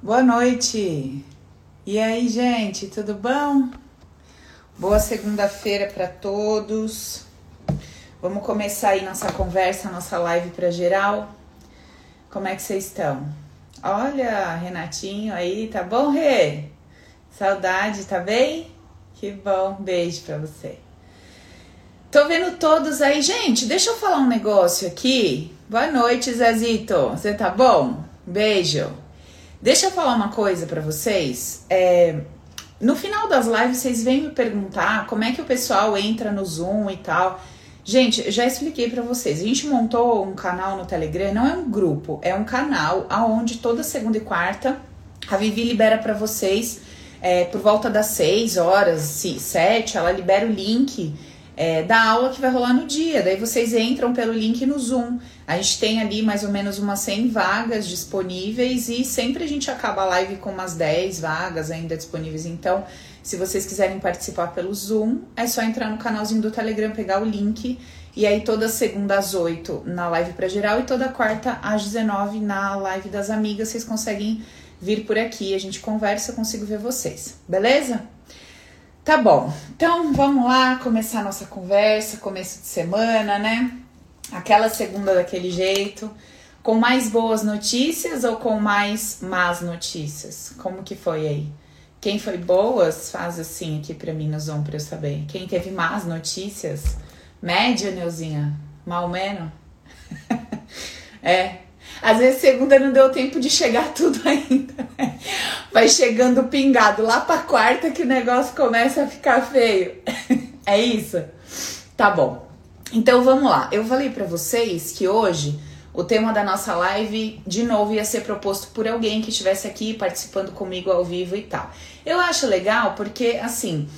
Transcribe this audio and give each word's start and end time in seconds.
Boa 0.00 0.22
noite. 0.22 1.24
E 1.84 1.98
aí, 1.98 2.28
gente, 2.28 2.86
tudo 2.86 3.14
bom? 3.14 3.68
Boa 4.78 5.00
segunda-feira 5.00 5.90
para 5.92 6.06
todos. 6.06 7.24
Vamos 8.22 8.46
começar 8.46 8.90
aí 8.90 9.04
nossa 9.04 9.32
conversa, 9.32 9.90
nossa 9.90 10.16
live 10.18 10.50
para 10.50 10.70
geral. 10.70 11.28
Como 12.30 12.46
é 12.46 12.54
que 12.54 12.62
vocês 12.62 12.86
estão? 12.86 13.26
Olha, 13.82 14.54
Renatinho 14.54 15.34
aí, 15.34 15.66
tá 15.66 15.82
bom, 15.82 16.10
Rê? 16.10 16.66
Saudade, 17.36 18.04
tá 18.04 18.20
bem? 18.20 18.70
Que 19.14 19.32
bom, 19.32 19.78
beijo 19.80 20.20
para 20.20 20.38
você. 20.38 20.78
Tô 22.08 22.28
vendo 22.28 22.56
todos 22.56 23.02
aí, 23.02 23.20
gente. 23.20 23.66
Deixa 23.66 23.90
eu 23.90 23.96
falar 23.96 24.18
um 24.18 24.28
negócio 24.28 24.86
aqui. 24.86 25.52
Boa 25.68 25.90
noite, 25.90 26.32
Zezito. 26.32 27.08
Você 27.08 27.34
tá 27.34 27.50
bom? 27.50 28.04
Beijo. 28.24 29.07
Deixa 29.60 29.86
eu 29.86 29.90
falar 29.90 30.14
uma 30.14 30.28
coisa 30.28 30.66
para 30.66 30.80
vocês. 30.80 31.64
É, 31.68 32.20
no 32.80 32.94
final 32.94 33.28
das 33.28 33.46
lives, 33.46 33.78
vocês 33.78 34.04
vêm 34.04 34.22
me 34.22 34.30
perguntar 34.30 35.06
como 35.06 35.24
é 35.24 35.32
que 35.32 35.40
o 35.40 35.44
pessoal 35.44 35.96
entra 35.96 36.30
no 36.30 36.44
Zoom 36.44 36.90
e 36.90 36.96
tal. 36.96 37.40
Gente, 37.84 38.30
já 38.30 38.46
expliquei 38.46 38.90
para 38.90 39.02
vocês. 39.02 39.40
A 39.40 39.44
gente 39.44 39.66
montou 39.66 40.24
um 40.24 40.34
canal 40.34 40.76
no 40.76 40.84
Telegram, 40.84 41.32
não 41.32 41.46
é 41.46 41.54
um 41.54 41.70
grupo, 41.70 42.20
é 42.22 42.34
um 42.34 42.44
canal 42.44 43.06
aonde 43.08 43.58
toda 43.58 43.82
segunda 43.82 44.18
e 44.18 44.20
quarta 44.20 44.78
a 45.30 45.36
Vivi 45.36 45.64
libera 45.64 45.98
para 45.98 46.14
vocês 46.14 46.80
é, 47.20 47.44
por 47.44 47.60
volta 47.60 47.90
das 47.90 48.06
6 48.06 48.56
horas, 48.56 49.02
7, 49.02 49.96
ela 49.98 50.12
libera 50.12 50.46
o 50.46 50.50
link 50.50 51.14
é, 51.58 51.82
da 51.82 52.00
aula 52.04 52.30
que 52.30 52.40
vai 52.40 52.52
rolar 52.52 52.72
no 52.72 52.86
dia. 52.86 53.20
Daí 53.20 53.34
vocês 53.34 53.74
entram 53.74 54.12
pelo 54.12 54.32
link 54.32 54.64
no 54.64 54.78
Zoom. 54.78 55.18
A 55.44 55.56
gente 55.56 55.80
tem 55.80 56.00
ali 56.00 56.22
mais 56.22 56.44
ou 56.44 56.50
menos 56.50 56.78
umas 56.78 57.00
100 57.00 57.30
vagas 57.30 57.88
disponíveis 57.88 58.88
e 58.88 59.04
sempre 59.04 59.42
a 59.42 59.46
gente 59.48 59.68
acaba 59.68 60.02
a 60.02 60.04
live 60.04 60.36
com 60.36 60.50
umas 60.50 60.74
10 60.74 61.18
vagas 61.18 61.72
ainda 61.72 61.96
disponíveis. 61.96 62.46
Então, 62.46 62.84
se 63.24 63.36
vocês 63.36 63.66
quiserem 63.66 63.98
participar 63.98 64.54
pelo 64.54 64.72
Zoom, 64.72 65.22
é 65.34 65.48
só 65.48 65.60
entrar 65.60 65.90
no 65.90 65.98
canalzinho 65.98 66.40
do 66.40 66.52
Telegram, 66.52 66.92
pegar 66.92 67.20
o 67.20 67.24
link. 67.24 67.76
E 68.14 68.24
aí, 68.24 68.42
toda 68.42 68.68
segunda 68.68 69.18
às 69.18 69.34
8 69.34 69.82
na 69.84 70.08
live 70.08 70.34
para 70.34 70.46
geral 70.46 70.78
e 70.78 70.82
toda 70.84 71.08
quarta 71.08 71.58
às 71.60 71.82
19 71.82 72.38
na 72.38 72.76
live 72.76 73.08
das 73.08 73.30
amigas, 73.30 73.70
vocês 73.70 73.82
conseguem 73.82 74.44
vir 74.80 75.04
por 75.04 75.18
aqui. 75.18 75.56
A 75.56 75.58
gente 75.58 75.80
conversa, 75.80 76.30
eu 76.30 76.36
consigo 76.36 76.64
ver 76.64 76.78
vocês. 76.78 77.34
Beleza? 77.48 78.02
Tá 79.08 79.16
bom. 79.16 79.50
Então, 79.74 80.12
vamos 80.12 80.44
lá 80.44 80.76
começar 80.80 81.20
a 81.20 81.22
nossa 81.22 81.46
conversa, 81.46 82.18
começo 82.18 82.60
de 82.60 82.66
semana, 82.66 83.38
né? 83.38 83.72
aquela 84.30 84.68
segunda 84.68 85.14
daquele 85.14 85.50
jeito, 85.50 86.10
com 86.62 86.74
mais 86.74 87.08
boas 87.08 87.42
notícias 87.42 88.22
ou 88.22 88.36
com 88.36 88.60
mais 88.60 89.20
más 89.22 89.62
notícias? 89.62 90.52
Como 90.58 90.82
que 90.82 90.94
foi 90.94 91.26
aí? 91.26 91.52
Quem 92.02 92.18
foi 92.18 92.36
boas, 92.36 93.10
faz 93.10 93.40
assim 93.40 93.78
aqui 93.78 93.94
pra 93.94 94.12
mim 94.12 94.28
no 94.28 94.38
Zoom 94.38 94.62
pra 94.62 94.76
eu 94.76 94.80
saber. 94.80 95.24
Quem 95.26 95.48
teve 95.48 95.70
más 95.70 96.04
notícias? 96.04 96.98
Média, 97.40 97.90
Neuzinha? 97.90 98.54
Mal 98.84 99.08
menos? 99.08 99.50
é. 101.22 101.60
Às 102.02 102.18
vezes 102.18 102.40
segunda 102.40 102.78
não 102.78 102.92
deu 102.92 103.10
tempo 103.10 103.40
de 103.40 103.50
chegar 103.50 103.92
tudo 103.94 104.20
ainda. 104.26 104.74
Né? 104.96 105.18
Vai 105.72 105.88
chegando 105.88 106.44
pingado 106.44 107.02
lá 107.02 107.20
pra 107.20 107.38
quarta 107.38 107.90
que 107.90 108.02
o 108.02 108.06
negócio 108.06 108.54
começa 108.54 109.04
a 109.04 109.06
ficar 109.06 109.42
feio. 109.42 109.96
é 110.66 110.80
isso? 110.80 111.22
Tá 111.96 112.10
bom. 112.10 112.48
Então 112.92 113.22
vamos 113.22 113.50
lá. 113.50 113.68
Eu 113.72 113.84
falei 113.84 114.10
para 114.10 114.24
vocês 114.24 114.92
que 114.92 115.06
hoje 115.06 115.58
o 115.92 116.04
tema 116.04 116.32
da 116.32 116.44
nossa 116.44 116.74
live 116.76 117.42
de 117.46 117.64
novo 117.64 117.92
ia 117.92 118.04
ser 118.04 118.20
proposto 118.20 118.68
por 118.68 118.86
alguém 118.86 119.20
que 119.20 119.30
estivesse 119.30 119.66
aqui 119.66 119.94
participando 119.94 120.52
comigo 120.52 120.90
ao 120.90 121.04
vivo 121.04 121.34
e 121.34 121.42
tal. 121.42 121.70
Eu 122.06 122.20
acho 122.20 122.46
legal 122.46 122.94
porque 122.94 123.38
assim, 123.42 123.88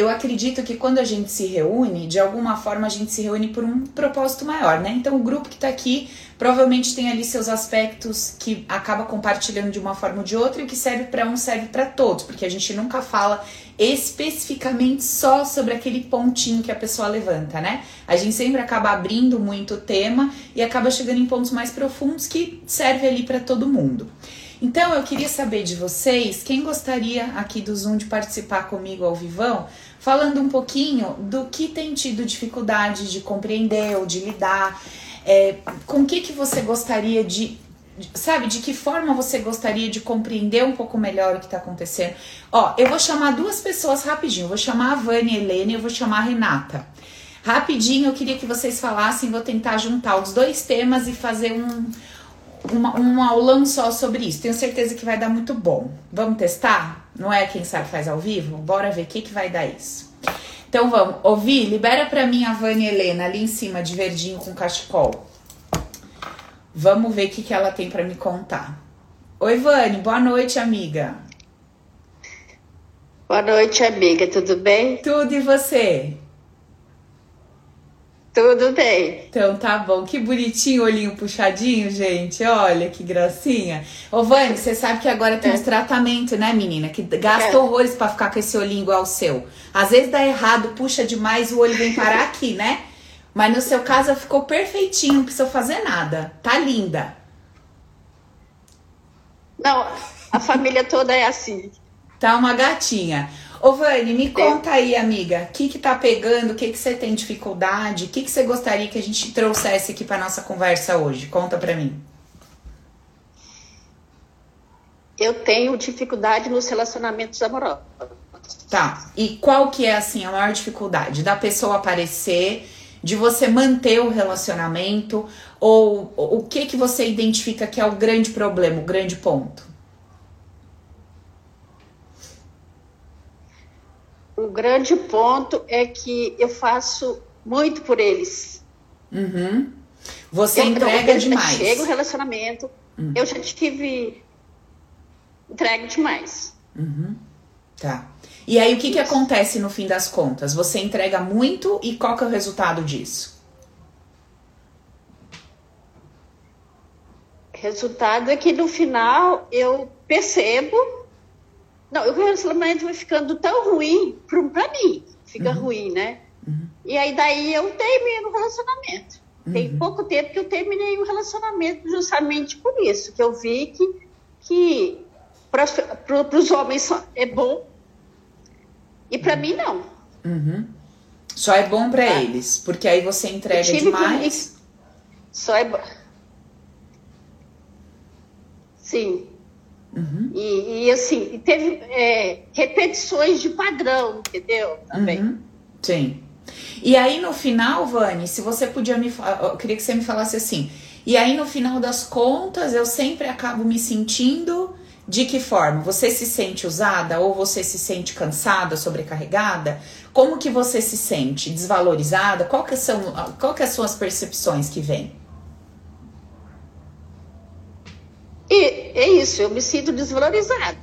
eu 0.00 0.08
acredito 0.08 0.62
que 0.62 0.76
quando 0.76 0.98
a 0.98 1.04
gente 1.04 1.30
se 1.30 1.46
reúne, 1.46 2.06
de 2.06 2.18
alguma 2.18 2.56
forma 2.56 2.86
a 2.86 2.90
gente 2.90 3.12
se 3.12 3.22
reúne 3.22 3.48
por 3.48 3.62
um 3.62 3.86
propósito 3.86 4.44
maior, 4.44 4.80
né? 4.80 4.90
Então 4.90 5.14
o 5.14 5.18
grupo 5.18 5.48
que 5.48 5.56
tá 5.56 5.68
aqui 5.68 6.08
provavelmente 6.38 6.94
tem 6.94 7.10
ali 7.10 7.22
seus 7.22 7.48
aspectos 7.48 8.34
que 8.38 8.64
acaba 8.66 9.04
compartilhando 9.04 9.70
de 9.70 9.78
uma 9.78 9.94
forma 9.94 10.18
ou 10.18 10.24
de 10.24 10.34
outra 10.34 10.62
e 10.62 10.64
o 10.64 10.66
que 10.66 10.74
serve 10.74 11.04
para 11.04 11.26
um 11.26 11.36
serve 11.36 11.66
para 11.66 11.84
todos, 11.84 12.24
porque 12.24 12.46
a 12.46 12.48
gente 12.48 12.72
nunca 12.72 13.02
fala 13.02 13.44
especificamente 13.78 15.04
só 15.04 15.44
sobre 15.44 15.74
aquele 15.74 16.00
pontinho 16.00 16.62
que 16.62 16.72
a 16.72 16.76
pessoa 16.76 17.08
levanta, 17.08 17.60
né? 17.60 17.84
A 18.08 18.16
gente 18.16 18.34
sempre 18.34 18.60
acaba 18.60 18.90
abrindo 18.90 19.38
muito 19.38 19.74
o 19.74 19.78
tema 19.78 20.32
e 20.54 20.62
acaba 20.62 20.90
chegando 20.90 21.18
em 21.18 21.26
pontos 21.26 21.50
mais 21.50 21.70
profundos 21.70 22.26
que 22.26 22.62
serve 22.66 23.06
ali 23.06 23.22
para 23.22 23.40
todo 23.40 23.66
mundo. 23.66 24.10
Então 24.62 24.92
eu 24.92 25.02
queria 25.02 25.28
saber 25.28 25.62
de 25.62 25.74
vocês, 25.74 26.42
quem 26.42 26.62
gostaria 26.62 27.26
aqui 27.36 27.62
do 27.62 27.74
Zoom 27.74 27.96
de 27.96 28.04
participar 28.04 28.68
comigo 28.68 29.04
ao 29.04 29.14
vivão, 29.14 29.66
falando 30.00 30.40
um 30.40 30.48
pouquinho 30.48 31.14
do 31.20 31.44
que 31.44 31.68
tem 31.68 31.94
tido 31.94 32.24
dificuldade 32.24 33.12
de 33.12 33.20
compreender 33.20 33.96
ou 33.96 34.06
de 34.06 34.20
lidar, 34.20 34.82
é, 35.24 35.56
com 35.86 36.00
o 36.00 36.06
que, 36.06 36.22
que 36.22 36.32
você 36.32 36.62
gostaria 36.62 37.22
de 37.22 37.58
sabe, 38.14 38.46
de 38.46 38.60
que 38.60 38.72
forma 38.72 39.12
você 39.12 39.40
gostaria 39.40 39.90
de 39.90 40.00
compreender 40.00 40.64
um 40.64 40.72
pouco 40.72 40.96
melhor 40.96 41.36
o 41.36 41.38
que 41.38 41.44
está 41.44 41.58
acontecendo. 41.58 42.14
Ó, 42.50 42.72
eu 42.78 42.88
vou 42.88 42.98
chamar 42.98 43.32
duas 43.32 43.60
pessoas 43.60 44.02
rapidinho. 44.02 44.44
Eu 44.44 44.48
vou 44.48 44.56
chamar 44.56 44.92
a 44.92 44.94
Vânia 44.94 45.38
e 45.38 45.42
Helena 45.42 45.72
e 45.72 45.74
eu 45.74 45.80
vou 45.80 45.90
chamar 45.90 46.20
a 46.20 46.22
Renata. 46.22 46.86
Rapidinho, 47.44 48.08
eu 48.08 48.14
queria 48.14 48.38
que 48.38 48.46
vocês 48.46 48.80
falassem, 48.80 49.30
vou 49.30 49.42
tentar 49.42 49.76
juntar 49.76 50.16
os 50.16 50.32
dois 50.32 50.62
temas 50.62 51.08
e 51.08 51.12
fazer 51.12 51.52
um, 51.52 51.90
uma, 52.72 52.98
um 52.98 53.22
aulão 53.22 53.66
só 53.66 53.90
sobre 53.90 54.24
isso. 54.26 54.40
Tenho 54.40 54.54
certeza 54.54 54.94
que 54.94 55.04
vai 55.04 55.18
dar 55.18 55.28
muito 55.28 55.52
bom. 55.52 55.90
Vamos 56.10 56.38
testar? 56.38 56.99
Não 57.18 57.32
é 57.32 57.46
quem 57.46 57.64
sabe 57.64 57.88
faz 57.88 58.08
ao 58.08 58.18
vivo? 58.18 58.56
Bora 58.56 58.90
ver 58.90 59.02
o 59.02 59.06
que, 59.06 59.22
que 59.22 59.32
vai 59.32 59.50
dar 59.50 59.66
isso. 59.66 60.10
Então 60.68 60.88
vamos, 60.88 61.16
ouvir, 61.22 61.66
libera 61.66 62.06
para 62.06 62.26
mim 62.26 62.44
a 62.44 62.52
Vânia 62.52 62.92
Helena 62.92 63.24
ali 63.24 63.42
em 63.42 63.46
cima 63.46 63.82
de 63.82 63.96
verdinho 63.96 64.38
com 64.38 64.54
cachecol. 64.54 65.26
Vamos 66.72 67.14
ver 67.14 67.26
o 67.26 67.30
que, 67.30 67.42
que 67.42 67.52
ela 67.52 67.72
tem 67.72 67.90
para 67.90 68.04
me 68.04 68.14
contar. 68.14 68.80
Oi, 69.40 69.56
Vânia, 69.58 69.98
boa 69.98 70.20
noite, 70.20 70.58
amiga. 70.58 71.16
Boa 73.26 73.42
noite, 73.42 73.82
amiga, 73.82 74.28
tudo 74.28 74.56
bem? 74.56 74.98
Tudo 74.98 75.34
e 75.34 75.40
você? 75.40 76.16
Tudo 78.32 78.72
bem. 78.72 79.26
Então 79.28 79.56
tá 79.56 79.78
bom. 79.78 80.04
Que 80.04 80.18
bonitinho, 80.20 80.84
olhinho 80.84 81.16
puxadinho, 81.16 81.90
gente. 81.90 82.44
Olha 82.44 82.88
que 82.88 83.02
gracinha. 83.02 83.84
Ô, 84.10 84.22
Vânia, 84.22 84.56
você 84.56 84.74
sabe 84.74 85.00
que 85.00 85.08
agora 85.08 85.38
tem 85.38 85.50
é. 85.50 85.54
uns 85.54 85.60
tratamentos, 85.60 86.38
né, 86.38 86.52
menina? 86.52 86.88
Que 86.88 87.02
gasta 87.02 87.50
é. 87.50 87.56
horrores 87.56 87.94
para 87.94 88.08
ficar 88.08 88.30
com 88.30 88.38
esse 88.38 88.56
olhinho 88.56 88.82
igual 88.82 89.02
o 89.02 89.06
seu. 89.06 89.46
Às 89.74 89.90
vezes 89.90 90.10
dá 90.10 90.24
errado, 90.24 90.74
puxa 90.76 91.04
demais, 91.04 91.50
o 91.50 91.58
olho 91.58 91.74
vem 91.74 91.92
parar 91.92 92.22
aqui, 92.24 92.54
né? 92.54 92.82
Mas 93.34 93.54
no 93.54 93.60
seu 93.60 93.80
caso 93.80 94.14
ficou 94.14 94.42
perfeitinho, 94.42 95.14
não 95.14 95.24
precisou 95.24 95.48
fazer 95.48 95.82
nada. 95.82 96.32
Tá 96.40 96.58
linda. 96.58 97.16
Não, 99.58 99.86
a 100.30 100.40
família 100.40 100.84
toda 100.84 101.14
é 101.14 101.26
assim. 101.26 101.70
Tá 102.18 102.36
uma 102.36 102.54
gatinha. 102.54 103.28
Ô, 103.62 103.72
Vani, 103.72 104.14
me 104.14 104.30
conta 104.30 104.70
aí, 104.70 104.96
amiga, 104.96 105.48
o 105.50 105.52
que 105.52 105.68
que 105.68 105.78
tá 105.78 105.94
pegando, 105.94 106.52
o 106.52 106.54
que 106.54 106.70
que 106.70 106.78
você 106.78 106.94
tem 106.94 107.14
dificuldade, 107.14 108.06
o 108.06 108.08
que 108.08 108.22
que 108.22 108.30
você 108.30 108.42
gostaria 108.44 108.88
que 108.88 108.98
a 108.98 109.02
gente 109.02 109.32
trouxesse 109.32 109.92
aqui 109.92 110.02
pra 110.02 110.16
nossa 110.16 110.40
conversa 110.40 110.96
hoje? 110.96 111.26
Conta 111.26 111.58
pra 111.58 111.76
mim. 111.76 112.00
Eu 115.18 115.34
tenho 115.44 115.76
dificuldade 115.76 116.48
nos 116.48 116.66
relacionamentos 116.68 117.42
amorosos. 117.42 117.84
Tá, 118.70 119.12
e 119.14 119.36
qual 119.36 119.70
que 119.70 119.84
é, 119.84 119.94
assim, 119.94 120.24
a 120.24 120.30
maior 120.30 120.52
dificuldade? 120.52 121.22
Da 121.22 121.36
pessoa 121.36 121.76
aparecer 121.76 122.66
de 123.02 123.14
você 123.14 123.46
manter 123.46 124.00
o 124.00 124.08
relacionamento 124.08 125.28
ou 125.58 126.14
o 126.16 126.44
que 126.44 126.64
que 126.64 126.76
você 126.78 127.06
identifica 127.06 127.66
que 127.66 127.78
é 127.78 127.84
o 127.84 127.92
grande 127.92 128.30
problema, 128.30 128.80
o 128.80 128.84
grande 128.84 129.16
ponto? 129.16 129.69
O 134.40 134.48
grande 134.48 134.96
ponto 134.96 135.62
é 135.68 135.84
que 135.84 136.34
eu 136.38 136.48
faço 136.48 137.22
muito 137.44 137.82
por 137.82 138.00
eles. 138.00 138.64
Uhum. 139.12 139.70
Você 140.32 140.62
eu, 140.62 140.66
entrega 140.66 141.12
eu, 141.12 141.18
demais. 141.18 141.58
Chega 141.58 141.82
o 141.82 141.84
relacionamento, 141.84 142.70
uhum. 142.96 143.12
eu 143.14 143.26
já 143.26 143.38
tive 143.38 144.22
entrega 145.50 145.86
demais. 145.86 146.54
Uhum. 146.74 147.16
Tá. 147.78 148.08
E 148.46 148.58
aí 148.58 148.72
o 148.74 148.78
que, 148.78 148.92
que 148.92 148.98
acontece 148.98 149.58
no 149.58 149.68
fim 149.68 149.86
das 149.86 150.08
contas? 150.08 150.54
Você 150.54 150.78
entrega 150.78 151.20
muito 151.20 151.78
e 151.82 151.96
qual 151.96 152.16
que 152.16 152.24
é 152.24 152.26
o 152.26 152.30
resultado 152.30 152.82
disso? 152.82 153.38
Resultado 157.52 158.30
é 158.30 158.36
que 158.38 158.54
no 158.54 158.66
final 158.66 159.46
eu 159.52 159.92
percebo. 160.08 160.99
Não, 161.90 162.08
o 162.08 162.12
relacionamento 162.12 162.84
vai 162.84 162.94
ficando 162.94 163.36
tão 163.36 163.72
ruim 163.72 164.18
para 164.28 164.68
mim. 164.72 165.04
Fica 165.24 165.50
uhum. 165.50 165.60
ruim, 165.60 165.92
né? 165.92 166.20
Uhum. 166.46 166.68
E 166.84 166.96
aí 166.96 167.14
daí 167.14 167.52
eu 167.52 167.70
termino 167.70 168.28
o 168.28 168.32
relacionamento. 168.32 169.20
Uhum. 169.46 169.52
Tem 169.52 169.76
pouco 169.76 170.04
tempo 170.04 170.32
que 170.32 170.38
eu 170.38 170.48
terminei 170.48 170.98
o 170.98 171.04
relacionamento 171.04 171.88
justamente 171.88 172.56
por 172.58 172.74
isso, 172.80 173.12
que 173.12 173.22
eu 173.22 173.32
vi 173.32 173.68
que, 173.68 174.08
que 174.40 175.06
para 175.50 176.38
os 176.38 176.50
homens 176.50 176.90
é 177.14 177.26
bom 177.26 177.66
e 179.10 179.18
para 179.18 179.36
mim 179.36 179.54
não. 179.54 179.82
Uhum. 180.24 180.68
Só 181.34 181.54
é 181.54 181.66
bom 181.66 181.90
para 181.90 182.06
tá. 182.06 182.22
eles, 182.22 182.58
porque 182.58 182.86
aí 182.86 183.00
você 183.00 183.28
entrega 183.28 183.72
demais. 183.72 184.56
Só 185.32 185.56
é 185.56 185.64
bom. 185.64 185.80
Sim. 188.76 189.29
Uhum. 190.00 190.30
E, 190.34 190.86
e, 190.86 190.90
assim, 190.90 191.40
teve 191.44 191.74
é, 191.90 192.40
repetições 192.52 193.40
de 193.42 193.50
padrão, 193.50 194.18
entendeu? 194.18 194.78
Também. 194.90 195.20
Uhum. 195.20 195.38
Sim. 195.82 196.22
E 196.82 196.96
aí 196.96 197.20
no 197.20 197.32
final, 197.32 197.86
Vani, 197.86 198.26
se 198.26 198.40
você 198.40 198.66
podia 198.66 198.96
me 198.96 199.12
eu 199.42 199.56
queria 199.56 199.76
que 199.76 199.82
você 199.82 199.94
me 199.94 200.02
falasse 200.02 200.36
assim. 200.36 200.70
E 201.06 201.16
aí 201.16 201.36
no 201.36 201.46
final 201.46 201.80
das 201.80 202.04
contas, 202.04 202.74
eu 202.74 202.84
sempre 202.86 203.28
acabo 203.28 203.64
me 203.64 203.78
sentindo 203.78 204.74
de 205.06 205.24
que 205.24 205.40
forma? 205.40 205.80
Você 205.82 206.10
se 206.10 206.24
sente 206.24 206.66
usada 206.66 207.18
ou 207.20 207.34
você 207.34 207.64
se 207.64 207.78
sente 207.78 208.14
cansada, 208.14 208.76
sobrecarregada? 208.76 209.80
Como 210.12 210.38
que 210.38 210.48
você 210.48 210.80
se 210.80 210.96
sente? 210.96 211.50
Desvalorizada? 211.50 212.44
Qual 212.44 212.64
que 212.64 212.76
são, 212.76 213.12
qual 213.38 213.54
que 213.54 213.66
são 213.66 213.84
as 213.84 213.94
percepções 213.94 214.68
que 214.68 214.80
vêm? 214.80 215.12
E 218.50 218.64
é 218.98 219.08
isso, 219.10 219.40
eu 219.40 219.50
me 219.50 219.62
sinto 219.62 219.92
desvalorizada. 219.92 220.76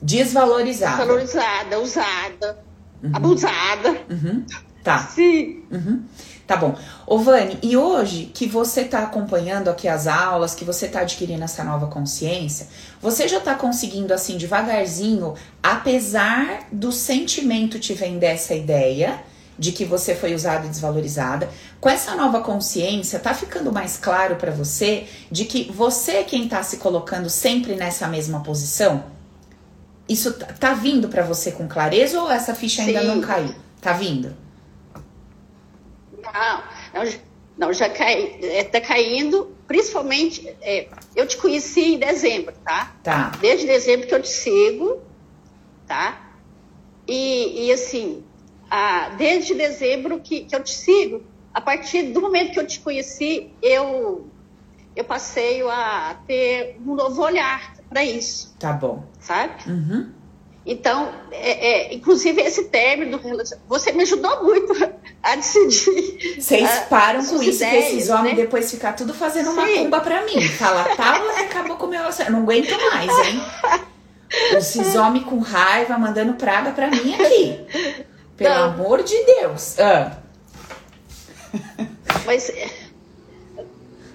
Desvalorizada. 0.00 0.96
Desvalorizada, 0.96 1.78
usada, 1.80 2.64
uhum. 3.02 3.10
abusada. 3.12 3.90
Uhum. 4.10 4.44
Tá. 4.82 4.98
Sim. 4.98 5.62
Uhum. 5.70 6.02
Tá 6.46 6.56
bom. 6.56 6.76
Ô 7.06 7.18
Vani, 7.18 7.58
e 7.62 7.76
hoje 7.76 8.30
que 8.34 8.46
você 8.46 8.80
está 8.80 9.00
acompanhando 9.04 9.68
aqui 9.68 9.86
as 9.86 10.06
aulas, 10.06 10.54
que 10.54 10.64
você 10.64 10.86
está 10.86 11.00
adquirindo 11.00 11.44
essa 11.44 11.62
nova 11.62 11.86
consciência, 11.86 12.66
você 13.00 13.28
já 13.28 13.38
está 13.38 13.54
conseguindo 13.54 14.12
assim 14.12 14.36
devagarzinho, 14.36 15.34
apesar 15.62 16.66
do 16.72 16.90
sentimento 16.90 17.78
te 17.78 17.94
vender 17.94 18.26
essa 18.26 18.54
ideia 18.54 19.20
de 19.62 19.70
que 19.70 19.84
você 19.84 20.16
foi 20.16 20.34
usada 20.34 20.66
e 20.66 20.68
desvalorizada, 20.68 21.48
com 21.80 21.88
essa 21.88 22.16
nova 22.16 22.40
consciência, 22.40 23.20
tá 23.20 23.32
ficando 23.32 23.70
mais 23.70 23.96
claro 23.96 24.34
para 24.34 24.50
você 24.50 25.06
de 25.30 25.44
que 25.44 25.70
você 25.70 26.16
é 26.16 26.24
quem 26.24 26.48
tá 26.48 26.64
se 26.64 26.78
colocando 26.78 27.30
sempre 27.30 27.76
nessa 27.76 28.08
mesma 28.08 28.42
posição? 28.42 29.04
Isso 30.08 30.32
tá, 30.32 30.46
tá 30.46 30.74
vindo 30.74 31.08
para 31.08 31.22
você 31.22 31.52
com 31.52 31.68
clareza 31.68 32.20
ou 32.20 32.28
essa 32.28 32.56
ficha 32.56 32.82
ainda 32.82 33.02
Sim. 33.02 33.06
não 33.06 33.20
caiu? 33.20 33.54
Tá 33.80 33.92
vindo? 33.92 34.36
Não, 36.20 36.62
não, 36.92 37.12
não 37.56 37.72
já 37.72 37.88
cai, 37.88 38.40
é, 38.42 38.64
tá 38.64 38.80
caindo, 38.80 39.56
principalmente, 39.68 40.56
é, 40.60 40.88
eu 41.14 41.24
te 41.24 41.36
conheci 41.36 41.94
em 41.94 41.98
dezembro, 42.00 42.52
tá? 42.64 42.96
Tá. 43.00 43.30
Desde 43.40 43.64
dezembro 43.64 44.08
que 44.08 44.14
eu 44.14 44.22
te 44.22 44.28
sigo, 44.28 45.00
tá? 45.86 46.32
E, 47.06 47.66
e 47.66 47.72
assim, 47.72 48.24
a, 48.72 49.10
desde 49.10 49.52
dezembro 49.52 50.18
que, 50.18 50.44
que 50.44 50.56
eu 50.56 50.64
te 50.64 50.72
sigo, 50.72 51.22
a 51.52 51.60
partir 51.60 52.04
do 52.04 52.22
momento 52.22 52.52
que 52.52 52.58
eu 52.58 52.66
te 52.66 52.80
conheci, 52.80 53.50
eu, 53.62 54.26
eu 54.96 55.04
passei 55.04 55.60
a 55.68 56.16
ter 56.26 56.80
um 56.86 56.94
novo 56.94 57.20
olhar 57.20 57.74
para 57.90 58.02
isso. 58.02 58.56
Tá 58.58 58.72
bom. 58.72 59.04
Sabe? 59.20 59.70
Uhum. 59.70 60.10
Então, 60.64 61.12
é, 61.30 61.90
é, 61.90 61.94
inclusive 61.94 62.40
esse 62.40 62.64
término 62.64 63.18
do 63.18 63.22
relacionamento, 63.22 63.68
você 63.68 63.92
me 63.92 64.04
ajudou 64.04 64.42
muito 64.42 64.72
a 65.22 65.36
decidir. 65.36 66.40
Vocês 66.40 66.70
param 66.88 67.22
com 67.26 67.42
isso, 67.42 67.62
ideias, 67.62 67.84
que 67.84 67.96
esses 67.96 68.08
homens 68.08 68.38
né? 68.38 68.42
depois 68.42 68.70
ficar 68.70 68.94
tudo 68.94 69.12
fazendo 69.12 69.50
Sim. 69.50 69.52
uma 69.52 69.68
cumba 69.68 70.00
pra 70.00 70.24
mim. 70.24 70.40
Falar, 70.48 70.96
tá, 70.96 71.20
acabou 71.42 71.76
com 71.76 71.84
o 71.84 71.90
meu 71.90 71.98
relacionamento. 71.98 72.40
Não 72.40 72.42
aguento 72.48 72.70
mais, 72.90 73.26
hein? 73.26 73.42
Esses 74.56 74.94
homens 74.94 75.26
com 75.26 75.40
raiva 75.40 75.98
mandando 75.98 76.32
praga 76.34 76.70
pra 76.70 76.88
mim 76.88 77.14
aqui. 77.14 77.60
Pelo 78.36 78.54
Não. 78.54 78.64
amor 78.64 79.02
de 79.02 79.24
Deus. 79.24 79.78
Ah. 79.78 80.18
Mas 82.24 82.50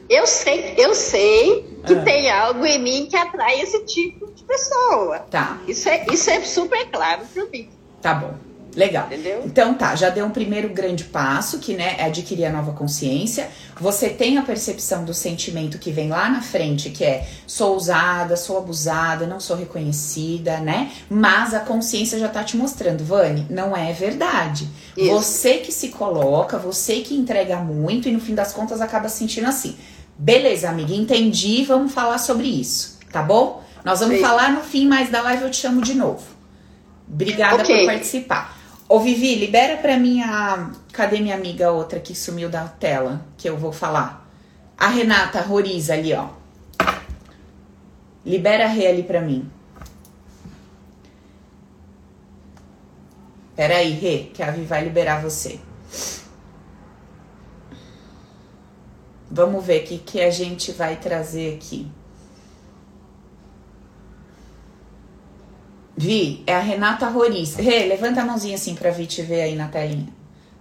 eu 0.10 0.26
sei, 0.26 0.76
eu 0.78 0.96
sei 0.96 1.80
que 1.86 1.94
ah. 1.94 2.04
tem 2.04 2.32
algo 2.32 2.66
em 2.66 2.80
mim 2.80 3.08
que 3.10 3.16
atrai 3.16 3.60
esse 3.62 3.86
tipo 3.86 4.32
de 4.32 4.44
pessoa. 4.44 5.20
Tá. 5.30 5.60
Isso 5.68 5.90
é, 5.90 6.06
isso 6.12 6.30
é 6.30 6.42
super 6.44 6.90
claro 6.90 7.26
para 7.34 7.46
mim. 7.46 7.70
Tá 8.02 8.14
bom. 8.14 8.47
Legal. 8.78 9.08
Entendeu? 9.08 9.42
Então 9.44 9.74
tá, 9.74 9.96
já 9.96 10.12
deu 10.12 10.24
um 10.24 10.30
primeiro 10.30 10.70
grande 10.70 11.04
passo, 11.06 11.58
que 11.58 11.74
né, 11.74 11.96
é 11.98 12.06
adquirir 12.06 12.46
a 12.46 12.52
nova 12.52 12.74
consciência. 12.74 13.50
Você 13.82 14.08
tem 14.08 14.38
a 14.38 14.44
percepção 14.44 15.04
do 15.04 15.16
sentimento 15.16 15.80
que 15.80 15.92
vem 15.92 16.10
lá 16.10 16.30
na 16.30 16.44
frente, 16.44 16.92
que 16.92 17.04
é 17.04 17.28
sou 17.48 17.76
usada, 17.76 18.38
sou 18.38 18.56
abusada, 18.60 19.26
não 19.26 19.40
sou 19.40 19.58
reconhecida, 19.58 20.60
né? 20.60 20.92
Mas 21.10 21.56
a 21.56 21.60
consciência 21.62 22.20
já 22.20 22.30
tá 22.30 22.44
te 22.44 22.56
mostrando, 22.56 23.04
Vani, 23.04 23.48
não 23.50 23.76
é 23.76 23.92
verdade. 23.94 24.70
Isso. 24.96 25.10
Você 25.12 25.56
que 25.56 25.72
se 25.72 25.90
coloca, 25.90 26.60
você 26.60 26.98
que 26.98 27.16
entrega 27.16 27.58
muito 27.58 28.08
e 28.08 28.12
no 28.12 28.20
fim 28.20 28.36
das 28.36 28.54
contas 28.54 28.80
acaba 28.80 29.10
sentindo 29.10 29.48
assim. 29.48 29.76
Beleza, 30.16 30.70
amiga, 30.70 30.94
entendi, 30.94 31.64
vamos 31.64 31.92
falar 31.92 32.20
sobre 32.20 32.48
isso, 32.48 33.00
tá 33.12 33.24
bom? 33.24 33.64
Nós 33.84 34.02
vamos 34.02 34.18
Sim. 34.18 34.22
falar 34.22 34.52
no 34.52 34.62
fim 34.62 34.88
mais 34.88 35.10
da 35.10 35.22
live, 35.24 35.44
eu 35.44 35.50
te 35.50 35.58
chamo 35.58 35.82
de 35.82 35.96
novo. 35.96 36.24
Obrigada 37.12 37.64
okay. 37.64 37.80
por 37.80 37.94
participar. 37.94 38.57
Ô 38.90 39.02
Vivi, 39.02 39.36
libera 39.36 39.78
pra 39.78 39.98
mim 39.98 40.22
a. 40.22 40.72
Cadê 40.94 41.20
minha 41.20 41.36
amiga 41.36 41.72
outra 41.72 42.00
que 42.00 42.16
sumiu 42.16 42.50
da 42.50 42.66
tela? 42.68 43.26
Que 43.38 43.50
eu 43.50 43.58
vou 43.58 43.74
falar. 43.74 44.26
A 44.78 44.88
Renata 44.88 45.42
Roriza 45.42 45.94
ali, 45.94 46.14
ó. 46.14 46.30
Libera 48.26 48.66
a 48.66 48.68
Rê 48.68 48.88
ali 48.88 49.04
pra 49.04 49.20
mim. 49.20 49.50
Pera 53.58 53.78
aí, 53.78 53.92
Rê, 53.92 54.30
que 54.34 54.42
a 54.42 54.52
Vi 54.52 54.64
vai 54.64 54.84
liberar 54.84 55.22
você. 55.22 55.60
Vamos 59.30 59.66
ver 59.66 59.84
o 59.84 59.86
que, 59.86 59.98
que 59.98 60.22
a 60.22 60.32
gente 60.32 60.72
vai 60.72 60.96
trazer 60.96 61.56
aqui. 61.56 61.92
Vi, 66.00 66.44
é 66.46 66.54
a 66.54 66.60
Renata 66.60 67.08
Roriz. 67.08 67.56
Rê, 67.56 67.88
levanta 67.88 68.22
a 68.22 68.26
mãozinha 68.26 68.54
assim 68.54 68.76
pra 68.76 68.92
Vi 68.92 69.08
te 69.08 69.24
ver 69.24 69.42
aí 69.42 69.56
na 69.56 69.68
telinha. 69.68 70.08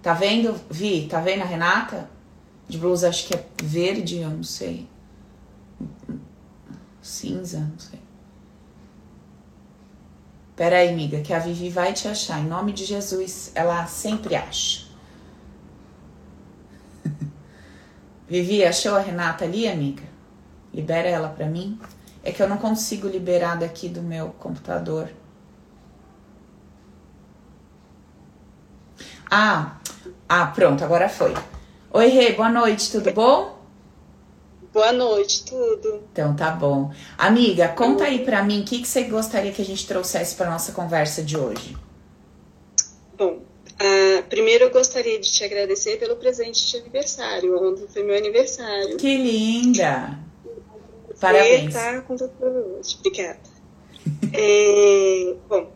Tá 0.02 0.14
vendo? 0.14 0.58
Vi, 0.70 1.06
tá 1.08 1.20
vendo 1.20 1.42
a 1.42 1.44
Renata? 1.44 2.08
De 2.66 2.78
blusa, 2.78 3.10
acho 3.10 3.26
que 3.26 3.34
é 3.34 3.44
verde, 3.62 4.18
eu 4.18 4.30
não 4.30 4.42
sei. 4.42 4.88
Cinza, 7.02 7.60
não 7.60 7.78
sei. 7.78 8.00
Pera 10.56 10.78
aí, 10.78 10.88
amiga, 10.88 11.20
que 11.20 11.34
a 11.34 11.38
Vivi 11.38 11.68
vai 11.68 11.92
te 11.92 12.08
achar. 12.08 12.40
Em 12.40 12.46
nome 12.46 12.72
de 12.72 12.86
Jesus, 12.86 13.52
ela 13.54 13.86
sempre 13.86 14.34
acha. 14.34 14.86
Vivi, 18.26 18.64
achou 18.64 18.96
a 18.96 19.00
Renata 19.00 19.44
ali, 19.44 19.68
amiga? 19.68 20.02
Libera 20.72 21.08
ela 21.08 21.28
pra 21.28 21.44
mim. 21.44 21.78
É 22.24 22.32
que 22.32 22.42
eu 22.42 22.48
não 22.48 22.56
consigo 22.56 23.06
liberar 23.06 23.56
daqui 23.58 23.86
do 23.86 24.02
meu 24.02 24.30
computador. 24.30 25.10
Ah, 29.30 29.78
ah, 30.28 30.46
pronto, 30.46 30.84
agora 30.84 31.08
foi. 31.08 31.34
Oi, 31.90 32.06
Rê, 32.08 32.32
boa 32.32 32.48
noite, 32.48 32.90
tudo 32.90 33.10
bom? 33.12 33.56
Boa 34.72 34.92
noite, 34.92 35.44
tudo. 35.44 36.02
Então 36.12 36.36
tá 36.36 36.50
bom. 36.50 36.92
Amiga, 37.16 37.68
conta 37.68 38.04
aí 38.04 38.24
pra 38.24 38.42
mim 38.42 38.60
o 38.60 38.64
que, 38.64 38.80
que 38.80 38.86
você 38.86 39.04
gostaria 39.04 39.50
que 39.50 39.62
a 39.62 39.64
gente 39.64 39.86
trouxesse 39.86 40.34
pra 40.34 40.50
nossa 40.50 40.72
conversa 40.72 41.22
de 41.22 41.36
hoje. 41.36 41.76
Bom, 43.16 43.38
uh, 43.38 44.22
primeiro 44.28 44.64
eu 44.64 44.70
gostaria 44.70 45.18
de 45.18 45.32
te 45.32 45.42
agradecer 45.42 45.98
pelo 45.98 46.16
presente 46.16 46.70
de 46.70 46.76
aniversário. 46.76 47.56
Ontem 47.56 47.86
foi 47.88 48.02
meu 48.02 48.16
aniversário. 48.16 48.98
Que 48.98 49.16
linda! 49.16 50.18
Parabéns. 51.20 51.72
Tá 51.72 52.02
com 52.02 52.14
hoje. 52.14 52.96
Obrigada. 53.00 53.40
é, 54.34 55.34
bom, 55.48 55.72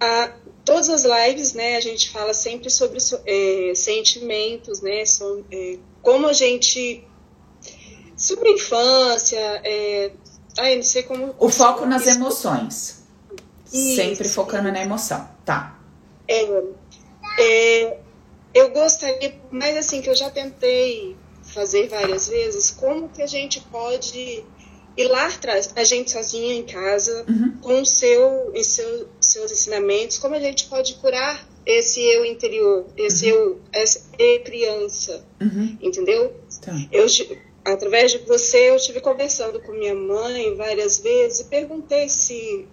a, 0.00 0.32
todas 0.64 0.88
as 0.88 1.04
lives, 1.04 1.54
né, 1.54 1.76
a 1.76 1.80
gente 1.80 2.10
fala 2.10 2.32
sempre 2.34 2.70
sobre 2.70 2.98
é, 3.26 3.74
sentimentos, 3.74 4.80
né, 4.80 5.04
so, 5.04 5.44
é, 5.50 5.78
como 6.02 6.28
a 6.28 6.32
gente 6.32 7.04
sobre 8.16 8.48
a 8.48 8.52
infância, 8.52 9.60
é, 9.64 10.12
ai, 10.58 10.76
não 10.76 10.82
sei 10.82 11.02
como. 11.02 11.34
O 11.38 11.48
foco 11.48 11.84
nas 11.86 12.06
isso. 12.06 12.16
emoções. 12.16 13.02
Isso, 13.72 13.96
sempre 13.96 14.28
focando 14.28 14.70
na 14.70 14.82
emoção, 14.82 15.28
tá? 15.44 15.78
É, 16.28 16.42
é, 17.40 17.98
eu 18.54 18.70
gostaria, 18.70 19.40
mas 19.50 19.76
assim 19.76 20.02
que 20.02 20.10
eu 20.10 20.14
já 20.14 20.30
tentei 20.30 21.16
fazer 21.42 21.88
várias 21.88 22.28
vezes, 22.28 22.70
como 22.70 23.08
que 23.08 23.22
a 23.22 23.26
gente 23.26 23.60
pode 23.62 24.44
ir 24.96 25.08
lá 25.08 25.26
atrás, 25.26 25.72
a 25.74 25.84
gente 25.84 26.10
sozinha 26.10 26.54
em 26.54 26.64
casa, 26.64 27.24
uhum. 27.28 27.56
com 27.60 27.80
o 27.80 27.86
seu, 27.86 28.52
e 28.54 28.62
seu, 28.62 29.08
seus 29.20 29.52
ensinamentos, 29.52 30.18
como 30.18 30.34
a 30.34 30.40
gente 30.40 30.66
pode 30.66 30.94
curar 30.94 31.48
esse 31.64 32.00
eu 32.00 32.24
interior, 32.24 32.86
esse 32.96 33.32
uhum. 33.32 33.38
eu, 33.38 33.60
essa 33.72 34.10
eu 34.18 34.42
criança, 34.42 35.24
uhum. 35.40 35.78
entendeu? 35.80 36.34
Tá. 36.60 36.74
Eu, 36.90 37.06
através 37.64 38.12
de 38.12 38.18
você, 38.18 38.70
eu 38.70 38.76
estive 38.76 39.00
conversando 39.00 39.60
com 39.60 39.72
minha 39.72 39.94
mãe 39.94 40.54
várias 40.56 40.98
vezes 40.98 41.40
e 41.40 41.44
perguntei 41.44 42.08
se 42.08 42.66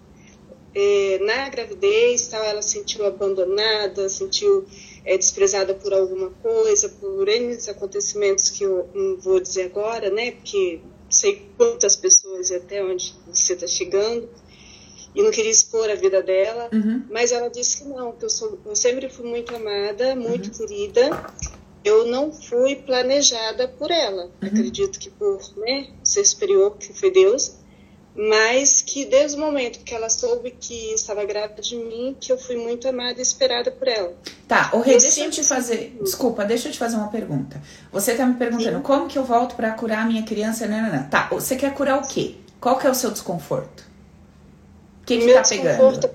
é, 0.74 1.20
na 1.24 1.50
gravidez 1.50 2.28
tal, 2.28 2.44
ela 2.44 2.62
se 2.62 2.78
sentiu 2.78 3.06
abandonada, 3.06 4.08
sentiu 4.10 4.66
é, 5.06 5.18
desprezada 5.18 5.74
por 5.74 5.94
alguma 5.94 6.30
coisa, 6.42 6.90
por 6.90 7.28
N 7.28 7.58
acontecimentos 7.70 8.50
que 8.50 8.64
eu 8.64 8.88
não 8.94 9.18
vou 9.18 9.40
dizer 9.40 9.66
agora, 9.66 10.10
né? 10.10 10.32
Porque 10.32 10.82
sei 11.20 11.50
quantas 11.58 11.96
pessoas 11.96 12.50
e 12.50 12.56
até 12.56 12.84
onde 12.84 13.14
você 13.28 13.54
está 13.54 13.68
chegando 13.68 14.30
e 15.14 15.24
não 15.24 15.32
queria 15.32 15.52
expor 15.52 15.90
a 15.90 15.96
vida 15.96 16.22
dela, 16.22 16.70
uhum. 16.72 17.04
mas 17.10 17.32
ela 17.32 17.50
disse 17.50 17.80
que 17.80 17.90
não, 17.90 18.12
que 18.12 18.24
eu, 18.24 18.30
sou, 18.30 18.60
eu 18.66 18.76
sempre 18.76 19.10
fui 19.10 19.28
muito 19.28 19.56
amada, 19.56 20.16
muito 20.16 20.48
uhum. 20.48 20.68
querida. 20.68 21.34
Eu 21.84 22.08
não 22.08 22.32
fui 22.32 22.76
planejada 22.76 23.68
por 23.68 23.90
ela. 23.90 24.26
Uhum. 24.26 24.32
Acredito 24.48 25.00
que 25.00 25.10
por 25.10 25.42
né, 25.58 25.88
ser 26.04 26.26
superior, 26.26 26.78
que 26.78 26.94
foi 26.94 27.10
Deus, 27.12 27.56
mas 28.16 28.82
que 28.82 29.06
desde 29.06 29.38
o 29.38 29.40
momento 29.40 29.80
que 29.80 29.94
ela 29.94 30.10
soube 30.10 30.52
que 30.52 30.94
estava 30.94 31.24
grávida 31.26 31.62
de 31.62 31.76
mim, 31.76 32.16
que 32.20 32.32
eu 32.32 32.38
fui 32.38 32.58
muito 32.58 32.88
amada 32.88 33.20
e 33.20 33.22
esperada 33.22 33.72
por 33.72 33.88
ela. 33.88 34.14
Tá, 34.48 34.72
o 34.74 34.80
Rei, 34.80 34.98
deixa 34.98 35.24
eu 35.24 35.32
te 35.32 35.44
fazer. 35.44 35.98
Desculpa, 36.02 36.44
deixa 36.44 36.68
eu 36.68 36.72
te 36.72 36.78
fazer 36.78 36.98
uma 36.98 37.10
pergunta. 37.10 37.62
Você 37.92 38.16
tá 38.16 38.26
me 38.26 38.36
perguntando 38.36 38.78
Sim. 38.78 38.84
como 38.84 39.08
que 39.08 39.18
eu 39.18 39.24
volto 39.24 39.56
para 39.56 39.72
curar 39.72 40.00
a 40.00 40.06
minha 40.06 40.24
criança? 40.24 40.68
Não, 40.68 40.82
não, 40.82 40.92
não. 40.92 41.10
Tá, 41.10 41.30
você 41.32 41.56
quer 41.56 41.74
curar 41.74 41.98
o 41.98 42.08
quê? 42.08 42.36
Qual 42.60 42.78
que 42.78 42.88
é 42.88 42.90
o 42.90 42.96
seu 42.96 43.12
desconforto? 43.12 43.88
O 45.02 45.06
que, 45.06 45.18
que 45.18 45.26
Meu 45.26 45.36
tá 45.36 45.44
pegando? 45.48 46.10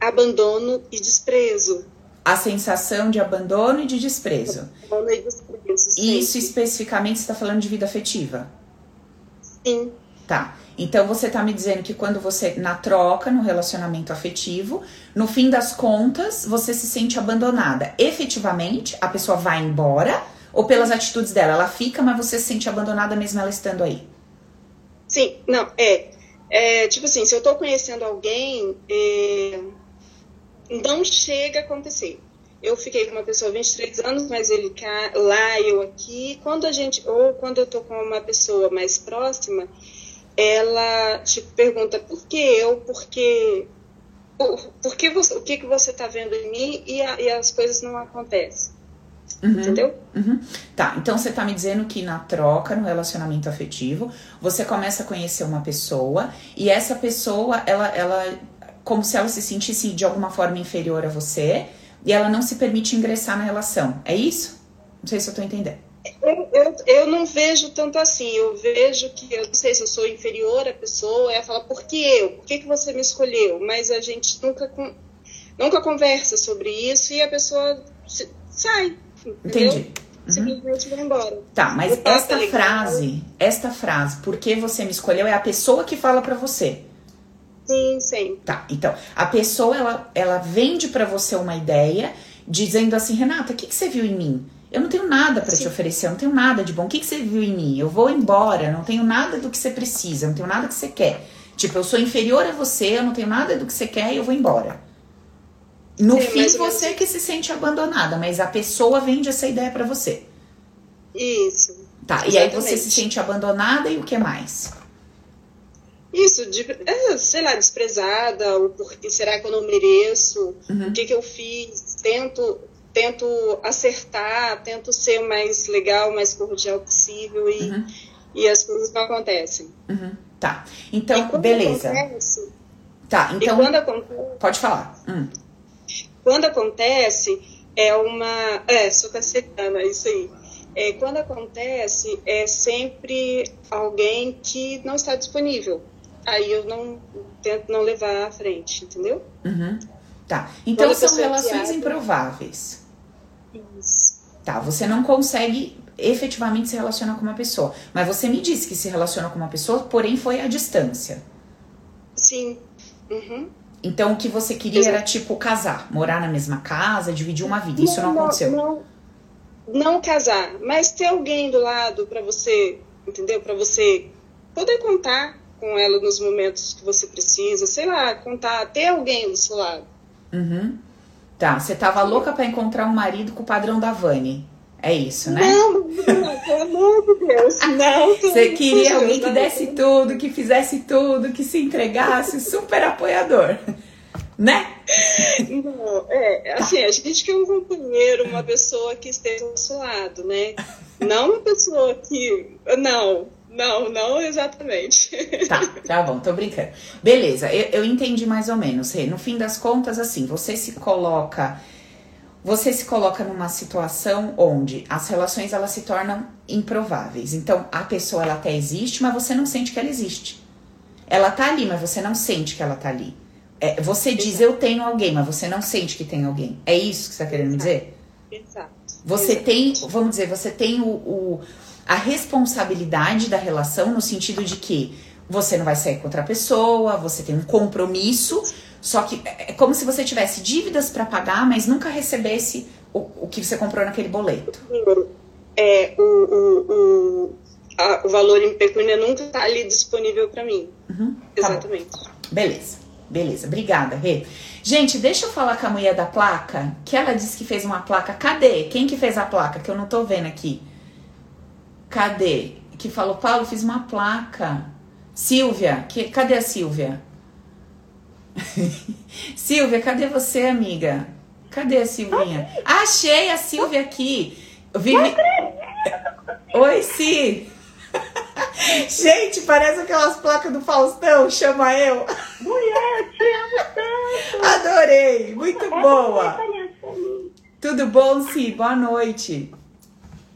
Abandono 0.00 0.82
e 0.90 1.00
desprezo. 1.00 1.84
A 2.24 2.36
sensação 2.36 3.10
de 3.10 3.18
abandono 3.18 3.80
e 3.80 3.86
de 3.86 3.98
desprezo. 3.98 4.68
Abandono 4.84 5.12
e 5.12 5.22
desprezo. 5.22 5.88
Isso 5.98 6.36
especificamente 6.36 7.18
você 7.18 7.22
está 7.22 7.34
falando 7.34 7.60
de 7.60 7.68
vida 7.68 7.86
afetiva? 7.86 8.50
Sim. 9.64 9.92
Tá. 10.26 10.56
Então 10.82 11.06
você 11.06 11.28
tá 11.28 11.42
me 11.42 11.52
dizendo 11.52 11.82
que 11.82 11.92
quando 11.92 12.18
você, 12.18 12.54
na 12.54 12.74
troca, 12.74 13.30
no 13.30 13.42
relacionamento 13.42 14.14
afetivo, 14.14 14.82
no 15.14 15.28
fim 15.28 15.50
das 15.50 15.74
contas, 15.74 16.46
você 16.46 16.72
se 16.72 16.86
sente 16.86 17.18
abandonada. 17.18 17.94
Efetivamente, 17.98 18.96
a 18.98 19.06
pessoa 19.06 19.36
vai 19.36 19.60
embora, 19.60 20.24
ou 20.54 20.64
pelas 20.64 20.90
atitudes 20.90 21.32
dela, 21.32 21.52
ela 21.52 21.68
fica, 21.68 22.00
mas 22.00 22.16
você 22.16 22.38
se 22.38 22.46
sente 22.46 22.66
abandonada 22.66 23.14
mesmo 23.14 23.38
ela 23.38 23.50
estando 23.50 23.84
aí? 23.84 24.08
Sim, 25.06 25.36
não, 25.46 25.70
é. 25.76 26.12
é 26.48 26.88
tipo 26.88 27.04
assim, 27.04 27.26
se 27.26 27.34
eu 27.34 27.42
tô 27.42 27.56
conhecendo 27.56 28.02
alguém, 28.02 28.74
é, 28.88 29.60
não 30.82 31.04
chega 31.04 31.60
a 31.60 31.62
acontecer. 31.62 32.18
Eu 32.62 32.74
fiquei 32.74 33.04
com 33.04 33.12
uma 33.12 33.22
pessoa 33.22 33.50
23 33.50 34.00
anos, 34.00 34.28
mas 34.30 34.48
ele 34.48 34.70
cá, 34.70 35.12
lá, 35.14 35.60
eu 35.60 35.82
aqui. 35.82 36.40
Quando 36.42 36.66
a 36.66 36.72
gente, 36.72 37.06
ou 37.06 37.34
quando 37.34 37.58
eu 37.58 37.66
tô 37.66 37.82
com 37.82 37.94
uma 37.94 38.22
pessoa 38.22 38.70
mais 38.70 38.96
próxima, 38.96 39.68
ela 40.36 41.18
te 41.18 41.42
pergunta 41.42 41.98
por 41.98 42.26
que 42.26 42.38
eu, 42.38 42.78
porque 42.78 43.66
por, 44.38 44.58
por 44.82 44.96
que 44.96 45.10
você, 45.10 45.34
o 45.34 45.42
que, 45.42 45.58
que 45.58 45.66
você 45.66 45.90
está 45.90 46.06
vendo 46.06 46.34
em 46.34 46.50
mim 46.50 46.82
e, 46.86 47.02
a, 47.02 47.20
e, 47.20 47.30
as 47.30 47.50
coisas 47.50 47.82
não 47.82 47.96
acontecem. 47.96 48.72
Uhum, 49.42 49.60
Entendeu? 49.60 49.94
Uhum. 50.14 50.40
Tá, 50.74 50.94
então 50.96 51.16
você 51.16 51.30
tá 51.30 51.44
me 51.44 51.54
dizendo 51.54 51.84
que 51.84 52.02
na 52.02 52.18
troca, 52.18 52.74
no 52.74 52.86
relacionamento 52.86 53.48
afetivo, 53.48 54.10
você 54.40 54.64
começa 54.64 55.02
a 55.02 55.06
conhecer 55.06 55.44
uma 55.44 55.60
pessoa 55.60 56.30
e 56.56 56.68
essa 56.70 56.94
pessoa, 56.94 57.62
ela, 57.66 57.88
ela 57.88 58.38
como 58.82 59.04
se 59.04 59.16
ela 59.16 59.28
se 59.28 59.42
sentisse 59.42 59.90
de 59.90 60.04
alguma 60.04 60.30
forma 60.30 60.58
inferior 60.58 61.04
a 61.04 61.08
você 61.08 61.66
e 62.04 62.12
ela 62.12 62.28
não 62.28 62.42
se 62.42 62.56
permite 62.56 62.96
ingressar 62.96 63.36
na 63.36 63.44
relação. 63.44 64.00
É 64.04 64.16
isso? 64.16 64.58
Não 65.02 65.08
sei 65.08 65.20
se 65.20 65.28
eu 65.28 65.34
tô 65.34 65.42
entendendo. 65.42 65.89
Eu, 66.22 66.48
eu, 66.52 66.76
eu, 66.86 67.06
não 67.06 67.24
vejo 67.24 67.70
tanto 67.70 67.98
assim. 67.98 68.30
Eu 68.30 68.56
vejo 68.56 69.10
que, 69.10 69.32
eu 69.34 69.46
não 69.46 69.54
sei 69.54 69.74
se 69.74 69.82
eu 69.82 69.86
sou 69.86 70.06
inferior 70.06 70.68
à 70.68 70.72
pessoa, 70.72 71.32
ela 71.32 71.42
fala, 71.42 71.60
por 71.60 71.84
que 71.84 72.02
eu? 72.02 72.32
Por 72.32 72.44
que, 72.44 72.58
que 72.58 72.66
você 72.66 72.92
me 72.92 73.00
escolheu? 73.00 73.58
Mas 73.60 73.90
a 73.90 74.00
gente 74.00 74.38
nunca, 74.42 74.70
nunca 75.58 75.80
conversa 75.80 76.36
sobre 76.36 76.70
isso 76.70 77.12
e 77.12 77.22
a 77.22 77.28
pessoa 77.28 77.82
sai. 78.50 78.96
Entendeu? 79.44 79.72
Entendi. 79.72 79.92
Uhum. 80.26 80.32
Simplesmente 80.32 80.88
vai 80.88 81.00
embora. 81.00 81.42
Tá, 81.54 81.70
mas 81.70 81.98
esta 82.04 82.38
frase, 82.48 83.24
esta 83.38 83.70
frase, 83.70 84.18
por 84.18 84.36
que 84.36 84.54
você 84.54 84.84
me 84.84 84.90
escolheu, 84.90 85.26
é 85.26 85.32
a 85.32 85.40
pessoa 85.40 85.84
que 85.84 85.96
fala 85.96 86.20
para 86.20 86.34
você. 86.34 86.82
Sim, 87.64 88.00
sim. 88.00 88.36
Tá, 88.44 88.66
então, 88.68 88.94
a 89.14 89.26
pessoa, 89.26 89.76
ela, 89.76 90.10
ela 90.14 90.38
vende 90.38 90.88
para 90.88 91.04
você 91.04 91.36
uma 91.36 91.56
ideia, 91.56 92.12
dizendo 92.46 92.94
assim, 92.94 93.14
Renata, 93.14 93.52
o 93.52 93.56
que, 93.56 93.66
que 93.66 93.74
você 93.74 93.88
viu 93.88 94.04
em 94.04 94.14
mim? 94.14 94.46
Eu 94.70 94.80
não 94.80 94.88
tenho 94.88 95.08
nada 95.08 95.40
para 95.40 95.56
te 95.56 95.66
oferecer, 95.66 96.06
eu 96.06 96.10
não 96.10 96.16
tenho 96.16 96.32
nada 96.32 96.62
de 96.62 96.72
bom. 96.72 96.84
O 96.84 96.88
que, 96.88 97.00
que 97.00 97.06
você 97.06 97.18
viu 97.18 97.42
em 97.42 97.54
mim? 97.54 97.78
Eu 97.78 97.88
vou 97.88 98.08
embora, 98.08 98.70
não 98.70 98.84
tenho 98.84 99.02
nada 99.02 99.38
do 99.38 99.50
que 99.50 99.58
você 99.58 99.70
precisa, 99.70 100.28
não 100.28 100.34
tenho 100.34 100.46
nada 100.46 100.68
que 100.68 100.74
você 100.74 100.88
quer. 100.88 101.26
Tipo, 101.56 101.78
eu 101.78 101.84
sou 101.84 101.98
inferior 101.98 102.46
a 102.46 102.52
você, 102.52 102.98
eu 102.98 103.02
não 103.02 103.12
tenho 103.12 103.26
nada 103.26 103.56
do 103.56 103.66
que 103.66 103.72
você 103.72 103.86
quer 103.86 104.12
e 104.14 104.16
eu 104.16 104.24
vou 104.24 104.32
embora. 104.32 104.80
No 105.98 106.20
Sim, 106.20 106.26
fim, 106.28 106.56
você 106.56 106.94
que 106.94 107.06
se 107.06 107.20
sente 107.20 107.52
abandonada, 107.52 108.16
mas 108.16 108.40
a 108.40 108.46
pessoa 108.46 109.00
vende 109.00 109.28
essa 109.28 109.46
ideia 109.46 109.70
para 109.70 109.84
você. 109.84 110.22
Isso. 111.14 111.76
Tá, 112.06 112.26
exatamente. 112.26 112.34
e 112.34 112.38
aí 112.38 112.48
você 112.48 112.76
se 112.76 112.90
sente 112.90 113.20
abandonada 113.20 113.90
e 113.90 113.98
o 113.98 114.04
que 114.04 114.16
mais? 114.16 114.72
Isso, 116.12 116.50
de, 116.50 116.66
é, 116.86 117.16
sei 117.18 117.42
lá, 117.42 117.54
desprezada, 117.54 118.58
o 118.58 118.70
porquê, 118.70 119.10
será 119.10 119.38
que 119.38 119.46
eu 119.46 119.50
não 119.50 119.66
mereço? 119.66 120.54
Uhum. 120.68 120.88
O 120.88 120.92
que, 120.92 121.04
que 121.04 121.14
eu 121.14 121.22
fiz? 121.22 121.96
Tento 122.02 122.58
tento 122.92 123.26
acertar, 123.62 124.62
tento 124.62 124.92
ser 124.92 125.20
o 125.20 125.28
mais 125.28 125.66
legal, 125.66 126.12
mais 126.12 126.34
cordial 126.34 126.80
possível 126.80 127.48
e, 127.48 127.70
uhum. 127.70 127.86
e 128.34 128.48
as 128.48 128.64
coisas 128.64 128.92
não 128.92 129.02
acontecem. 129.02 129.68
Uhum. 129.88 130.12
Tá. 130.38 130.64
Então, 130.92 131.38
beleza. 131.38 131.90
Acontece, 131.90 132.52
tá, 133.08 133.30
então. 133.34 133.56
quando 133.56 133.74
acontece, 133.74 134.20
pode 134.38 134.58
falar. 134.58 134.98
Hum. 135.06 135.28
Quando 136.24 136.46
acontece, 136.46 137.40
é 137.76 137.94
uma. 137.94 138.62
É, 138.66 138.90
sou 138.90 139.10
cacetana, 139.10 139.80
é 139.80 139.86
isso 139.86 140.08
aí. 140.08 140.30
É, 140.74 140.92
quando 140.94 141.18
acontece, 141.18 142.20
é 142.24 142.46
sempre 142.46 143.44
alguém 143.70 144.38
que 144.42 144.80
não 144.84 144.94
está 144.94 145.14
disponível. 145.14 145.82
Aí 146.26 146.50
eu 146.50 146.64
não 146.64 147.00
tento 147.42 147.70
não 147.70 147.82
levar 147.82 148.28
à 148.28 148.30
frente, 148.30 148.84
entendeu? 148.84 149.22
Uhum. 149.44 149.78
Tá. 150.28 150.50
Então 150.64 150.94
são 150.94 151.16
relações 151.16 151.70
improváveis. 151.70 152.79
Isso. 153.78 154.20
Tá, 154.44 154.58
você 154.58 154.86
não 154.86 155.02
consegue 155.02 155.78
efetivamente 155.98 156.68
se 156.68 156.76
relacionar 156.76 157.14
com 157.14 157.22
uma 157.22 157.34
pessoa. 157.34 157.74
Mas 157.92 158.06
você 158.06 158.28
me 158.28 158.40
disse 158.40 158.66
que 158.66 158.74
se 158.74 158.88
relaciona 158.88 159.28
com 159.28 159.36
uma 159.36 159.48
pessoa, 159.48 159.80
porém 159.80 160.16
foi 160.16 160.40
à 160.40 160.48
distância. 160.48 161.22
Sim. 162.14 162.58
Uhum. 163.10 163.48
Então 163.82 164.12
o 164.12 164.16
que 164.16 164.28
você 164.28 164.54
queria 164.54 164.80
Exato. 164.80 164.96
era 164.96 165.04
tipo 165.04 165.36
casar, 165.36 165.90
morar 165.90 166.20
na 166.20 166.28
mesma 166.28 166.58
casa, 166.58 167.12
dividir 167.12 167.44
uma 167.44 167.58
vida. 167.58 167.82
Isso 167.82 168.00
não, 168.00 168.12
não 168.12 168.20
aconteceu. 168.22 168.50
Não, 168.50 168.82
não 169.72 170.00
casar, 170.00 170.58
mas 170.60 170.92
ter 170.92 171.06
alguém 171.06 171.50
do 171.50 171.58
lado 171.58 172.06
para 172.06 172.20
você, 172.22 172.78
entendeu? 173.06 173.40
Para 173.40 173.54
você 173.54 174.08
poder 174.54 174.78
contar 174.78 175.38
com 175.58 175.78
ela 175.78 176.00
nos 176.00 176.20
momentos 176.20 176.74
que 176.74 176.84
você 176.84 177.06
precisa, 177.06 177.66
sei 177.66 177.86
lá, 177.86 178.14
contar, 178.14 178.66
ter 178.66 178.88
alguém 178.88 179.30
do 179.30 179.36
seu 179.36 179.56
lado. 179.56 179.84
Uhum. 180.32 180.78
Tá, 181.40 181.58
você 181.58 181.74
tava 181.74 182.02
louca 182.02 182.34
para 182.34 182.44
encontrar 182.44 182.84
um 182.86 182.92
marido 182.92 183.32
com 183.32 183.42
o 183.42 183.46
padrão 183.46 183.80
da 183.80 183.92
Vani. 183.92 184.46
É 184.82 184.92
isso, 184.92 185.30
né? 185.30 185.40
Não, 185.40 185.84
pelo 185.84 186.62
amor 186.62 187.06
de 187.06 187.26
Deus, 187.26 187.58
não. 187.78 188.14
Você 188.18 188.50
queria 188.50 188.96
alguém 188.96 189.20
que 189.20 189.30
desse 189.30 189.68
tudo, 189.68 190.18
que 190.18 190.28
fizesse 190.28 190.80
tudo, 190.80 191.32
que 191.32 191.42
se 191.42 191.56
entregasse, 191.58 192.42
super 192.42 192.84
apoiador. 192.84 193.56
Né? 194.38 194.66
Não, 195.48 196.06
é, 196.10 196.54
assim, 196.58 196.84
a 196.84 196.90
gente 196.90 197.24
quer 197.24 197.34
um 197.34 197.46
companheiro, 197.46 198.28
uma 198.28 198.42
pessoa 198.42 198.94
que 198.94 199.08
esteja 199.08 199.44
ao 199.44 199.50
nosso 199.52 199.78
lado, 199.78 200.24
né? 200.24 200.54
Não 201.00 201.30
uma 201.30 201.40
pessoa 201.40 201.94
que. 201.94 202.58
Não, 202.78 203.28
não, 203.50 203.90
não 203.90 204.20
exatamente. 204.20 205.10
Tá, 205.48 205.66
tá 205.84 206.02
bom, 206.02 206.20
tô 206.20 206.32
brincando. 206.32 206.68
Beleza, 207.02 207.52
eu, 207.52 207.80
eu 207.80 207.84
entendi 207.84 208.24
mais 208.24 208.48
ou 208.48 208.56
menos. 208.56 208.94
No 208.94 209.18
fim 209.18 209.36
das 209.36 209.58
contas, 209.58 209.98
assim, 209.98 210.24
você 210.24 210.56
se 210.56 210.72
coloca. 210.72 211.60
Você 212.42 212.72
se 212.72 212.84
coloca 212.84 213.22
numa 213.24 213.48
situação 213.48 214.32
onde 214.38 214.84
as 214.88 215.08
relações 215.08 215.52
elas 215.52 215.72
se 215.72 215.82
tornam 215.82 216.26
improváveis. 216.48 217.34
Então, 217.34 217.66
a 217.70 217.82
pessoa 217.82 218.22
ela 218.22 218.34
até 218.34 218.56
existe, 218.56 219.02
mas 219.02 219.12
você 219.12 219.34
não 219.34 219.44
sente 219.44 219.72
que 219.72 219.78
ela 219.78 219.88
existe. 219.88 220.40
Ela 221.06 221.30
tá 221.30 221.48
ali, 221.48 221.66
mas 221.66 221.80
você 221.80 222.00
não 222.00 222.14
sente 222.14 222.54
que 222.54 222.62
ela 222.62 222.76
tá 222.76 222.88
ali. 222.88 223.14
É, 223.60 223.80
você 223.82 224.14
diz 224.14 224.40
eu 224.40 224.56
tenho 224.56 224.82
alguém, 224.82 225.12
mas 225.12 225.26
você 225.26 225.48
não 225.48 225.60
sente 225.60 225.96
que 225.96 226.04
tem 226.04 226.24
alguém. 226.24 226.58
É 226.64 226.78
isso 226.78 227.10
que 227.10 227.16
você 227.16 227.24
tá 227.24 227.30
querendo 227.30 227.50
me 227.50 227.56
dizer? 227.58 227.94
Exato. 228.30 228.70
Você 229.04 229.32
Exato. 229.32 229.44
tem, 229.44 229.72
vamos 229.88 230.10
dizer, 230.10 230.28
você 230.28 230.50
tem 230.50 230.80
o, 230.80 230.86
o 230.86 231.40
a 231.90 231.96
responsabilidade 231.96 233.28
da 233.28 233.36
relação 233.36 233.92
no 233.92 234.00
sentido 234.00 234.44
de 234.44 234.54
que 234.54 234.96
você 235.28 235.58
não 235.58 235.64
vai 235.64 235.74
sair 235.74 235.96
com 235.96 236.04
outra 236.04 236.22
pessoa, 236.22 236.96
você 236.96 237.24
tem 237.24 237.34
um 237.34 237.42
compromisso, 237.42 238.44
só 238.80 239.02
que 239.02 239.20
é, 239.24 239.50
é 239.50 239.52
como 239.54 239.74
se 239.74 239.84
você 239.84 240.04
tivesse 240.04 240.40
dívidas 240.40 240.88
para 240.88 241.04
pagar, 241.04 241.44
mas 241.44 241.66
nunca 241.66 241.88
recebesse 241.88 242.68
o, 242.94 243.00
o 243.22 243.26
que 243.28 243.44
você 243.44 243.56
comprou 243.56 243.84
naquele 243.84 244.08
boleto. 244.08 244.56
É, 245.56 245.92
o, 245.98 246.02
o, 246.70 247.34
a, 247.76 248.06
o 248.06 248.08
valor 248.08 248.40
em 248.40 248.54
pecúnia 248.54 248.96
nunca 248.96 249.24
está 249.24 249.42
ali 249.42 249.64
disponível 249.64 250.28
para 250.28 250.44
mim. 250.44 250.68
Uhum, 250.88 251.14
tá 251.14 251.26
Exatamente. 251.34 251.90
Bom. 251.90 252.10
Beleza, 252.30 252.78
beleza. 253.08 253.48
Obrigada, 253.48 253.96
Rê. 253.96 254.24
Gente, 254.62 254.96
deixa 254.96 255.26
eu 255.26 255.32
falar 255.32 255.56
com 255.56 255.66
a 255.66 255.70
mulher 255.70 255.96
da 255.96 256.06
placa, 256.06 256.72
que 256.84 256.94
ela 256.94 257.14
disse 257.14 257.36
que 257.36 257.44
fez 257.44 257.64
uma 257.64 257.80
placa. 257.80 258.12
Cadê? 258.12 258.62
Quem 258.64 258.86
que 258.86 258.96
fez 258.96 259.18
a 259.18 259.26
placa? 259.26 259.58
Que 259.58 259.68
eu 259.68 259.74
não 259.74 259.86
tô 259.86 260.04
vendo 260.04 260.26
aqui. 260.26 260.62
Cadê? 261.90 262.52
Que 262.78 262.88
falou, 262.88 263.16
Paulo, 263.16 263.44
fiz 263.44 263.62
uma 263.62 263.80
placa. 263.80 264.66
Silvia, 265.12 265.84
que, 265.88 266.04
cadê 266.04 266.34
a 266.34 266.42
Silvia? 266.42 267.02
Silvia, 269.36 269.82
cadê 269.82 270.06
você, 270.06 270.46
amiga? 270.46 271.06
Cadê 271.50 271.78
a 271.78 271.86
Silvinha? 271.86 272.48
Achei 272.64 273.30
a 273.30 273.36
Silvia 273.36 273.80
aqui. 273.82 274.38
Vivi... 274.74 275.14
Oi, 276.54 276.82
Si. 276.82 277.50
Gente, 278.88 279.40
parece 279.42 279.80
aquelas 279.80 280.16
placas 280.18 280.52
do 280.52 280.60
Faustão, 280.60 281.28
chama 281.28 281.74
eu. 281.76 282.06
Mulher, 282.40 283.10
te 283.10 283.24
amo 283.24 283.64
tanto. 283.74 284.46
Adorei, 284.46 285.34
muito 285.34 285.64
É 285.64 285.68
boa. 285.68 286.34
feliz. 286.34 286.70
Tudo 287.60 287.86
bom, 287.88 288.22
Si? 288.22 288.52
Boa 288.52 288.76
noite. 288.76 289.52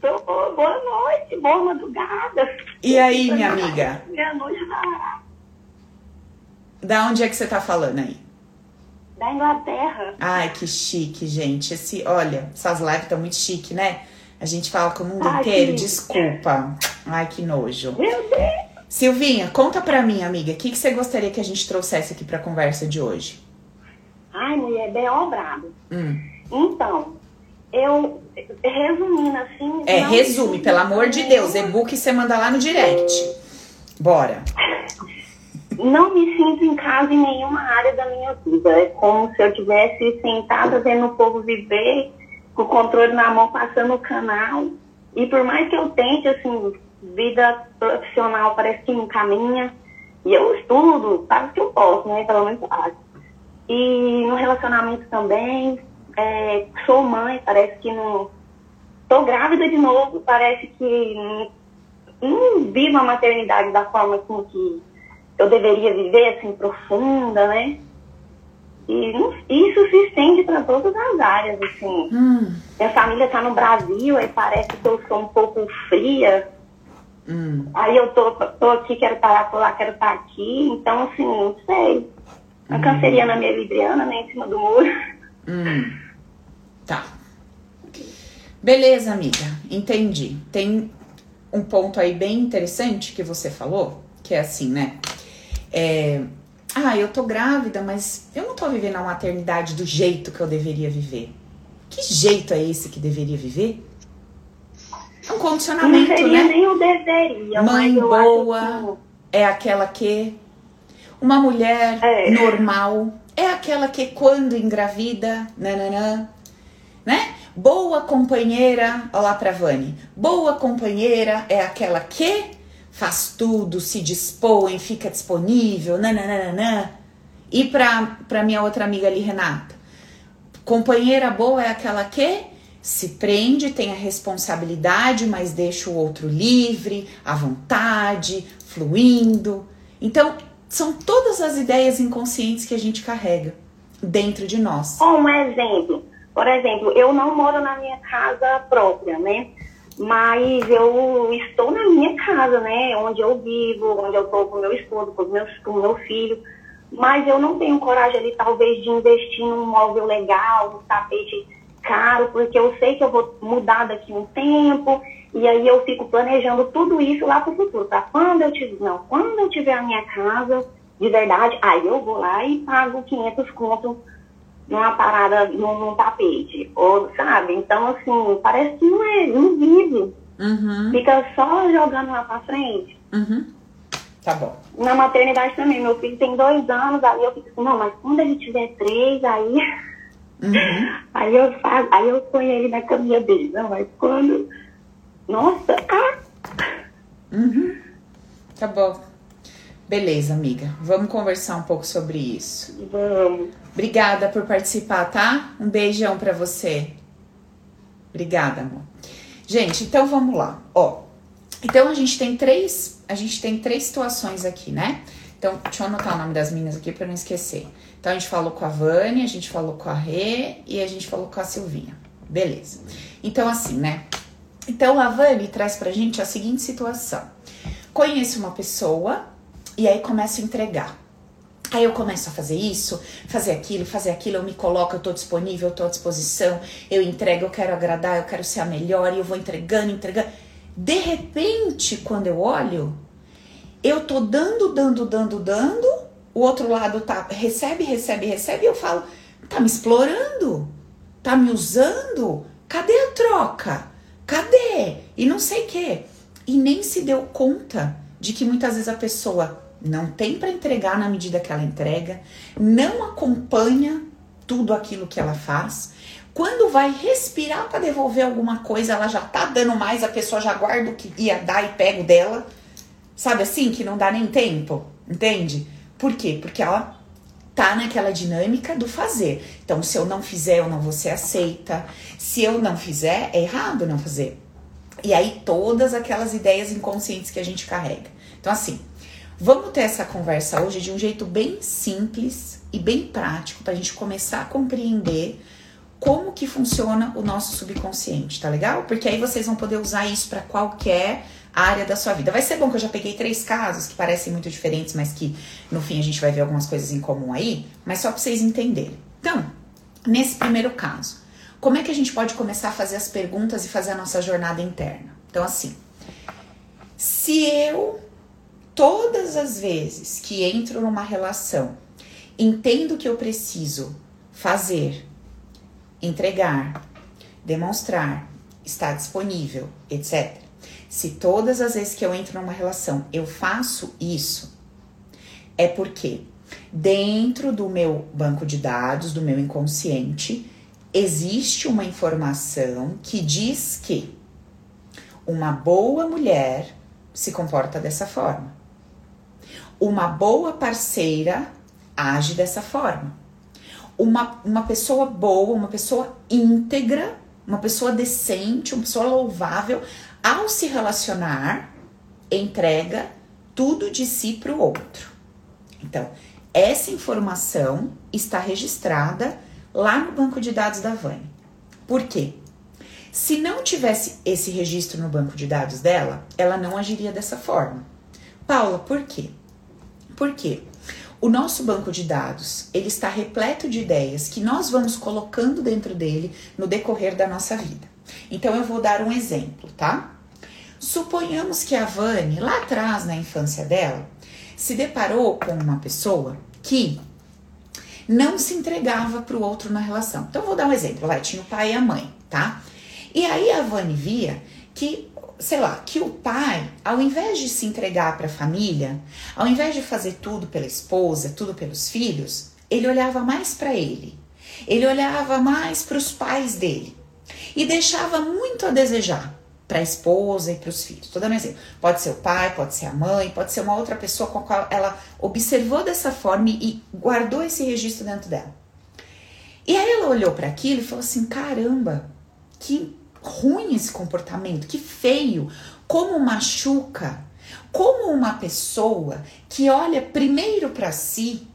Boa 0.09 0.83
noite, 0.83 1.37
boa 1.41 1.63
madrugada. 1.63 2.57
E 2.83 2.97
aí, 2.97 3.31
minha 3.31 3.51
amiga? 3.51 4.03
Minha 4.07 4.33
noite 4.35 4.59
da, 4.67 5.19
Da 6.83 7.07
onde 7.07 7.23
é 7.23 7.29
que 7.29 7.35
você 7.35 7.47
tá 7.47 7.59
falando 7.59 7.99
aí? 7.99 8.17
da 9.17 9.31
Inglaterra. 9.31 10.13
Ai, 10.19 10.49
que 10.51 10.67
chique, 10.67 11.25
gente. 11.25 11.73
Esse, 11.73 12.03
olha, 12.05 12.49
essas 12.53 12.81
lives 12.81 13.03
estão 13.03 13.17
muito 13.17 13.35
chique, 13.37 13.73
né? 13.73 14.01
A 14.41 14.45
gente 14.45 14.69
fala 14.69 14.91
com 14.91 15.03
o 15.03 15.07
mundo 15.07 15.25
Ai, 15.27 15.39
inteiro. 15.39 15.71
que- 15.71 15.77
Desculpa. 15.77 16.75
Ai, 17.05 17.25
que 17.27 17.41
nojo. 17.41 17.93
Meu 17.97 18.29
Deus. 18.29 18.85
Silvinha, 18.89 19.49
conta 19.49 19.81
pra 19.81 20.01
mim, 20.01 20.21
amiga, 20.21 20.51
o 20.51 20.55
que, 20.55 20.69
que 20.69 20.77
você 20.77 20.91
gostaria 20.91 21.31
que 21.31 21.39
a 21.39 21.43
gente 21.43 21.65
trouxesse 21.67 22.11
aqui 22.13 22.23
pra 22.25 22.37
conversa 22.39 22.85
de 22.85 22.99
hoje? 23.01 23.41
Ai, 24.33 24.57
mulher, 24.57 24.91
bem 24.91 25.09
obrado. 25.09 25.73
Hum. 25.89 26.21
Então, 26.51 27.15
eu, 27.75 28.21
resumindo 28.63 29.37
assim... 29.37 29.83
É, 29.85 29.99
resume, 29.99 30.59
pelo 30.59 30.77
amor 30.79 31.09
de 31.09 31.23
Deus. 31.23 31.55
E-book 31.55 31.95
você 31.95 32.11
manda 32.11 32.37
lá 32.37 32.49
no 32.49 32.57
direct. 32.57 33.13
Bora. 33.99 34.43
Não 35.77 36.13
me 36.13 36.37
sinto 36.37 36.63
em 36.63 36.75
casa 36.75 37.13
em 37.13 37.21
nenhuma 37.21 37.61
área 37.61 37.93
da 37.93 38.05
minha 38.05 38.33
vida. 38.45 38.69
É 38.71 38.85
como 38.85 39.33
se 39.35 39.43
eu 39.43 39.53
tivesse 39.53 40.21
sentada 40.21 40.79
vendo 40.79 41.07
o 41.07 41.15
povo 41.15 41.41
viver, 41.41 42.11
com 42.53 42.63
o 42.63 42.67
controle 42.67 43.13
na 43.13 43.31
mão, 43.31 43.51
passando 43.51 43.93
o 43.93 43.99
canal. 43.99 44.67
E 45.15 45.25
por 45.27 45.43
mais 45.43 45.69
que 45.69 45.75
eu 45.75 45.89
tente, 45.89 46.27
assim, 46.27 46.73
vida 47.15 47.67
profissional 47.79 48.55
parece 48.55 48.83
que 48.83 48.93
não 48.93 49.07
caminha. 49.07 49.73
E 50.25 50.33
eu 50.33 50.55
estudo, 50.55 51.27
o 51.29 51.53
que 51.53 51.59
eu 51.59 51.67
posso, 51.67 52.07
né? 52.07 52.23
Pelo 52.23 52.45
menos 52.45 52.59
faço. 52.67 52.95
E 53.67 54.25
no 54.27 54.35
relacionamento 54.35 55.05
também, 55.09 55.79
é, 56.17 56.69
sou 56.85 57.03
mãe, 57.03 57.41
parece 57.45 57.79
que 57.79 57.91
não. 57.91 58.31
Tô 59.07 59.23
grávida 59.25 59.69
de 59.69 59.77
novo, 59.77 60.21
parece 60.21 60.67
que 60.67 61.13
não, 61.15 61.51
não 62.21 62.71
vivo 62.71 62.97
a 62.97 63.03
maternidade 63.03 63.71
da 63.71 63.85
forma 63.91 64.19
com 64.19 64.43
que 64.45 64.83
eu 65.37 65.49
deveria 65.49 65.93
viver, 65.93 66.37
assim, 66.37 66.53
profunda, 66.53 67.47
né? 67.47 67.79
E 68.87 69.13
não- 69.13 69.33
isso 69.49 69.89
se 69.89 69.97
estende 70.07 70.43
para 70.43 70.63
todas 70.63 70.93
as 70.95 71.19
áreas, 71.19 71.59
assim. 71.61 72.09
Hum, 72.13 72.61
Minha 72.79 72.93
família 72.93 73.27
tá 73.29 73.41
no 73.41 73.53
Brasil, 73.55 74.17
aí 74.17 74.27
parece 74.29 74.77
que 74.77 74.87
eu 74.87 75.01
sou 75.07 75.19
um 75.21 75.27
pouco 75.29 75.65
fria. 75.89 76.47
hum, 77.27 77.71
Aí 77.73 77.95
eu 77.97 78.13
tô, 78.13 78.31
tô 78.31 78.69
aqui, 78.71 78.95
quero 78.95 79.17
parar, 79.17 79.45
tô 79.51 79.57
lá, 79.57 79.71
quero 79.73 79.91
estar 79.91 80.13
aqui. 80.13 80.67
Então, 80.69 81.03
assim, 81.03 81.25
não 81.25 81.55
sei. 81.65 82.13
A 82.69 82.79
canceriana 82.79 83.35
meio 83.35 83.57
libriana, 83.57 84.05
né, 84.05 84.15
em 84.21 84.31
cima 84.31 84.47
do 84.47 84.57
muro. 84.59 84.85
hum. 85.47 86.04
Tá. 86.85 87.05
Beleza, 88.61 89.11
amiga. 89.13 89.45
Entendi. 89.69 90.37
Tem 90.51 90.91
um 91.53 91.61
ponto 91.63 91.99
aí 91.99 92.13
bem 92.13 92.39
interessante 92.39 93.13
que 93.13 93.23
você 93.23 93.49
falou, 93.49 94.03
que 94.23 94.33
é 94.33 94.39
assim, 94.39 94.69
né? 94.69 94.97
É, 95.71 96.21
ah, 96.73 96.97
eu 96.97 97.07
tô 97.09 97.23
grávida, 97.23 97.81
mas 97.81 98.27
eu 98.35 98.43
não 98.47 98.55
tô 98.55 98.69
vivendo 98.69 98.95
a 98.97 99.03
maternidade 99.03 99.75
do 99.75 99.85
jeito 99.85 100.31
que 100.31 100.39
eu 100.41 100.47
deveria 100.47 100.89
viver. 100.89 101.31
Que 101.89 102.01
jeito 102.01 102.53
é 102.53 102.61
esse 102.61 102.89
que 102.89 102.99
deveria 102.99 103.37
viver? 103.37 103.85
É 105.27 105.31
um 105.31 105.35
Não 105.35 105.39
condicionamento, 105.39 106.07
seria 106.07 106.43
né? 106.43 106.49
nem 106.49 106.67
o 106.67 106.77
deveria, 106.77 107.61
Mãe 107.61 107.93
boa. 107.95 108.59
acho 108.59 108.97
é 109.31 109.45
aquela 109.45 109.87
que 109.87 110.37
uma 111.21 111.39
mulher 111.39 111.99
É. 112.03 112.31
normal 112.31 113.13
é 113.35 113.47
aquela 113.47 113.87
que 113.87 114.07
quando 114.07 114.55
engravida, 114.55 115.47
nananã, 115.57 116.29
né? 117.05 117.35
Boa 117.55 118.01
companheira, 118.01 119.09
olha 119.13 119.21
lá 119.21 119.33
pra 119.35 119.51
Vani. 119.51 119.95
Boa 120.15 120.53
companheira 120.53 121.45
é 121.47 121.61
aquela 121.61 121.99
que 121.99 122.51
faz 122.91 123.35
tudo, 123.37 123.79
se 123.79 124.01
dispõe, 124.01 124.79
fica 124.79 125.09
disponível, 125.09 125.97
nananana. 125.97 126.91
E 127.51 127.65
pra, 127.65 128.17
pra 128.27 128.43
minha 128.43 128.61
outra 128.61 128.83
amiga 128.85 129.07
ali, 129.07 129.19
Renata. 129.19 129.75
Companheira 130.65 131.29
boa 131.29 131.63
é 131.63 131.69
aquela 131.69 132.03
que 132.03 132.43
se 132.81 133.09
prende, 133.09 133.71
tem 133.71 133.91
a 133.91 133.95
responsabilidade, 133.95 135.25
mas 135.25 135.53
deixa 135.53 135.89
o 135.89 135.95
outro 135.95 136.27
livre, 136.27 137.07
à 137.23 137.35
vontade, 137.35 138.45
fluindo. 138.67 139.65
Então, 140.01 140.35
são 140.67 140.93
todas 140.93 141.41
as 141.41 141.57
ideias 141.57 141.99
inconscientes 141.99 142.65
que 142.65 142.75
a 142.75 142.79
gente 142.79 143.01
carrega 143.01 143.55
dentro 144.01 144.45
de 144.45 144.57
nós. 144.57 144.99
Um 145.01 145.27
exemplo. 145.27 146.03
Por 146.35 146.45
exemplo, 146.45 146.91
eu 146.91 147.13
não 147.13 147.33
moro 147.33 147.61
na 147.61 147.77
minha 147.77 147.97
casa 147.99 148.59
própria, 148.69 149.17
né? 149.17 149.47
Mas 149.97 150.69
eu 150.69 151.31
estou 151.31 151.71
na 151.71 151.85
minha 151.85 152.13
casa, 152.17 152.59
né? 152.59 152.93
Onde 152.97 153.21
eu 153.21 153.39
vivo, 153.39 153.97
onde 154.01 154.17
eu 154.17 154.25
estou 154.25 154.45
com 154.47 154.59
meu 154.59 154.73
esposo, 154.73 155.13
com, 155.13 155.23
meus, 155.23 155.57
com 155.59 155.71
meu 155.71 155.95
filho. 155.99 156.43
Mas 156.91 157.25
eu 157.25 157.39
não 157.39 157.57
tenho 157.57 157.79
coragem 157.79 158.19
ali, 158.19 158.35
talvez, 158.35 158.83
de 158.83 158.89
investir 158.89 159.45
num 159.45 159.65
móvel 159.65 160.05
legal, 160.05 160.73
num 160.73 160.79
tapete 160.79 161.47
caro, 161.81 162.29
porque 162.33 162.59
eu 162.59 162.75
sei 162.79 162.95
que 162.95 163.03
eu 163.05 163.11
vou 163.11 163.37
mudar 163.41 163.87
daqui 163.87 164.11
um 164.11 164.25
tempo. 164.25 165.01
E 165.33 165.47
aí 165.47 165.65
eu 165.65 165.85
fico 165.85 166.09
planejando 166.09 166.65
tudo 166.65 166.99
isso 166.99 167.25
lá 167.25 167.39
para 167.39 167.53
o 167.53 167.55
futuro. 167.55 167.85
Para 167.85 168.01
quando 168.01 168.41
eu 168.41 168.51
tiver, 168.51 168.83
não, 168.83 168.99
quando 169.07 169.39
eu 169.39 169.49
tiver 169.49 169.73
a 169.73 169.81
minha 169.81 170.03
casa 170.03 170.67
de 170.99 171.09
verdade, 171.09 171.57
aí 171.61 171.87
eu 171.87 172.01
vou 172.01 172.17
lá 172.17 172.43
e 172.43 172.59
pago 172.59 173.03
500 173.03 173.51
conto 173.51 173.97
numa 174.67 174.91
parada, 174.93 175.45
num, 175.49 175.79
num 175.79 175.95
tapete, 175.95 176.71
ou 176.75 177.09
sabe? 177.15 177.53
Então, 177.53 177.87
assim, 177.87 178.39
parece 178.41 178.77
que 178.77 178.85
não 178.89 179.03
é, 179.03 179.27
não 179.27 179.57
vive. 179.57 180.13
Uhum, 180.39 180.91
Fica 180.91 181.25
só 181.35 181.71
jogando 181.71 182.11
lá 182.11 182.23
pra 182.23 182.39
frente. 182.41 182.97
uhum. 183.13 183.45
Tá 184.23 184.33
bom. 184.33 184.57
Na 184.75 184.95
maternidade 184.95 185.55
também, 185.55 185.79
meu 185.81 185.99
filho 185.99 186.17
tem 186.17 186.35
dois 186.35 186.67
anos, 186.67 187.03
aí 187.03 187.23
eu 187.23 187.31
fico 187.35 187.47
assim, 187.47 187.63
não, 187.63 187.77
mas 187.77 187.93
quando 188.01 188.19
ele 188.21 188.35
tiver 188.37 188.69
três, 188.77 189.23
aí, 189.23 189.57
Uhum. 190.41 190.89
aí 191.13 191.35
eu 191.35 191.53
faço, 191.59 191.87
aí 191.91 192.09
eu 192.09 192.21
ponho 192.21 192.51
ele 192.51 192.67
na 192.69 192.81
caminha 192.81 193.21
dele. 193.21 193.51
Não, 193.53 193.69
mas 193.69 193.87
quando. 193.99 194.49
Nossa, 195.27 195.75
ah! 195.89 196.17
Uhum. 197.31 197.75
Tá 198.59 198.67
bom. 198.67 198.99
Beleza, 199.87 200.33
amiga. 200.33 200.73
Vamos 200.81 201.07
conversar 201.09 201.57
um 201.57 201.63
pouco 201.63 201.85
sobre 201.85 202.17
isso. 202.17 202.87
Vamos. 202.91 203.49
Obrigada 203.75 204.29
por 204.29 204.43
participar, 204.43 205.05
tá? 205.11 205.53
Um 205.59 205.69
beijão 205.69 206.17
pra 206.17 206.31
você. 206.31 206.93
Obrigada, 208.09 208.61
amor. 208.61 208.83
Gente, 209.45 209.83
então 209.83 210.07
vamos 210.07 210.33
lá. 210.33 210.61
Ó, 210.73 211.01
então 211.61 211.89
a 211.89 211.93
gente 211.93 212.17
tem 212.17 212.37
três, 212.37 213.01
a 213.05 213.15
gente 213.15 213.41
tem 213.41 213.59
três 213.59 213.83
situações 213.83 214.45
aqui, 214.45 214.71
né? 214.71 215.03
Então, 215.37 215.59
deixa 215.61 215.83
eu 215.83 215.87
anotar 215.87 216.15
o 216.15 216.17
nome 216.17 216.33
das 216.33 216.51
meninas 216.51 216.77
aqui 216.77 216.93
pra 216.93 217.05
não 217.05 217.13
esquecer. 217.13 217.67
Então 217.99 218.13
a 218.13 218.15
gente 218.15 218.29
falou 218.29 218.51
com 218.51 218.63
a 218.63 218.69
Vânia, 218.69 219.25
a 219.25 219.27
gente 219.27 219.49
falou 219.49 219.73
com 219.73 219.89
a 219.89 219.93
Rê 219.93 220.57
e 220.65 220.81
a 220.81 220.87
gente 220.87 221.07
falou 221.07 221.27
com 221.27 221.41
a 221.41 221.43
Silvinha. 221.43 221.97
Beleza. 222.29 222.79
Então 223.21 223.47
assim, 223.47 223.75
né? 223.75 224.05
Então 224.67 224.99
a 224.99 225.09
Vani 225.09 225.49
traz 225.49 225.75
pra 225.75 225.91
gente 225.91 226.21
a 226.21 226.25
seguinte 226.25 226.61
situação. 226.61 227.29
Conheço 227.93 228.39
uma 228.39 228.51
pessoa 228.51 229.25
e 229.77 229.85
aí 229.85 229.99
começo 229.99 230.39
a 230.39 230.43
entregar. 230.45 231.04
Aí 231.75 231.83
eu 231.83 231.91
começo 231.91 232.29
a 232.29 232.31
fazer 232.31 232.55
isso, 232.55 233.01
fazer 233.27 233.51
aquilo, 233.51 233.85
fazer 233.85 234.09
aquilo, 234.09 234.37
eu 234.37 234.43
me 234.43 234.53
coloco, 234.53 234.95
eu 234.95 234.99
tô 235.01 235.11
disponível, 235.11 235.67
eu 235.67 235.75
tô 235.75 235.83
à 235.83 235.89
disposição, 235.89 236.61
eu 236.89 237.01
entrego, 237.01 237.43
eu 237.43 237.49
quero 237.49 237.73
agradar, 237.73 238.15
eu 238.15 238.23
quero 238.23 238.45
ser 238.45 238.61
a 238.61 238.65
melhor, 238.65 239.11
e 239.11 239.17
eu 239.17 239.25
vou 239.25 239.35
entregando, 239.35 239.91
entregando. 239.91 240.29
De 240.77 240.97
repente, 240.99 241.97
quando 241.97 242.27
eu 242.27 242.39
olho, 242.39 242.97
eu 243.83 244.05
tô 244.07 244.21
dando, 244.21 244.73
dando, 244.73 245.05
dando, 245.05 245.37
dando, 245.37 245.85
o 246.33 246.39
outro 246.39 246.69
lado 246.69 247.01
tá 247.01 247.27
recebe, 247.29 247.83
recebe, 247.83 248.25
recebe, 248.25 248.63
e 248.63 248.67
eu 248.67 248.73
falo, 248.73 249.03
tá 249.49 249.59
me 249.59 249.65
explorando, 249.65 250.69
tá 251.21 251.35
me 251.35 251.51
usando, 251.51 252.45
cadê 252.69 252.93
a 252.93 253.11
troca? 253.11 253.91
Cadê? 254.25 254.99
E 255.17 255.25
não 255.25 255.39
sei 255.39 255.65
o 255.65 255.67
quê. 255.67 256.05
e 256.47 256.55
nem 256.55 256.81
se 256.81 257.01
deu 257.01 257.23
conta 257.33 257.97
de 258.17 258.31
que 258.31 258.45
muitas 258.45 258.75
vezes 258.75 258.87
a 258.87 258.93
pessoa 258.93 259.64
não 259.85 260.07
tem 260.07 260.39
para 260.39 260.49
entregar 260.49 260.97
na 260.97 261.07
medida 261.07 261.39
que 261.39 261.51
ela 261.51 261.63
entrega, 261.63 262.21
não 262.59 263.03
acompanha 263.03 264.01
tudo 264.47 264.73
aquilo 264.73 265.07
que 265.07 265.19
ela 265.19 265.33
faz. 265.33 265.93
Quando 266.33 266.71
vai 266.71 266.91
respirar 266.91 267.69
para 267.69 267.79
devolver 267.79 268.25
alguma 268.25 268.59
coisa, 268.59 268.93
ela 268.93 269.07
já 269.07 269.21
tá 269.21 269.45
dando 269.45 269.75
mais, 269.75 270.03
a 270.03 270.09
pessoa 270.09 270.41
já 270.41 270.53
guarda 270.53 270.89
o 270.91 270.95
que 270.95 271.13
ia 271.17 271.39
dar 271.39 271.63
e 271.63 271.69
pega 271.69 272.01
o 272.01 272.03
dela. 272.03 272.45
Sabe 273.15 273.43
assim, 273.43 273.71
que 273.71 273.83
não 273.83 273.97
dá 273.97 274.11
nem 274.11 274.27
tempo, 274.27 274.85
entende? 275.07 275.65
Por 275.97 276.13
quê? 276.13 276.37
Porque 276.41 276.61
ela 276.61 276.99
tá 277.55 277.73
naquela 277.75 278.11
dinâmica 278.11 278.75
do 278.75 278.87
fazer. 278.87 279.59
Então, 279.63 279.81
se 279.81 279.97
eu 279.97 280.05
não 280.05 280.21
fizer, 280.21 280.59
eu 280.59 280.67
não 280.67 280.81
vou 280.81 280.91
ser 280.91 281.11
aceita. 281.11 281.85
Se 282.17 282.43
eu 282.43 282.59
não 282.61 282.75
fizer, 282.75 283.29
é 283.33 283.43
errado 283.43 283.87
não 283.87 283.97
fazer. 283.97 284.37
E 285.01 285.13
aí, 285.13 285.41
todas 285.45 285.93
aquelas 285.93 286.33
ideias 286.33 286.69
inconscientes 286.71 287.31
que 287.31 287.39
a 287.39 287.45
gente 287.45 287.65
carrega. 287.65 288.09
Então, 288.41 288.51
assim, 288.51 288.81
vamos 289.39 289.71
ter 289.71 289.81
essa 289.81 290.05
conversa 290.05 290.61
hoje 290.61 290.81
de 290.81 290.91
um 290.91 290.97
jeito 290.97 291.25
bem 291.25 291.61
simples 291.61 292.61
e 292.71 292.79
bem 292.79 293.07
prático 293.07 293.63
para 293.63 293.73
a 293.73 293.75
gente 293.75 293.93
começar 293.93 294.41
a 294.41 294.45
compreender 294.45 295.43
como 295.99 296.33
que 296.33 296.45
funciona 296.45 297.13
o 297.15 297.21
nosso 297.21 297.55
subconsciente, 297.55 298.39
tá 298.39 298.49
legal? 298.49 298.83
Porque 298.83 299.07
aí 299.07 299.19
vocês 299.19 299.45
vão 299.45 299.55
poder 299.55 299.77
usar 299.77 300.05
isso 300.05 300.27
para 300.29 300.41
qualquer 300.41 301.25
área 301.53 301.85
da 301.85 301.95
sua 301.95 302.13
vida. 302.13 302.31
Vai 302.31 302.41
ser 302.41 302.57
bom 302.57 302.69
que 302.69 302.75
eu 302.75 302.79
já 302.79 302.89
peguei 302.89 303.13
três 303.13 303.43
casos 303.43 303.87
que 303.87 303.95
parecem 303.95 304.33
muito 304.33 304.49
diferentes, 304.49 304.93
mas 304.93 305.13
que 305.13 305.35
no 305.71 305.81
fim 305.81 305.99
a 305.99 306.03
gente 306.03 306.19
vai 306.19 306.31
ver 306.31 306.41
algumas 306.41 306.65
coisas 306.65 306.91
em 306.91 306.99
comum 306.99 307.31
aí, 307.31 307.65
mas 307.85 307.99
só 307.99 308.09
para 308.09 308.19
vocês 308.19 308.41
entenderem. 308.41 308.99
Então, 309.19 309.45
nesse 310.05 310.35
primeiro 310.35 310.71
caso, 310.71 311.21
como 311.59 311.77
é 311.77 311.83
que 311.83 311.89
a 311.89 311.95
gente 311.95 312.11
pode 312.11 312.33
começar 312.33 312.69
a 312.69 312.73
fazer 312.73 312.97
as 312.97 313.07
perguntas 313.07 313.65
e 313.65 313.69
fazer 313.69 313.91
a 313.91 313.95
nossa 313.95 314.21
jornada 314.21 314.61
interna? 314.61 315.15
Então, 315.31 315.43
assim, 315.43 315.75
se 316.97 317.45
eu 317.45 317.99
todas 318.75 319.37
as 319.37 319.59
vezes 319.59 320.19
que 320.19 320.43
entro 320.43 320.81
numa 320.81 321.01
relação, 321.01 321.77
entendo 322.37 322.97
que 322.97 323.07
eu 323.07 323.15
preciso 323.15 323.95
fazer, 324.31 325.07
entregar, 326.01 326.85
demonstrar, 327.43 328.29
estar 328.65 328.93
disponível, 328.93 329.69
etc. 329.89 330.35
Se 330.89 331.11
todas 331.11 331.61
as 331.61 331.75
vezes 331.75 331.95
que 331.95 332.05
eu 332.05 332.13
entro 332.13 332.39
numa 332.39 332.51
relação 332.51 333.05
eu 333.13 333.25
faço 333.25 333.95
isso, 333.99 334.53
é 335.57 335.67
porque 335.67 336.21
dentro 336.71 337.53
do 337.53 337.69
meu 337.69 338.05
banco 338.13 338.45
de 338.45 338.57
dados, 338.57 339.13
do 339.13 339.21
meu 339.21 339.39
inconsciente, 339.39 340.51
existe 340.93 341.67
uma 341.67 341.85
informação 341.85 342.97
que 343.01 343.21
diz 343.21 343.79
que 343.81 344.17
uma 345.25 345.51
boa 345.51 346.07
mulher 346.07 346.75
se 347.13 347.31
comporta 347.31 347.79
dessa 347.79 348.05
forma. 348.05 348.54
Uma 349.79 350.07
boa 350.07 350.53
parceira 350.53 351.51
age 351.95 352.33
dessa 352.33 352.61
forma. 352.61 353.15
Uma, 353.97 354.41
uma 354.43 354.63
pessoa 354.63 355.05
boa, 355.05 355.55
uma 355.55 355.67
pessoa 355.67 356.17
íntegra, 356.29 357.17
uma 357.47 357.57
pessoa 357.59 357.91
decente, 357.91 358.73
uma 358.73 358.83
pessoa 358.83 359.05
louvável 359.05 359.81
ao 360.23 360.49
se 360.49 360.67
relacionar, 360.67 361.73
entrega 362.31 363.09
tudo 363.53 363.91
de 363.91 364.05
si 364.05 364.33
para 364.33 364.53
o 364.53 364.59
outro. 364.59 365.09
Então, 365.81 366.09
essa 366.53 366.91
informação 366.91 367.91
está 368.11 368.39
registrada 368.39 369.37
lá 369.73 369.99
no 369.99 370.11
banco 370.11 370.41
de 370.41 370.51
dados 370.51 370.79
da 370.79 370.95
Vani. 370.95 371.29
Por 371.87 372.03
quê? 372.03 372.33
Se 373.11 373.37
não 373.37 373.63
tivesse 373.63 374.19
esse 374.25 374.51
registro 374.51 375.01
no 375.01 375.07
banco 375.07 375.37
de 375.37 375.47
dados 375.47 375.79
dela, 375.79 376.25
ela 376.37 376.57
não 376.57 376.75
agiria 376.75 377.11
dessa 377.11 377.37
forma. 377.37 377.85
Paula, 378.45 378.79
por 378.79 379.03
quê? 379.03 379.29
Porque 380.15 380.63
o 381.19 381.29
nosso 381.29 381.63
banco 381.63 381.91
de 381.91 382.03
dados, 382.03 382.69
ele 382.73 382.87
está 382.87 383.09
repleto 383.09 383.69
de 383.69 383.79
ideias 383.79 384.27
que 384.27 384.39
nós 384.39 384.69
vamos 384.69 384.95
colocando 384.95 385.61
dentro 385.61 385.95
dele 385.95 386.31
no 386.57 386.67
decorrer 386.67 387.15
da 387.15 387.27
nossa 387.27 387.57
vida. 387.57 387.87
Então 388.29 388.55
eu 388.55 388.63
vou 388.63 388.81
dar 388.81 389.01
um 389.01 389.11
exemplo, 389.11 389.69
tá? 389.75 390.11
Suponhamos 390.79 391.63
que 391.63 391.75
a 391.75 391.85
Vani, 391.85 392.39
lá 392.39 392.57
atrás 392.57 393.05
na 393.05 393.15
infância 393.15 393.65
dela, 393.65 394.07
se 394.55 394.75
deparou 394.75 395.37
com 395.39 395.51
uma 395.53 395.79
pessoa 395.79 396.37
que 396.61 396.99
não 398.07 398.37
se 398.37 398.53
entregava 398.53 399.21
para 399.21 399.35
o 399.35 399.41
outro 399.41 399.71
na 399.71 399.79
relação. 399.79 400.27
Então, 400.29 400.43
vou 400.43 400.55
dar 400.55 400.67
um 400.67 400.73
exemplo. 400.73 401.07
Vai, 401.07 401.21
tinha 401.21 401.41
o 401.41 401.45
pai 401.45 401.71
e 401.71 401.75
a 401.75 401.81
mãe, 401.81 402.13
tá? 402.29 402.61
E 403.13 403.25
aí 403.25 403.51
a 403.51 403.61
Vani 403.61 403.93
via 403.93 404.41
que, 404.73 405.09
sei 405.39 405.59
lá, 405.59 405.81
que 405.85 405.99
o 405.99 406.09
pai, 406.09 406.69
ao 406.83 407.01
invés 407.01 407.39
de 407.39 407.49
se 407.49 407.65
entregar 407.65 408.17
para 408.17 408.27
a 408.27 408.29
família, 408.29 408.99
ao 409.35 409.47
invés 409.47 409.75
de 409.75 409.81
fazer 409.81 410.13
tudo 410.21 410.47
pela 410.47 410.65
esposa, 410.65 411.33
tudo 411.35 411.53
pelos 411.53 411.89
filhos, 411.89 412.51
ele 412.69 412.87
olhava 412.87 413.19
mais 413.19 413.53
para 413.53 413.73
ele. 413.73 414.17
Ele 414.67 414.87
olhava 414.87 415.37
mais 415.39 415.83
para 415.83 415.97
os 415.97 416.11
pais 416.11 416.55
dele 416.55 416.95
e 417.55 417.65
deixava 417.65 418.19
muito 418.21 418.65
a 418.65 418.71
desejar 418.71 419.35
para 419.67 419.79
a 419.79 419.81
esposa 419.81 420.51
e 420.51 420.55
para 420.55 420.69
os 420.69 420.83
filhos. 420.83 421.07
Estou 421.07 421.21
dando 421.21 421.33
um 421.33 421.35
exemplo. 421.35 421.57
Pode 421.81 422.01
ser 422.01 422.11
o 422.11 422.15
pai, 422.15 422.53
pode 422.55 422.73
ser 422.73 422.85
a 422.85 422.93
mãe, 422.93 423.29
pode 423.29 423.51
ser 423.51 423.61
uma 423.61 423.75
outra 423.75 423.95
pessoa 423.95 424.29
com 424.29 424.39
a 424.39 424.43
qual 424.43 424.67
ela 424.69 424.97
observou 425.19 425.83
dessa 425.83 426.11
forma 426.11 426.49
e 426.49 426.81
guardou 426.93 427.43
esse 427.43 427.63
registro 427.63 428.05
dentro 428.05 428.29
dela. 428.29 428.53
E 429.67 429.75
aí 429.75 429.91
ela 429.91 430.09
olhou 430.09 430.31
para 430.31 430.47
aquilo 430.47 430.81
e 430.81 430.83
falou 430.83 431.03
assim: 431.03 431.25
caramba, 431.25 432.09
que 432.59 432.94
ruim 433.29 433.75
esse 433.75 433.91
comportamento, 433.91 434.67
que 434.67 434.77
feio, 434.77 435.51
como 435.87 436.19
machuca, 436.19 437.23
como 437.71 438.11
uma 438.11 438.33
pessoa 438.33 439.23
que 439.49 439.69
olha 439.69 440.01
primeiro 440.01 440.69
para 440.69 440.91
si 440.91 441.47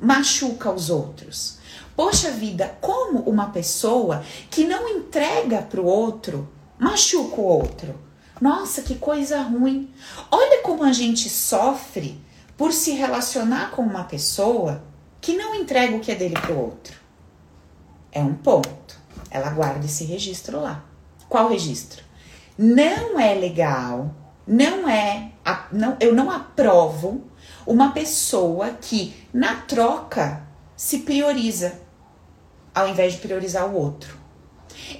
machuca 0.00 0.70
os 0.70 0.90
outros. 0.90 1.58
Poxa 1.94 2.30
vida, 2.30 2.76
como 2.80 3.20
uma 3.20 3.50
pessoa 3.50 4.24
que 4.50 4.64
não 4.64 4.88
entrega 4.88 5.62
para 5.62 5.80
o 5.80 5.86
outro 5.86 6.48
machuca 6.82 7.40
o 7.40 7.44
outro. 7.44 7.94
Nossa, 8.40 8.82
que 8.82 8.96
coisa 8.96 9.40
ruim. 9.40 9.88
Olha 10.28 10.62
como 10.62 10.82
a 10.82 10.92
gente 10.92 11.30
sofre 11.30 12.20
por 12.56 12.72
se 12.72 12.90
relacionar 12.90 13.70
com 13.70 13.82
uma 13.82 14.02
pessoa 14.02 14.82
que 15.20 15.36
não 15.36 15.54
entrega 15.54 15.94
o 15.94 16.00
que 16.00 16.10
é 16.10 16.16
dele 16.16 16.34
para 16.34 16.52
o 16.52 16.58
outro. 16.58 16.98
É 18.10 18.20
um 18.20 18.34
ponto. 18.34 19.00
Ela 19.30 19.50
guarda 19.50 19.86
esse 19.86 20.04
registro 20.04 20.60
lá. 20.60 20.84
Qual 21.32 21.48
registro? 21.48 22.04
Não 22.58 23.18
é 23.18 23.32
legal, 23.32 24.14
não 24.46 24.86
é, 24.86 25.32
não, 25.72 25.96
eu 25.98 26.14
não 26.14 26.30
aprovo 26.30 27.22
uma 27.66 27.92
pessoa 27.92 28.72
que 28.78 29.14
na 29.32 29.56
troca 29.62 30.46
se 30.76 30.98
prioriza 30.98 31.80
ao 32.74 32.86
invés 32.86 33.14
de 33.14 33.20
priorizar 33.20 33.66
o 33.66 33.74
outro. 33.74 34.18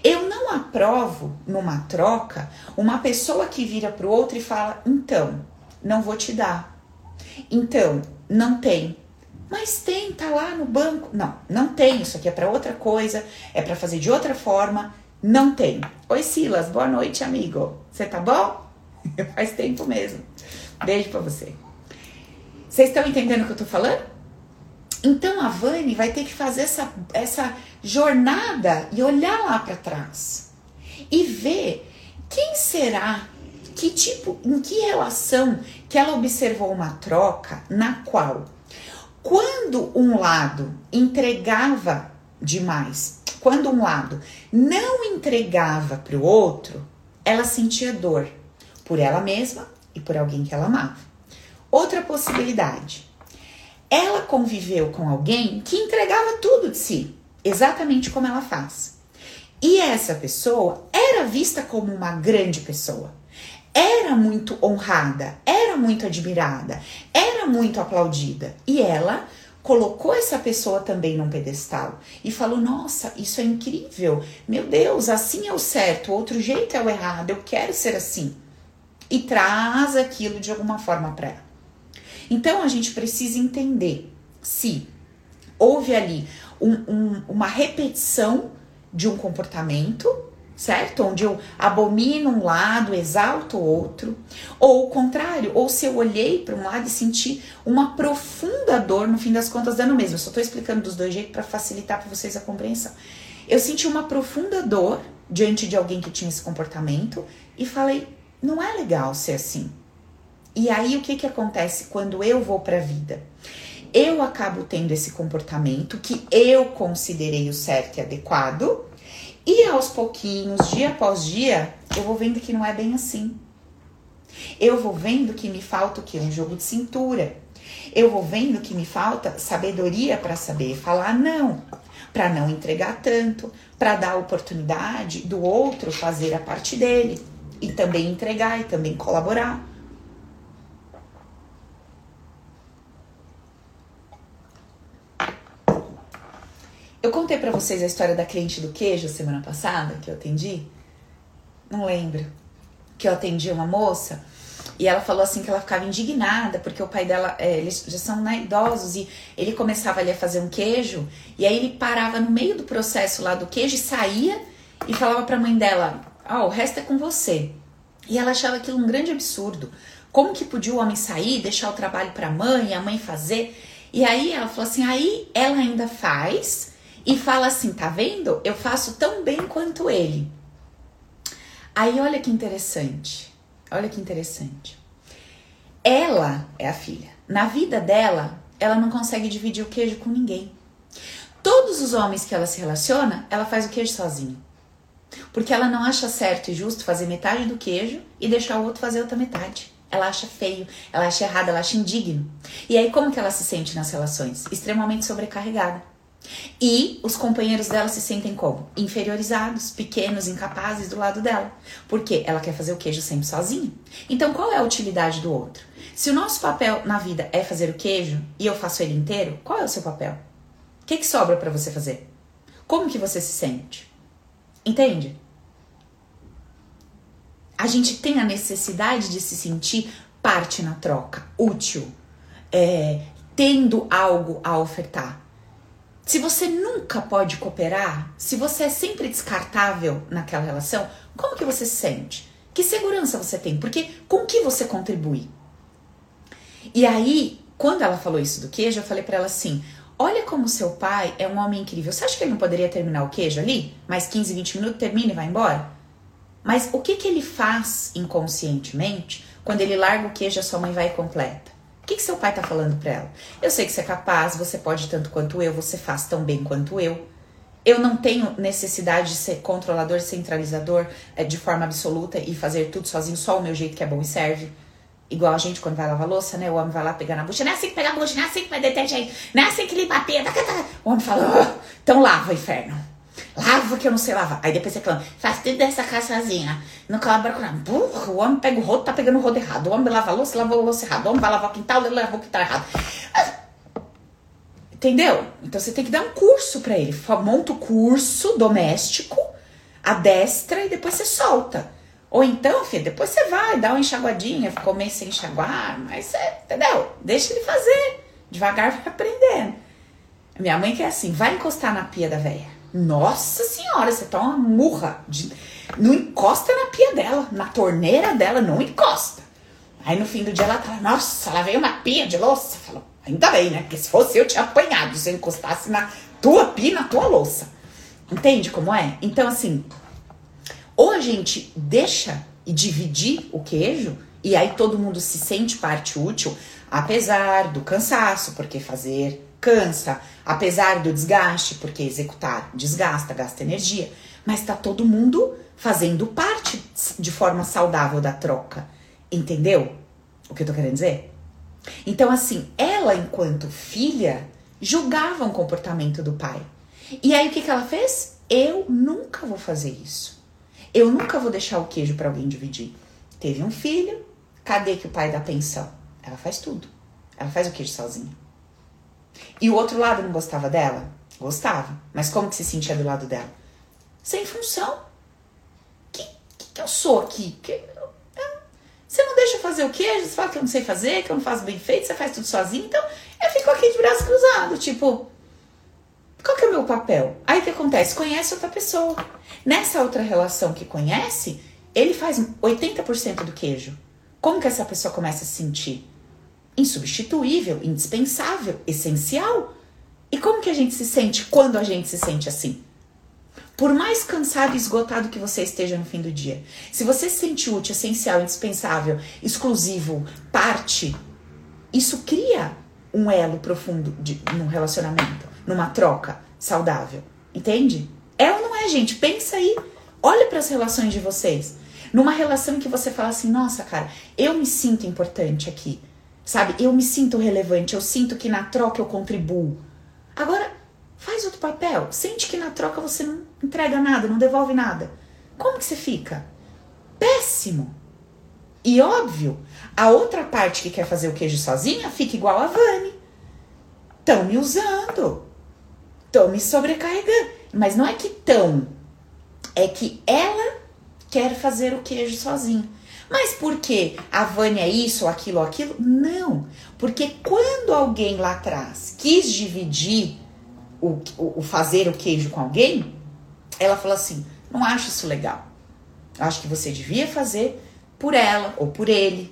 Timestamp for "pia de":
321.80-322.16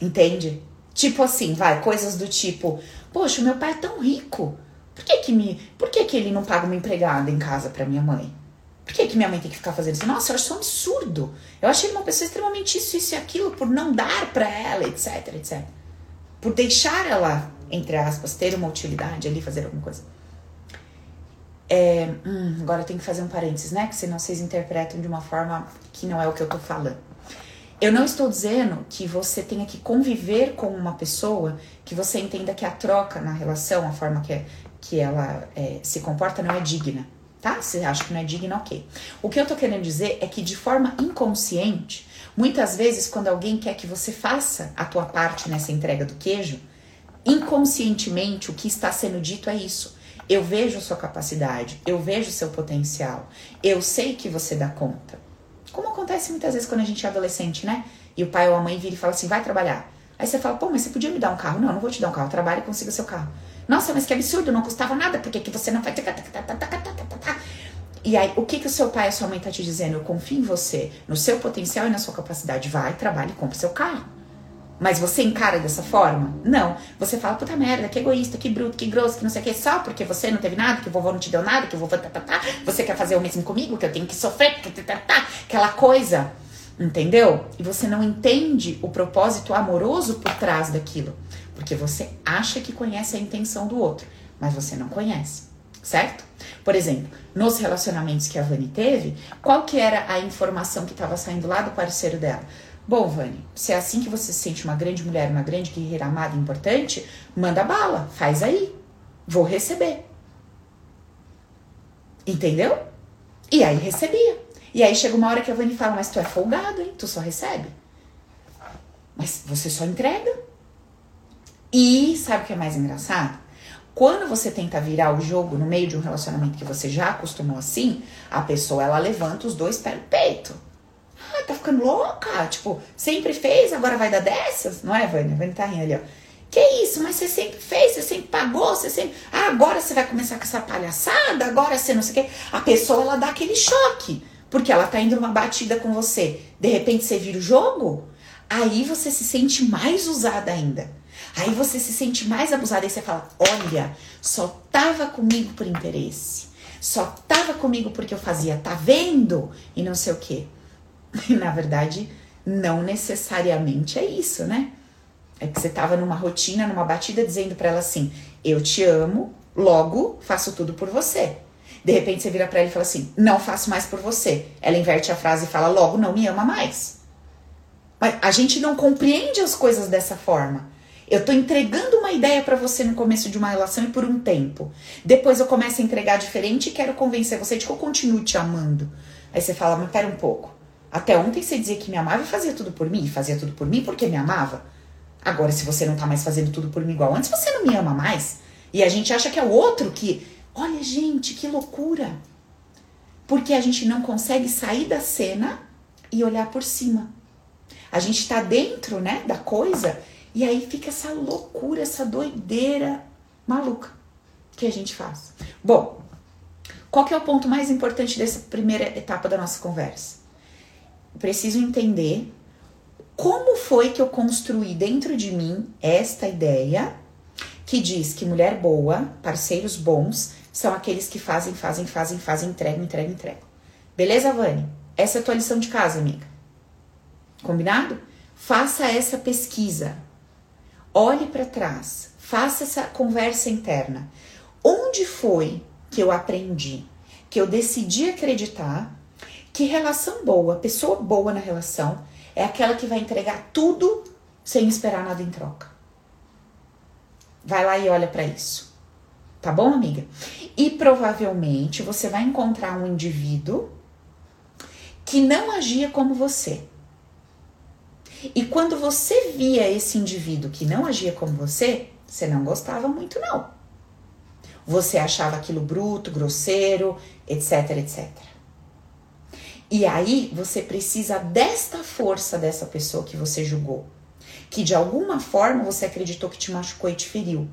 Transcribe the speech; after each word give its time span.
Entende? 0.00 0.60
Tipo 0.92 1.22
assim, 1.22 1.54
vai, 1.54 1.80
coisas 1.80 2.16
do 2.16 2.26
tipo: 2.26 2.80
Poxa, 3.12 3.42
meu 3.42 3.54
pai 3.54 3.70
é 3.70 3.74
tão 3.74 4.00
rico. 4.00 4.58
Por 4.92 5.04
que 5.04 5.18
que, 5.18 5.32
me, 5.32 5.54
por 5.78 5.88
que, 5.88 6.04
que 6.04 6.16
ele 6.16 6.32
não 6.32 6.44
paga 6.44 6.66
uma 6.66 6.74
empregada 6.74 7.30
em 7.30 7.38
casa 7.38 7.70
para 7.70 7.86
minha 7.86 8.02
mãe? 8.02 8.41
Por 8.84 8.94
que, 8.94 9.06
que 9.06 9.16
minha 9.16 9.28
mãe 9.28 9.38
tem 9.38 9.50
que 9.50 9.56
ficar 9.56 9.72
fazendo 9.72 9.94
isso? 9.94 10.06
Nossa, 10.06 10.32
eu 10.32 10.36
acho 10.36 10.52
um 10.52 10.56
absurdo. 10.56 11.34
Eu 11.60 11.68
achei 11.68 11.90
uma 11.90 12.02
pessoa 12.02 12.26
extremamente 12.26 12.78
isso, 12.78 12.96
isso 12.96 13.14
e 13.14 13.18
aquilo, 13.18 13.52
por 13.52 13.68
não 13.68 13.92
dar 13.92 14.32
para 14.32 14.48
ela, 14.48 14.84
etc, 14.84 15.28
etc. 15.34 15.62
Por 16.40 16.52
deixar 16.52 17.06
ela, 17.06 17.50
entre 17.70 17.96
aspas, 17.96 18.34
ter 18.34 18.54
uma 18.54 18.66
utilidade 18.66 19.28
ali, 19.28 19.40
fazer 19.40 19.64
alguma 19.64 19.82
coisa. 19.82 20.02
É, 21.70 22.12
hum, 22.26 22.58
agora 22.60 22.82
eu 22.82 22.84
tenho 22.84 22.98
que 22.98 23.04
fazer 23.04 23.22
um 23.22 23.28
parênteses, 23.28 23.70
né? 23.70 23.86
Que 23.86 23.94
senão 23.94 24.18
vocês 24.18 24.40
interpretam 24.40 25.00
de 25.00 25.06
uma 25.06 25.20
forma 25.20 25.66
que 25.92 26.06
não 26.06 26.20
é 26.20 26.26
o 26.26 26.32
que 26.32 26.42
eu 26.42 26.48
tô 26.48 26.58
falando. 26.58 26.98
Eu 27.80 27.92
não 27.92 28.04
estou 28.04 28.28
dizendo 28.28 28.84
que 28.88 29.06
você 29.06 29.42
tenha 29.42 29.64
que 29.64 29.78
conviver 29.78 30.54
com 30.54 30.68
uma 30.68 30.94
pessoa 30.94 31.56
que 31.84 31.94
você 31.94 32.18
entenda 32.18 32.52
que 32.52 32.64
a 32.64 32.70
troca 32.70 33.20
na 33.20 33.32
relação, 33.32 33.88
a 33.88 33.92
forma 33.92 34.20
que, 34.20 34.44
que 34.80 35.00
ela 35.00 35.48
é, 35.56 35.80
se 35.82 36.00
comporta, 36.00 36.42
não 36.42 36.54
é 36.54 36.60
digna 36.60 37.06
tá? 37.42 37.60
Você 37.60 37.80
acha 37.80 38.04
que 38.04 38.14
não 38.14 38.20
é 38.20 38.24
digno, 38.24 38.54
ok. 38.54 38.86
O 39.20 39.28
que 39.28 39.38
eu 39.38 39.44
tô 39.44 39.56
querendo 39.56 39.82
dizer 39.82 40.16
é 40.20 40.26
que 40.26 40.40
de 40.40 40.56
forma 40.56 40.94
inconsciente, 40.98 42.08
muitas 42.36 42.76
vezes 42.76 43.08
quando 43.08 43.26
alguém 43.26 43.58
quer 43.58 43.74
que 43.74 43.86
você 43.86 44.12
faça 44.12 44.72
a 44.76 44.84
tua 44.84 45.04
parte 45.04 45.50
nessa 45.50 45.72
entrega 45.72 46.04
do 46.04 46.14
queijo, 46.14 46.60
inconscientemente 47.26 48.50
o 48.50 48.54
que 48.54 48.68
está 48.68 48.92
sendo 48.92 49.20
dito 49.20 49.50
é 49.50 49.56
isso. 49.56 49.96
Eu 50.28 50.42
vejo 50.42 50.80
sua 50.80 50.96
capacidade, 50.96 51.82
eu 51.84 52.00
vejo 52.00 52.30
seu 52.30 52.50
potencial, 52.50 53.28
eu 53.60 53.82
sei 53.82 54.14
que 54.14 54.28
você 54.28 54.54
dá 54.54 54.68
conta. 54.68 55.18
Como 55.72 55.88
acontece 55.88 56.30
muitas 56.30 56.54
vezes 56.54 56.68
quando 56.68 56.82
a 56.82 56.84
gente 56.84 57.04
é 57.04 57.08
adolescente, 57.08 57.66
né? 57.66 57.84
E 58.16 58.22
o 58.22 58.28
pai 58.28 58.48
ou 58.48 58.54
a 58.54 58.60
mãe 58.60 58.78
vira 58.78 58.94
e 58.94 58.96
fala 58.96 59.12
assim: 59.12 59.26
vai 59.26 59.42
trabalhar. 59.42 59.90
Aí 60.18 60.26
você 60.26 60.38
fala, 60.38 60.56
pô, 60.56 60.70
mas 60.70 60.82
você 60.82 60.90
podia 60.90 61.10
me 61.10 61.18
dar 61.18 61.30
um 61.30 61.36
carro? 61.36 61.58
Não, 61.58 61.72
não 61.72 61.80
vou 61.80 61.90
te 61.90 62.00
dar 62.00 62.08
um 62.08 62.12
carro, 62.12 62.30
trabalhe 62.30 62.60
e 62.60 62.64
consiga 62.64 62.92
seu 62.92 63.04
carro. 63.04 63.32
Nossa, 63.72 63.94
mas 63.94 64.04
que 64.04 64.12
absurdo, 64.12 64.52
não 64.52 64.60
custava 64.60 64.94
nada, 64.94 65.18
por 65.18 65.32
que, 65.32 65.40
que 65.40 65.50
você 65.50 65.70
não 65.70 65.82
faz. 65.82 65.96
E 68.04 68.18
aí, 68.18 68.30
o 68.36 68.44
que, 68.44 68.58
que 68.58 68.66
o 68.66 68.70
seu 68.70 68.90
pai 68.90 69.06
e 69.06 69.08
a 69.08 69.12
sua 69.12 69.28
mãe 69.28 69.38
tá 69.40 69.50
te 69.50 69.62
dizendo? 69.62 69.94
Eu 69.94 70.00
confio 70.00 70.40
em 70.40 70.42
você, 70.42 70.92
no 71.08 71.16
seu 71.16 71.38
potencial 71.38 71.86
e 71.86 71.90
na 71.90 71.96
sua 71.96 72.12
capacidade. 72.12 72.68
Vai, 72.68 72.92
trabalhe 72.92 73.30
e 73.30 73.34
compre 73.34 73.56
seu 73.56 73.70
carro. 73.70 74.04
Mas 74.78 74.98
você 74.98 75.22
encara 75.22 75.58
dessa 75.58 75.82
forma? 75.82 76.34
Não. 76.44 76.76
Você 76.98 77.16
fala, 77.16 77.36
puta 77.36 77.56
merda, 77.56 77.88
que 77.88 77.98
egoísta, 77.98 78.36
que 78.36 78.50
bruto, 78.50 78.76
que 78.76 78.84
grosso, 78.88 79.16
que 79.16 79.22
não 79.22 79.30
sei 79.30 79.40
o 79.40 79.44
que, 79.46 79.54
só 79.54 79.78
porque 79.78 80.04
você 80.04 80.30
não 80.30 80.36
teve 80.36 80.54
nada, 80.54 80.82
que 80.82 80.90
o 80.90 80.92
vovô 80.92 81.10
não 81.10 81.18
te 81.18 81.30
deu 81.30 81.42
nada, 81.42 81.66
que 81.66 81.74
o 81.74 81.78
vovô 81.78 81.96
tá, 81.96 82.10
tá, 82.10 82.20
tá, 82.20 82.42
você 82.66 82.82
quer 82.82 82.94
fazer 82.94 83.16
o 83.16 83.22
mesmo 83.22 83.42
comigo, 83.42 83.78
que 83.78 83.86
eu 83.86 83.92
tenho 83.92 84.06
que 84.06 84.14
sofrer, 84.14 84.60
tá, 84.60 84.68
tá, 84.84 84.96
tá, 84.96 85.26
aquela 85.44 85.68
coisa, 85.68 86.30
entendeu? 86.84 87.46
E 87.58 87.62
você 87.62 87.86
não 87.86 88.02
entende 88.02 88.78
o 88.82 88.88
propósito 88.88 89.54
amoroso 89.54 90.14
por 90.14 90.34
trás 90.34 90.70
daquilo. 90.70 91.14
Porque 91.54 91.74
você 91.74 92.10
acha 92.24 92.60
que 92.60 92.72
conhece 92.72 93.16
a 93.16 93.20
intenção 93.20 93.66
do 93.66 93.78
outro, 93.78 94.06
mas 94.40 94.54
você 94.54 94.74
não 94.74 94.88
conhece, 94.88 95.44
certo? 95.82 96.24
Por 96.64 96.74
exemplo, 96.74 97.08
nos 97.34 97.58
relacionamentos 97.58 98.28
que 98.28 98.38
a 98.38 98.42
Vani 98.42 98.68
teve, 98.68 99.16
qual 99.40 99.64
que 99.64 99.78
era 99.78 100.10
a 100.12 100.18
informação 100.18 100.86
que 100.86 100.92
estava 100.92 101.16
saindo 101.16 101.46
lá 101.46 101.62
do 101.62 101.70
parceiro 101.72 102.18
dela? 102.18 102.42
Bom, 102.86 103.06
Vani, 103.06 103.44
se 103.54 103.72
é 103.72 103.76
assim 103.76 104.02
que 104.02 104.08
você 104.08 104.32
se 104.32 104.40
sente 104.40 104.64
uma 104.64 104.74
grande 104.74 105.04
mulher, 105.04 105.30
uma 105.30 105.42
grande 105.42 105.70
guerreira 105.70 106.06
amada 106.06 106.36
importante, 106.36 107.06
manda 107.36 107.62
bala, 107.62 108.08
faz 108.14 108.42
aí. 108.42 108.74
Vou 109.26 109.44
receber. 109.44 110.04
Entendeu? 112.26 112.76
E 113.50 113.62
aí 113.62 113.76
recebia. 113.76 114.38
E 114.74 114.82
aí 114.82 114.94
chega 114.94 115.16
uma 115.16 115.28
hora 115.28 115.42
que 115.42 115.50
a 115.50 115.54
Vani 115.54 115.76
fala, 115.76 115.96
mas 115.96 116.08
tu 116.08 116.18
é 116.18 116.24
folgado, 116.24 116.80
hein? 116.80 116.94
Tu 116.96 117.06
só 117.06 117.20
recebe. 117.20 117.68
Mas 119.16 119.42
você 119.46 119.68
só 119.68 119.84
entrega. 119.84 120.32
E 121.72 122.16
sabe 122.16 122.44
o 122.44 122.46
que 122.46 122.52
é 122.52 122.56
mais 122.56 122.76
engraçado? 122.76 123.38
Quando 123.94 124.26
você 124.26 124.50
tenta 124.50 124.80
virar 124.80 125.14
o 125.14 125.20
jogo 125.20 125.58
no 125.58 125.66
meio 125.66 125.86
de 125.86 125.96
um 125.96 126.00
relacionamento 126.00 126.56
que 126.56 126.64
você 126.64 126.88
já 126.88 127.10
acostumou 127.10 127.58
assim, 127.58 128.02
a 128.30 128.40
pessoa 128.40 128.82
ela 128.82 128.98
levanta 128.98 129.46
os 129.46 129.54
dois 129.54 129.76
pés 129.76 129.96
no 129.96 130.02
peito. 130.02 130.54
Ah, 131.34 131.42
tá 131.46 131.54
ficando 131.54 131.84
louca? 131.84 132.46
Tipo, 132.46 132.80
sempre 132.96 133.34
fez, 133.34 133.72
agora 133.72 133.98
vai 133.98 134.10
dar 134.10 134.20
dessas? 134.20 134.82
Não 134.82 134.94
é, 134.94 135.06
Vânia? 135.06 135.36
Vânia 135.36 135.54
tá 135.54 135.66
rindo 135.66 135.82
ali, 135.82 135.94
ó. 135.94 135.98
Que 136.50 136.60
isso? 136.82 137.02
Mas 137.02 137.16
você 137.16 137.28
sempre 137.28 137.58
fez, 137.58 137.92
você 137.92 138.02
sempre 138.02 138.28
pagou, 138.28 138.74
você 138.74 138.90
sempre. 138.90 139.14
Ah, 139.32 139.48
agora 139.48 139.80
você 139.80 139.94
vai 139.94 140.06
começar 140.06 140.36
com 140.36 140.42
essa 140.42 140.60
palhaçada, 140.60 141.46
agora 141.46 141.78
você 141.78 141.94
não 141.94 142.02
sei 142.02 142.10
o 142.12 142.14
quê. 142.26 142.30
A 142.50 142.60
pessoa 142.60 143.02
ela 143.02 143.16
dá 143.16 143.28
aquele 143.28 143.56
choque. 143.56 144.22
Porque 144.52 144.70
ela 144.70 144.86
tá 144.86 145.00
indo 145.00 145.16
numa 145.16 145.30
batida 145.30 145.76
com 145.76 145.94
você. 145.94 146.42
De 146.60 146.68
repente 146.68 147.04
você 147.04 147.18
vira 147.18 147.38
o 147.38 147.42
jogo, 147.42 148.04
aí 148.50 148.84
você 148.84 149.10
se 149.10 149.24
sente 149.24 149.64
mais 149.64 150.06
usada 150.06 150.52
ainda. 150.52 150.90
Aí 151.34 151.54
você 151.54 151.78
se 151.78 151.90
sente 151.90 152.28
mais 152.28 152.52
abusada 152.52 152.84
e 152.84 152.90
você 152.90 153.00
fala: 153.00 153.26
olha, 153.38 153.96
só 154.20 154.62
tava 154.70 155.06
comigo 155.06 155.54
por 155.54 155.66
interesse. 155.66 156.48
Só 156.78 157.06
tava 157.26 157.54
comigo 157.54 157.92
porque 157.92 158.12
eu 158.12 158.18
fazia, 158.18 158.60
tá 158.62 158.74
vendo? 158.74 159.50
E 159.74 159.82
não 159.82 159.94
sei 159.94 160.12
o 160.12 160.16
quê. 160.16 160.44
E 161.30 161.32
na 161.34 161.50
verdade, 161.50 162.10
não 162.44 162.82
necessariamente 162.82 163.98
é 163.98 164.04
isso, 164.04 164.44
né? 164.44 164.70
É 165.40 165.46
que 165.46 165.58
você 165.58 165.70
tava 165.70 165.96
numa 165.96 166.14
rotina, 166.14 166.66
numa 166.66 166.84
batida, 166.84 167.24
dizendo 167.24 167.54
para 167.54 167.70
ela 167.70 167.78
assim: 167.78 168.12
eu 168.44 168.62
te 168.62 168.84
amo, 168.84 169.32
logo 169.56 170.18
faço 170.20 170.52
tudo 170.52 170.74
por 170.74 170.90
você. 170.90 171.38
De 171.84 171.92
repente 171.92 172.22
você 172.22 172.30
vira 172.30 172.46
para 172.46 172.60
ela 172.60 172.68
e 172.68 172.72
fala 172.72 172.82
assim: 172.82 173.12
não 173.16 173.38
faço 173.40 173.70
mais 173.70 173.86
por 173.86 174.00
você. 174.00 174.46
Ela 174.60 174.78
inverte 174.78 175.10
a 175.10 175.16
frase 175.16 175.44
e 175.44 175.48
fala: 175.48 175.68
logo 175.68 175.98
não 175.98 176.12
me 176.12 176.26
ama 176.26 176.44
mais. 176.44 177.00
Mas 178.00 178.16
a 178.20 178.30
gente 178.30 178.60
não 178.60 178.74
compreende 178.76 179.40
as 179.40 179.54
coisas 179.54 179.88
dessa 179.88 180.16
forma. 180.16 180.70
Eu 181.08 181.24
tô 181.24 181.32
entregando 181.32 181.98
uma 181.98 182.10
ideia 182.10 182.42
para 182.42 182.56
você 182.56 182.84
no 182.84 182.94
começo 182.94 183.28
de 183.28 183.36
uma 183.36 183.50
relação 183.50 183.84
e 183.84 183.88
por 183.88 184.04
um 184.04 184.18
tempo. 184.18 184.72
Depois 185.04 185.40
eu 185.40 185.46
começo 185.46 185.80
a 185.80 185.84
entregar 185.84 186.16
diferente 186.16 186.68
e 186.68 186.72
quero 186.72 186.94
convencer 186.94 187.38
você 187.38 187.58
de 187.58 187.66
que 187.66 187.70
eu 187.70 187.76
continuo 187.76 188.24
te 188.24 188.38
amando. 188.38 188.90
Aí 189.32 189.40
você 189.40 189.52
fala, 189.52 189.76
mas 189.76 189.90
pera 189.90 190.06
um 190.06 190.16
pouco. 190.16 190.54
Até 190.90 191.16
ontem 191.18 191.42
você 191.42 191.58
dizia 191.58 191.76
que 191.76 191.90
me 191.90 191.96
amava 191.96 192.22
e 192.22 192.26
fazia 192.26 192.52
tudo 192.52 192.72
por 192.72 192.88
mim. 192.88 193.06
Fazia 193.06 193.36
tudo 193.36 193.52
por 193.52 193.66
mim 193.66 193.82
porque 193.82 194.06
me 194.06 194.16
amava. 194.16 194.64
Agora, 195.24 195.52
se 195.52 195.64
você 195.64 195.86
não 195.86 195.96
tá 195.96 196.06
mais 196.06 196.24
fazendo 196.24 196.50
tudo 196.50 196.68
por 196.68 196.84
mim 196.84 196.94
igual 196.94 197.14
antes, 197.14 197.30
você 197.30 197.50
não 197.50 197.66
me 197.66 197.76
ama 197.76 197.94
mais. 197.94 198.38
E 198.72 198.82
a 198.82 198.88
gente 198.88 199.12
acha 199.12 199.30
que 199.30 199.38
é 199.38 199.42
o 199.42 199.50
outro 199.50 199.90
que. 199.90 200.26
Olha, 200.54 200.82
gente, 200.82 201.34
que 201.34 201.48
loucura. 201.48 202.16
Porque 203.26 203.54
a 203.54 203.60
gente 203.60 203.86
não 203.86 204.02
consegue 204.02 204.48
sair 204.48 204.86
da 204.86 205.00
cena 205.00 205.60
e 206.10 206.22
olhar 206.22 206.50
por 206.50 206.62
cima. 206.62 207.10
A 207.90 207.98
gente 207.98 208.28
tá 208.28 208.42
dentro, 208.42 209.00
né, 209.00 209.22
da 209.26 209.36
coisa 209.36 209.98
e 210.34 210.44
aí 210.44 210.66
fica 210.66 210.88
essa 210.88 211.12
loucura, 211.12 211.82
essa 211.82 212.04
doideira 212.04 213.04
maluca 213.46 213.90
que 214.56 214.66
a 214.66 214.72
gente 214.72 214.94
faz. 214.94 215.32
Bom, 215.62 216.02
qual 216.90 217.04
que 217.04 217.14
é 217.14 217.16
o 217.16 217.22
ponto 217.22 217.48
mais 217.48 217.70
importante 217.70 218.18
dessa 218.18 218.40
primeira 218.40 218.84
etapa 218.98 219.28
da 219.28 219.36
nossa 219.36 219.60
conversa? 219.60 220.16
Preciso 221.18 221.58
entender 221.58 222.32
como 223.16 223.56
foi 223.56 223.90
que 223.90 224.00
eu 224.00 224.08
construí 224.08 224.74
dentro 224.74 225.16
de 225.16 225.30
mim 225.32 225.66
esta 225.80 226.26
ideia 226.26 226.94
que 227.66 227.80
diz 227.80 228.14
que 228.14 228.24
mulher 228.24 228.58
boa, 228.58 229.10
parceiros 229.22 229.76
bons, 229.76 230.32
são 230.52 230.74
aqueles 230.74 231.08
que 231.08 231.18
fazem, 231.18 231.54
fazem, 231.54 231.86
fazem, 231.86 232.18
fazem, 232.18 232.50
entregam, 232.50 232.84
entregam, 232.84 233.12
entregam. 233.12 233.42
Beleza, 233.96 234.32
Vani? 234.32 234.68
Essa 234.96 235.18
é 235.18 235.20
a 235.22 235.24
tua 235.24 235.34
lição 235.34 235.58
de 235.58 235.68
casa, 235.68 235.98
amiga. 235.98 236.26
Combinado? 237.42 237.98
Faça 238.34 238.84
essa 238.86 239.16
pesquisa. 239.16 239.96
Olhe 240.92 241.26
para 241.26 241.46
trás. 241.46 242.10
Faça 242.18 242.64
essa 242.64 242.82
conversa 242.84 243.48
interna. 243.48 244.10
Onde 244.62 245.06
foi 245.06 245.62
que 245.90 246.00
eu 246.00 246.12
aprendi, 246.12 246.84
que 247.30 247.40
eu 247.40 247.46
decidi 247.46 248.10
acreditar 248.10 248.94
que 249.52 249.64
relação 249.64 250.24
boa, 250.24 250.56
pessoa 250.56 250.96
boa 250.96 251.32
na 251.32 251.40
relação, 251.40 252.02
é 252.34 252.44
aquela 252.44 252.74
que 252.74 252.86
vai 252.86 252.98
entregar 252.98 253.50
tudo 253.52 254.04
sem 254.42 254.66
esperar 254.66 255.04
nada 255.04 255.22
em 255.22 255.30
troca? 255.30 255.70
Vai 257.44 257.64
lá 257.64 257.78
e 257.78 257.88
olha 257.88 258.06
para 258.06 258.24
isso. 258.24 258.71
Tá 259.42 259.50
bom, 259.50 259.74
amiga? 259.74 260.06
E 260.56 260.70
provavelmente 260.70 261.82
você 261.82 262.08
vai 262.08 262.22
encontrar 262.22 262.78
um 262.78 262.86
indivíduo 262.86 263.70
que 265.04 265.20
não 265.20 265.50
agia 265.50 265.90
como 265.90 266.14
você. 266.14 266.62
E 268.36 268.44
quando 268.44 268.78
você 268.78 269.32
via 269.32 269.68
esse 269.68 269.98
indivíduo 269.98 270.48
que 270.48 270.64
não 270.64 270.86
agia 270.86 271.10
como 271.10 271.32
você, 271.32 271.88
você 272.06 272.28
não 272.28 272.44
gostava 272.44 272.86
muito, 272.86 273.18
não. 273.18 273.50
Você 274.64 274.96
achava 274.96 275.36
aquilo 275.36 275.60
bruto, 275.60 276.12
grosseiro, 276.12 276.96
etc, 277.26 277.70
etc. 277.78 278.08
E 279.68 279.84
aí 279.84 280.30
você 280.32 280.62
precisa 280.62 281.18
desta 281.18 281.78
força 281.78 282.38
dessa 282.38 282.66
pessoa 282.66 283.02
que 283.02 283.16
você 283.16 283.44
julgou, 283.44 283.86
que 284.48 284.62
de 284.62 284.72
alguma 284.72 285.18
forma 285.18 285.64
você 285.64 285.86
acreditou 285.86 286.30
que 286.30 286.38
te 286.38 286.52
machucou 286.52 286.88
e 286.88 286.94
te 286.94 287.08
feriu. 287.08 287.48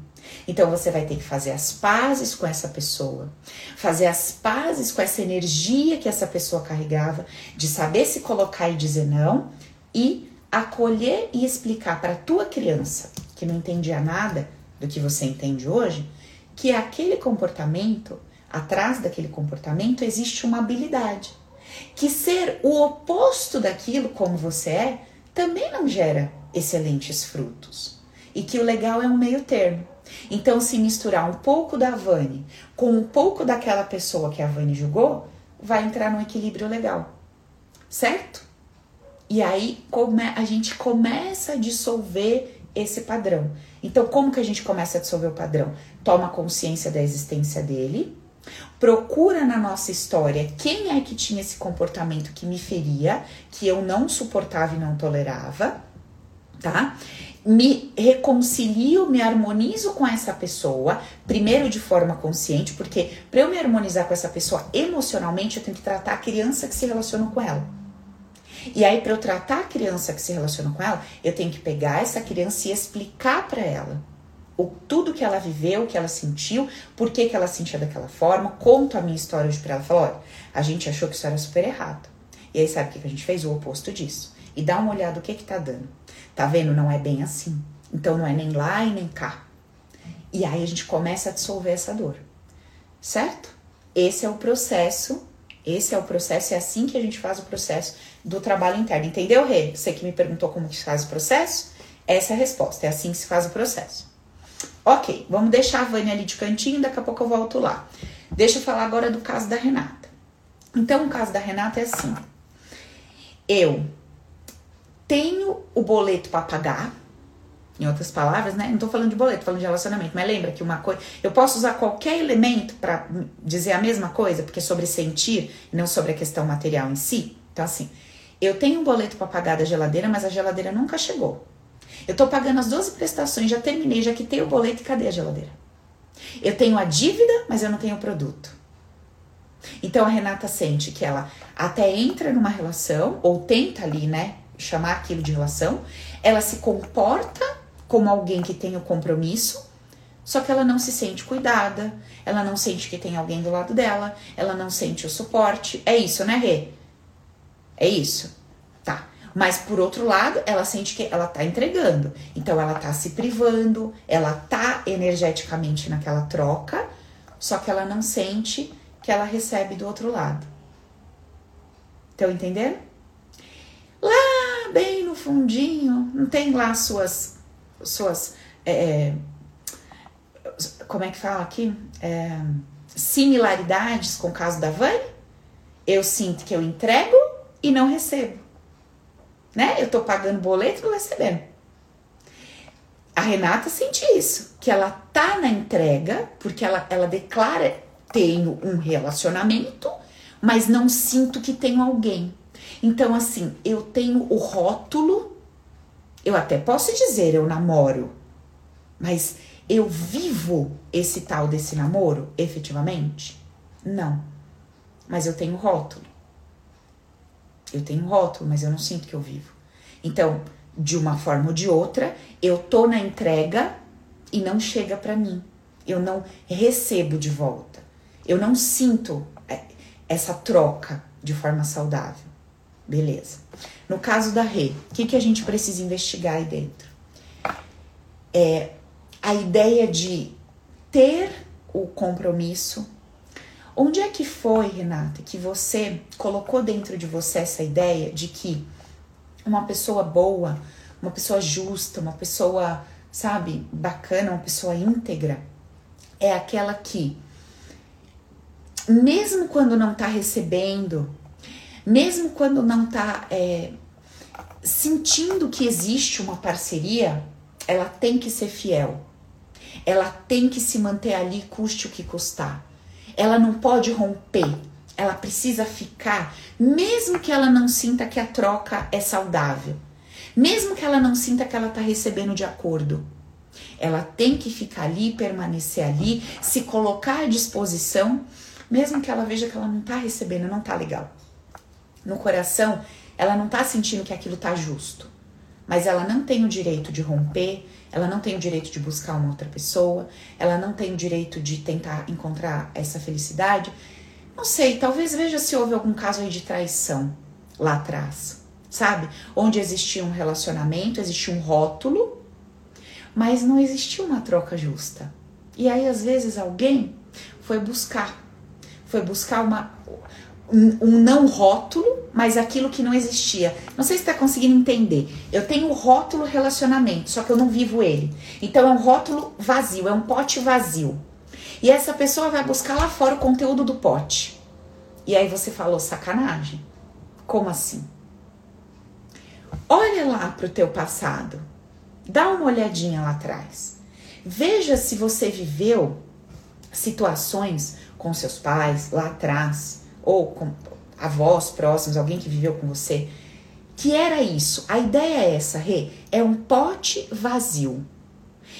Então 0.47 0.69
você 0.69 0.91
vai 0.91 1.05
ter 1.05 1.15
que 1.15 1.23
fazer 1.23 1.51
as 1.51 1.71
pazes 1.73 2.33
com 2.35 2.47
essa 2.47 2.67
pessoa, 2.69 3.31
fazer 3.75 4.07
as 4.07 4.31
pazes 4.31 4.91
com 4.91 5.01
essa 5.01 5.21
energia 5.21 5.97
que 5.97 6.09
essa 6.09 6.27
pessoa 6.27 6.61
carregava, 6.61 7.25
de 7.55 7.67
saber 7.67 8.05
se 8.05 8.21
colocar 8.21 8.69
e 8.69 8.75
dizer 8.75 9.05
não 9.05 9.49
e 9.93 10.29
acolher 10.51 11.29
e 11.33 11.45
explicar 11.45 12.01
para 12.01 12.13
a 12.13 12.17
tua 12.17 12.45
criança, 12.45 13.11
que 13.35 13.45
não 13.45 13.55
entendia 13.55 13.99
nada 13.99 14.49
do 14.79 14.87
que 14.87 14.99
você 14.99 15.25
entende 15.25 15.67
hoje, 15.67 16.09
que 16.55 16.71
aquele 16.71 17.17
comportamento, 17.17 18.19
atrás 18.51 18.99
daquele 18.99 19.27
comportamento 19.27 20.03
existe 20.03 20.45
uma 20.45 20.59
habilidade. 20.59 21.31
Que 21.95 22.09
ser 22.09 22.59
o 22.63 22.81
oposto 22.81 23.59
daquilo 23.59 24.09
como 24.09 24.35
você 24.35 24.69
é 24.71 25.01
também 25.33 25.71
não 25.71 25.87
gera 25.87 26.31
excelentes 26.53 27.23
frutos. 27.23 27.99
E 28.33 28.43
que 28.43 28.59
o 28.59 28.63
legal 28.63 29.01
é 29.01 29.07
um 29.07 29.17
meio 29.17 29.43
termo. 29.43 29.87
Então, 30.29 30.59
se 30.59 30.77
misturar 30.77 31.29
um 31.29 31.35
pouco 31.35 31.77
da 31.77 31.91
Vani 31.91 32.45
com 32.75 32.91
um 32.91 33.03
pouco 33.03 33.45
daquela 33.45 33.83
pessoa 33.83 34.29
que 34.29 34.41
a 34.41 34.47
Vani 34.47 34.73
julgou, 34.73 35.27
vai 35.61 35.83
entrar 35.85 36.11
num 36.11 36.21
equilíbrio 36.21 36.67
legal. 36.67 37.13
Certo? 37.89 38.43
E 39.29 39.41
aí 39.41 39.83
a 40.35 40.43
gente 40.43 40.75
começa 40.75 41.53
a 41.53 41.55
dissolver 41.55 42.59
esse 42.73 43.01
padrão. 43.01 43.51
Então, 43.81 44.07
como 44.07 44.31
que 44.31 44.39
a 44.39 44.45
gente 44.45 44.63
começa 44.63 44.97
a 44.97 45.01
dissolver 45.01 45.29
o 45.29 45.33
padrão? 45.33 45.73
Toma 46.03 46.29
consciência 46.29 46.89
da 46.91 47.01
existência 47.01 47.61
dele, 47.61 48.17
procura 48.79 49.45
na 49.45 49.57
nossa 49.57 49.91
história 49.91 50.51
quem 50.57 50.97
é 50.97 51.01
que 51.01 51.15
tinha 51.15 51.41
esse 51.41 51.57
comportamento 51.57 52.33
que 52.33 52.45
me 52.45 52.57
feria, 52.57 53.23
que 53.51 53.67
eu 53.67 53.81
não 53.81 54.07
suportava 54.07 54.75
e 54.75 54.79
não 54.79 54.95
tolerava, 54.95 55.81
tá? 56.61 56.97
Me 57.45 57.93
reconcilio, 57.97 59.09
me 59.09 59.21
harmonizo 59.21 59.93
com 59.93 60.05
essa 60.05 60.33
pessoa, 60.33 61.01
primeiro 61.25 61.69
de 61.69 61.79
forma 61.79 62.15
consciente, 62.15 62.73
porque 62.73 63.11
para 63.31 63.41
eu 63.41 63.49
me 63.49 63.57
harmonizar 63.57 64.05
com 64.07 64.13
essa 64.13 64.29
pessoa 64.29 64.67
emocionalmente, 64.73 65.57
eu 65.57 65.63
tenho 65.63 65.77
que 65.77 65.83
tratar 65.83 66.13
a 66.13 66.17
criança 66.17 66.67
que 66.67 66.75
se 66.75 66.85
relaciona 66.85 67.27
com 67.27 67.41
ela. 67.41 67.65
E 68.75 68.83
aí, 68.83 69.01
para 69.01 69.13
eu 69.13 69.17
tratar 69.17 69.59
a 69.61 69.63
criança 69.63 70.13
que 70.13 70.21
se 70.21 70.33
relaciona 70.33 70.71
com 70.71 70.83
ela, 70.83 71.01
eu 71.23 71.33
tenho 71.33 71.49
que 71.49 71.59
pegar 71.59 72.01
essa 72.01 72.19
criança 72.21 72.67
e 72.67 72.71
explicar 72.71 73.47
para 73.47 73.61
ela 73.61 74.01
o, 74.57 74.65
tudo 74.87 75.13
que 75.13 75.23
ela 75.23 75.39
viveu, 75.39 75.83
o 75.83 75.87
que 75.87 75.97
ela 75.97 76.09
sentiu, 76.09 76.67
por 76.95 77.09
que, 77.11 77.29
que 77.29 77.35
ela 77.35 77.47
sentia 77.47 77.79
daquela 77.79 78.09
forma, 78.09 78.51
conto 78.51 78.97
a 78.97 79.01
minha 79.01 79.15
história 79.15 79.47
hoje 79.47 79.59
pra 79.59 79.75
ela. 79.75 79.83
Falo, 79.83 80.01
olha, 80.01 80.15
a 80.53 80.61
gente 80.61 80.89
achou 80.89 81.07
que 81.07 81.15
isso 81.15 81.25
era 81.25 81.37
super 81.37 81.63
errado. 81.63 82.09
E 82.53 82.59
aí, 82.59 82.67
sabe 82.67 82.89
o 82.89 82.91
que, 82.91 82.99
que 82.99 83.07
a 83.07 83.09
gente 83.09 83.23
fez? 83.23 83.45
O 83.45 83.53
oposto 83.53 83.91
disso. 83.91 84.35
E 84.55 84.61
dá 84.61 84.77
uma 84.77 84.93
olhada 84.93 85.19
o 85.19 85.21
que 85.21 85.33
que 85.33 85.43
tá 85.43 85.57
dando. 85.57 85.87
Tá 86.39 86.45
vendo? 86.45 86.73
Não 86.73 86.89
é 86.89 86.97
bem 86.97 87.21
assim. 87.21 87.61
Então 87.93 88.17
não 88.17 88.25
é 88.25 88.31
nem 88.31 88.51
lá 88.51 88.81
e 88.85 88.91
nem 88.91 89.09
cá. 89.09 89.43
E 90.31 90.45
aí 90.45 90.63
a 90.63 90.65
gente 90.65 90.85
começa 90.85 91.31
a 91.31 91.33
dissolver 91.33 91.73
essa 91.73 91.93
dor. 91.93 92.15
Certo? 93.01 93.53
Esse 93.93 94.25
é 94.25 94.29
o 94.29 94.35
processo. 94.35 95.27
Esse 95.65 95.93
é 95.93 95.97
o 95.97 96.03
processo, 96.03 96.53
é 96.53 96.57
assim 96.57 96.87
que 96.87 96.97
a 96.97 97.01
gente 97.01 97.19
faz 97.19 97.39
o 97.39 97.41
processo 97.41 97.97
do 98.23 98.39
trabalho 98.39 98.79
interno. 98.79 99.05
Entendeu, 99.05 99.45
Rê? 99.45 99.75
Você 99.75 99.91
que 99.91 100.05
me 100.05 100.13
perguntou 100.13 100.47
como 100.47 100.69
que 100.69 100.77
se 100.77 100.85
faz 100.85 101.03
o 101.03 101.07
processo? 101.07 101.73
Essa 102.07 102.31
é 102.31 102.35
a 102.37 102.39
resposta, 102.39 102.85
é 102.85 102.89
assim 102.89 103.11
que 103.11 103.17
se 103.17 103.27
faz 103.27 103.47
o 103.47 103.49
processo. 103.49 104.07
Ok, 104.85 105.27
vamos 105.29 105.49
deixar 105.49 105.81
a 105.81 105.83
Vânia 105.83 106.13
ali 106.13 106.23
de 106.23 106.37
cantinho, 106.37 106.79
daqui 106.79 107.01
a 107.01 107.03
pouco 107.03 107.21
eu 107.21 107.27
volto 107.27 107.59
lá. 107.59 107.85
Deixa 108.31 108.59
eu 108.59 108.63
falar 108.63 108.85
agora 108.85 109.11
do 109.11 109.19
caso 109.19 109.49
da 109.49 109.57
Renata. 109.57 110.07
Então, 110.73 111.05
o 111.05 111.09
caso 111.09 111.33
da 111.33 111.39
Renata 111.39 111.81
é 111.81 111.83
assim. 111.83 112.15
Eu 113.45 113.98
tenho 115.09 115.63
o 115.73 115.81
boleto 115.81 116.29
para 116.29 116.43
pagar. 116.43 116.93
Em 117.79 117.87
outras 117.87 118.11
palavras, 118.11 118.55
né? 118.55 118.67
Não 118.67 118.77
tô 118.77 118.89
falando 118.89 119.09
de 119.09 119.15
boleto, 119.15 119.39
tô 119.39 119.45
falando 119.45 119.61
de 119.61 119.65
relacionamento. 119.65 120.11
Mas 120.13 120.27
lembra 120.27 120.51
que 120.51 120.61
uma 120.61 120.77
coisa. 120.77 120.99
Eu 121.23 121.31
posso 121.31 121.57
usar 121.57 121.75
qualquer 121.75 122.19
elemento 122.19 122.75
para 122.75 123.07
dizer 123.41 123.71
a 123.71 123.81
mesma 123.81 124.09
coisa, 124.09 124.43
porque 124.43 124.59
é 124.59 124.61
sobre 124.61 124.85
sentir, 124.85 125.49
não 125.71 125.87
sobre 125.87 126.11
a 126.11 126.13
questão 126.13 126.45
material 126.45 126.91
em 126.91 126.97
si. 126.97 127.37
Então, 127.53 127.63
assim, 127.63 127.89
eu 128.41 128.59
tenho 128.59 128.81
um 128.81 128.83
boleto 128.83 129.15
para 129.15 129.27
pagar 129.27 129.57
da 129.57 129.63
geladeira, 129.63 130.09
mas 130.09 130.25
a 130.25 130.29
geladeira 130.29 130.73
nunca 130.73 130.97
chegou. 130.97 131.47
Eu 132.05 132.15
tô 132.17 132.27
pagando 132.27 132.59
as 132.59 132.67
12 132.67 132.91
prestações, 132.91 133.49
já 133.49 133.61
terminei, 133.61 134.01
já 134.01 134.13
quitei 134.13 134.41
o 134.41 134.47
boleto 134.47 134.81
e 134.81 134.85
cadê 134.85 135.07
a 135.07 135.11
geladeira? 135.11 135.51
Eu 136.41 136.57
tenho 136.57 136.77
a 136.77 136.83
dívida, 136.83 137.45
mas 137.47 137.63
eu 137.63 137.69
não 137.69 137.77
tenho 137.77 137.95
o 137.95 137.99
produto. 137.99 138.53
Então 139.81 140.05
a 140.05 140.09
Renata 140.09 140.49
sente 140.49 140.91
que 140.91 141.05
ela 141.05 141.31
até 141.55 141.89
entra 141.95 142.33
numa 142.33 142.49
relação, 142.49 143.19
ou 143.23 143.39
tenta 143.39 143.83
ali, 143.83 144.05
né, 144.05 144.35
chamar 144.59 144.97
aquilo 144.97 145.23
de 145.23 145.31
relação, 145.31 145.81
ela 146.21 146.41
se 146.41 146.57
comporta 146.57 147.57
como 147.87 148.09
alguém 148.09 148.41
que 148.41 148.53
tem 148.53 148.75
o 148.75 148.81
compromisso, 148.81 149.67
só 150.23 150.41
que 150.41 150.51
ela 150.51 150.63
não 150.63 150.77
se 150.77 150.91
sente 150.91 151.23
cuidada, 151.23 151.91
ela 152.23 152.43
não 152.43 152.55
sente 152.55 152.87
que 152.87 152.99
tem 152.99 153.17
alguém 153.17 153.41
do 153.41 153.49
lado 153.49 153.73
dela, 153.73 154.15
ela 154.37 154.53
não 154.53 154.69
sente 154.69 155.07
o 155.07 155.09
suporte. 155.09 155.81
É 155.85 155.97
isso, 155.97 156.23
né, 156.23 156.35
Rê? 156.35 156.67
É 157.75 157.87
isso. 157.87 158.37
Tá. 158.83 159.07
Mas 159.33 159.57
por 159.57 159.79
outro 159.79 160.05
lado, 160.05 160.39
ela 160.45 160.63
sente 160.63 160.95
que 160.95 161.07
ela 161.11 161.25
tá 161.25 161.43
entregando. 161.43 162.13
Então 162.35 162.61
ela 162.61 162.75
tá 162.75 162.93
se 162.93 163.11
privando, 163.11 163.91
ela 164.07 164.33
tá 164.33 164.83
energeticamente 164.85 165.89
naquela 165.89 166.21
troca, 166.23 166.87
só 167.39 167.57
que 167.57 167.71
ela 167.71 167.85
não 167.85 168.01
sente 168.01 168.71
que 169.01 169.11
ela 169.11 169.25
recebe 169.25 169.73
do 169.73 169.87
outro 169.87 170.11
lado. 170.11 170.45
Estão 172.11 172.29
entendendo? 172.29 172.77
Lá 174.01 174.28
bem 174.71 175.03
no 175.05 175.15
fundinho, 175.15 176.11
não 176.13 176.25
tem 176.25 176.51
lá 176.51 176.73
suas, 176.73 177.37
suas, 177.83 178.35
é, 178.65 178.71
é, 178.71 179.15
como 180.87 181.03
é 181.03 181.11
que 181.11 181.17
fala 181.17 181.41
aqui? 181.41 181.75
É, 182.01 182.39
similaridades 182.87 184.17
com 184.17 184.29
o 184.29 184.31
caso 184.31 184.59
da 184.59 184.71
Vani? 184.71 184.99
Eu 185.85 186.03
sinto 186.03 186.43
que 186.43 186.53
eu 186.53 186.61
entrego 186.61 187.15
e 187.61 187.71
não 187.71 187.89
recebo. 187.89 188.39
Né? 189.55 189.75
Eu 189.79 189.89
tô 189.89 190.01
pagando 190.01 190.39
boleto 190.39 190.81
e 190.81 190.83
não 190.83 190.93
recebendo. 190.93 191.41
A 193.15 193.21
Renata 193.21 193.69
sente 193.69 194.05
isso, 194.17 194.55
que 194.59 194.71
ela 194.71 194.91
tá 195.11 195.39
na 195.39 195.47
entrega, 195.49 196.29
porque 196.39 196.63
ela, 196.63 196.85
ela 196.89 197.07
declara 197.07 197.83
tenho 198.11 198.59
um 198.63 198.77
relacionamento, 198.77 199.89
mas 200.41 200.67
não 200.67 200.87
sinto 200.87 201.41
que 201.41 201.53
tenho 201.53 201.81
alguém. 201.81 202.33
Então, 202.81 203.13
assim, 203.13 203.55
eu 203.63 203.81
tenho 203.81 204.25
o 204.29 204.37
rótulo, 204.37 205.37
eu 206.23 206.35
até 206.35 206.57
posso 206.57 206.93
dizer 206.95 207.33
eu 207.35 207.45
namoro, 207.45 208.11
mas 208.99 209.37
eu 209.67 209.87
vivo 209.87 210.71
esse 210.91 211.21
tal 211.21 211.47
desse 211.47 211.75
namoro 211.75 212.29
efetivamente? 212.37 213.39
Não. 213.85 214.23
Mas 215.07 215.25
eu 215.25 215.33
tenho 215.33 215.55
rótulo. 215.55 216.05
Eu 217.73 217.81
tenho 217.81 218.05
rótulo, 218.05 218.49
mas 218.49 218.63
eu 218.63 218.71
não 218.71 218.77
sinto 218.77 219.07
que 219.07 219.13
eu 219.13 219.21
vivo. 219.21 219.53
Então, 220.03 220.41
de 220.77 220.97
uma 220.97 221.17
forma 221.17 221.47
ou 221.47 221.53
de 221.53 221.69
outra, 221.69 222.15
eu 222.41 222.57
tô 222.57 222.87
na 222.87 222.97
entrega 222.97 223.75
e 224.31 224.39
não 224.39 224.59
chega 224.59 224.95
para 224.95 225.15
mim. 225.15 225.43
Eu 225.85 225.99
não 225.99 226.23
recebo 226.47 227.17
de 227.17 227.29
volta. 227.29 227.81
Eu 228.25 228.37
não 228.37 228.55
sinto 228.55 229.25
é, 229.47 229.63
essa 230.07 230.33
troca 230.33 231.03
de 231.21 231.33
forma 231.33 231.63
saudável. 231.63 232.28
Beleza. 232.89 233.37
No 233.87 233.99
caso 233.99 234.31
da 234.31 234.41
Rê, 234.41 234.71
o 234.89 234.95
que, 234.95 235.05
que 235.05 235.15
a 235.15 235.19
gente 235.19 235.43
precisa 235.43 235.83
investigar 235.83 236.37
aí 236.37 236.45
dentro? 236.45 236.89
É 238.33 238.71
a 239.21 239.35
ideia 239.35 239.87
de 239.87 240.31
ter 240.89 241.45
o 241.71 241.85
compromisso. 241.85 242.89
Onde 243.75 243.99
é 243.99 244.09
que 244.09 244.25
foi, 244.25 244.67
Renata, 244.67 245.21
que 245.21 245.37
você 245.37 246.01
colocou 246.17 246.63
dentro 246.63 246.97
de 246.97 247.05
você 247.05 247.39
essa 247.39 247.61
ideia 247.61 248.11
de 248.11 248.27
que 248.27 248.65
uma 249.45 249.65
pessoa 249.65 250.01
boa, 250.01 250.59
uma 250.99 251.11
pessoa 251.11 251.39
justa, 251.39 252.01
uma 252.01 252.13
pessoa, 252.13 252.83
sabe, 253.11 253.67
bacana, 253.71 254.31
uma 254.31 254.39
pessoa 254.39 254.73
íntegra, 254.73 255.39
é 256.19 256.33
aquela 256.33 256.73
que, 256.73 257.15
mesmo 258.87 259.47
quando 259.47 259.77
não 259.77 259.93
tá 259.93 260.07
recebendo, 260.07 261.18
mesmo 261.85 262.29
quando 262.31 262.61
não 262.61 262.85
tá 262.85 263.27
é, 263.29 263.71
sentindo 264.63 265.49
que 265.49 265.67
existe 265.67 266.21
uma 266.21 266.37
parceria, 266.37 267.23
ela 267.67 267.85
tem 267.85 268.17
que 268.17 268.29
ser 268.29 268.47
fiel. 268.47 269.05
Ela 269.85 270.09
tem 270.09 270.49
que 270.49 270.59
se 270.59 270.79
manter 270.79 271.13
ali, 271.13 271.43
custe 271.49 271.87
o 271.87 271.89
que 271.89 272.03
custar. 272.03 272.65
Ela 273.15 273.37
não 273.39 273.55
pode 273.55 273.91
romper. 273.91 274.49
Ela 274.97 275.13
precisa 275.13 275.63
ficar, 275.63 276.35
mesmo 276.59 277.19
que 277.19 277.31
ela 277.31 277.49
não 277.49 277.67
sinta 277.67 278.05
que 278.05 278.19
a 278.19 278.25
troca 278.25 278.87
é 278.91 278.99
saudável. 278.99 279.75
Mesmo 280.35 280.75
que 280.75 280.83
ela 280.83 280.99
não 280.99 281.15
sinta 281.15 281.45
que 281.45 281.55
ela 281.55 281.67
está 281.67 281.79
recebendo 281.79 282.35
de 282.35 282.43
acordo. 282.43 283.05
Ela 283.79 284.01
tem 284.01 284.37
que 284.37 284.49
ficar 284.49 284.83
ali, 284.83 285.13
permanecer 285.13 285.85
ali, 285.85 286.21
se 286.41 286.61
colocar 286.61 287.21
à 287.21 287.25
disposição, 287.25 288.21
mesmo 288.69 289.01
que 289.01 289.09
ela 289.09 289.23
veja 289.23 289.47
que 289.47 289.57
ela 289.57 289.67
não 289.67 289.79
está 289.79 289.95
recebendo, 289.95 290.49
não 290.49 290.59
está 290.59 290.75
legal. 290.75 291.11
No 292.09 292.17
coração, 292.17 292.81
ela 293.15 293.35
não 293.35 293.45
está 293.45 293.63
sentindo 293.63 294.03
que 294.03 294.11
aquilo 294.11 294.33
está 294.33 294.55
justo. 294.55 295.07
Mas 295.67 295.85
ela 295.85 296.03
não 296.05 296.23
tem 296.23 296.43
o 296.43 296.49
direito 296.49 296.91
de 296.91 297.03
romper, 297.03 297.69
ela 297.91 298.07
não 298.07 298.19
tem 298.19 298.35
o 298.35 298.39
direito 298.39 298.71
de 298.71 298.79
buscar 298.79 299.13
uma 299.13 299.29
outra 299.29 299.47
pessoa, 299.47 300.09
ela 300.39 300.57
não 300.57 300.73
tem 300.73 300.91
o 300.91 300.97
direito 300.97 301.39
de 301.39 301.57
tentar 301.57 302.09
encontrar 302.09 302.71
essa 302.73 302.99
felicidade. 302.99 303.71
Não 304.35 304.43
sei, 304.43 304.79
talvez 304.79 305.13
veja 305.13 305.37
se 305.37 305.55
houve 305.55 305.75
algum 305.75 305.93
caso 305.93 306.21
aí 306.21 306.29
de 306.29 306.41
traição 306.41 307.15
lá 307.59 307.75
atrás, 307.75 308.41
sabe? 308.71 309.07
Onde 309.35 309.59
existia 309.59 310.03
um 310.03 310.11
relacionamento, 310.11 310.99
existia 310.99 311.31
um 311.31 311.39
rótulo, 311.39 312.23
mas 313.13 313.43
não 313.43 313.59
existia 313.59 314.03
uma 314.03 314.21
troca 314.21 314.57
justa. 314.57 315.13
E 315.55 315.69
aí, 315.69 315.87
às 315.87 316.03
vezes, 316.03 316.39
alguém 316.39 316.95
foi 317.41 317.59
buscar, 317.59 318.19
foi 318.85 319.03
buscar 319.03 319.43
uma, 319.43 319.71
um, 320.51 320.99
não 320.99 321.27
rótulo, 321.27 321.85
mas 322.13 322.37
aquilo 322.37 322.69
que 322.69 322.81
não 322.81 322.93
existia. 322.93 323.55
Não 323.77 323.83
sei 323.83 323.97
se 323.97 324.03
está 324.03 324.13
conseguindo 324.13 324.55
entender. 324.55 325.07
Eu 325.31 325.47
tenho 325.47 325.69
o 325.69 325.73
rótulo 325.73 326.25
relacionamento, 326.25 327.09
só 327.09 327.23
que 327.23 327.29
eu 327.29 327.37
não 327.37 327.49
vivo 327.49 327.83
ele. 327.83 328.13
Então 328.41 328.67
é 328.67 328.71
um 328.71 328.77
rótulo 328.77 329.33
vazio, 329.37 329.87
é 329.87 329.93
um 329.93 330.01
pote 330.01 330.39
vazio. 330.39 330.99
E 331.61 331.69
essa 331.69 331.93
pessoa 331.93 332.29
vai 332.29 332.43
buscar 332.43 332.75
lá 332.75 332.89
fora 332.89 333.15
o 333.15 333.19
conteúdo 333.19 333.63
do 333.63 333.75
pote. 333.75 334.39
E 335.05 335.15
aí 335.15 335.27
você 335.27 335.51
falou 335.51 335.79
sacanagem. 335.79 336.63
Como 337.27 337.49
assim? 337.49 337.87
Olha 339.67 340.05
lá 340.05 340.29
para 340.29 340.47
o 340.47 340.49
teu 340.49 340.67
passado. 340.69 341.39
Dá 342.07 342.29
uma 342.29 342.45
olhadinha 342.45 343.01
lá 343.01 343.11
atrás. 343.11 343.77
Veja 344.25 344.77
se 344.77 344.95
você 344.95 345.29
viveu 345.29 345.97
situações 346.71 347.77
com 347.97 348.13
seus 348.13 348.39
pais 348.39 348.91
lá 348.91 349.07
atrás 349.07 349.78
ou 350.03 350.27
com 350.27 350.51
avós 350.97 351.49
próximos, 351.49 351.97
alguém 351.97 352.19
que 352.19 352.29
viveu 352.29 352.55
com 352.55 352.67
você, 352.67 353.07
que 353.75 353.95
era 353.95 354.21
isso. 354.21 354.65
A 354.67 354.77
ideia 354.77 355.19
é 355.19 355.35
essa, 355.35 355.57
Rê, 355.57 355.89
é 356.11 356.21
um 356.21 356.33
pote 356.33 357.07
vazio. 357.11 357.85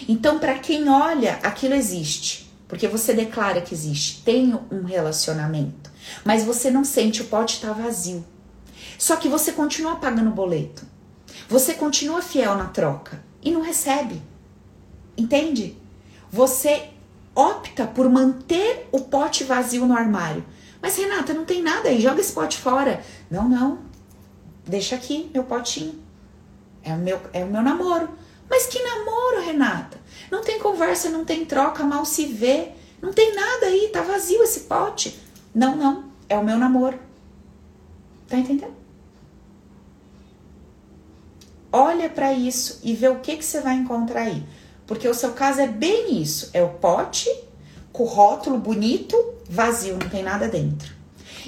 Então, 0.07 0.39
para 0.39 0.57
quem 0.59 0.87
olha, 0.87 1.39
aquilo 1.43 1.73
existe, 1.73 2.49
porque 2.67 2.87
você 2.87 3.13
declara 3.13 3.61
que 3.61 3.73
existe, 3.73 4.21
tem 4.23 4.57
um 4.71 4.83
relacionamento, 4.83 5.91
mas 6.23 6.43
você 6.43 6.71
não 6.71 6.85
sente 6.85 7.21
o 7.21 7.25
pote 7.25 7.55
está 7.55 7.73
vazio. 7.73 8.23
Só 8.97 9.15
que 9.15 9.27
você 9.27 9.51
continua 9.51 9.95
pagando 9.95 10.29
o 10.29 10.33
boleto. 10.33 10.85
Você 11.47 11.73
continua 11.73 12.21
fiel 12.21 12.55
na 12.55 12.65
troca 12.65 13.23
e 13.41 13.51
não 13.51 13.61
recebe. 13.61 14.21
Entende? 15.17 15.75
Você 16.31 16.89
opta 17.33 17.87
por 17.87 18.09
manter 18.09 18.87
o 18.91 18.99
pote 19.01 19.43
vazio 19.43 19.85
no 19.85 19.95
armário, 19.95 20.45
mas 20.81 20.95
Renata, 20.97 21.33
não 21.33 21.45
tem 21.45 21.61
nada 21.61 21.89
aí, 21.89 22.01
joga 22.01 22.21
esse 22.21 22.31
pote 22.31 22.57
fora. 22.57 23.03
Não, 23.29 23.47
não. 23.47 23.79
Deixa 24.65 24.95
aqui 24.95 25.29
meu 25.33 25.43
potinho. 25.43 26.01
É 26.83 26.93
o 26.93 26.97
meu, 26.97 27.19
é 27.33 27.43
o 27.43 27.47
meu 27.47 27.61
namoro. 27.61 28.09
Mas 28.49 28.65
que 28.65 28.81
namoro, 28.81 29.41
Renata? 29.41 29.97
Não 30.31 30.41
tem 30.41 30.59
conversa, 30.59 31.09
não 31.09 31.25
tem 31.25 31.45
troca, 31.45 31.83
mal 31.83 32.05
se 32.05 32.25
vê. 32.25 32.71
Não 33.01 33.13
tem 33.13 33.35
nada 33.35 33.67
aí, 33.67 33.89
tá 33.89 34.01
vazio 34.01 34.41
esse 34.43 34.61
pote. 34.61 35.19
Não, 35.53 35.75
não. 35.75 36.05
É 36.27 36.37
o 36.37 36.43
meu 36.43 36.57
namoro. 36.57 36.99
Tá 38.27 38.37
entendendo? 38.37 38.73
Olha 41.71 42.09
para 42.09 42.33
isso 42.33 42.79
e 42.83 42.93
vê 42.93 43.09
o 43.09 43.19
que, 43.19 43.37
que 43.37 43.45
você 43.45 43.61
vai 43.61 43.75
encontrar 43.75 44.21
aí. 44.21 44.43
Porque 44.87 45.07
o 45.07 45.13
seu 45.13 45.33
caso 45.33 45.61
é 45.61 45.67
bem 45.67 46.19
isso: 46.19 46.49
é 46.53 46.63
o 46.63 46.69
pote 46.69 47.29
com 47.91 48.03
o 48.03 48.07
rótulo 48.07 48.57
bonito, 48.57 49.15
vazio, 49.49 49.97
não 49.97 50.07
tem 50.07 50.21
nada 50.21 50.47
dentro. 50.47 50.93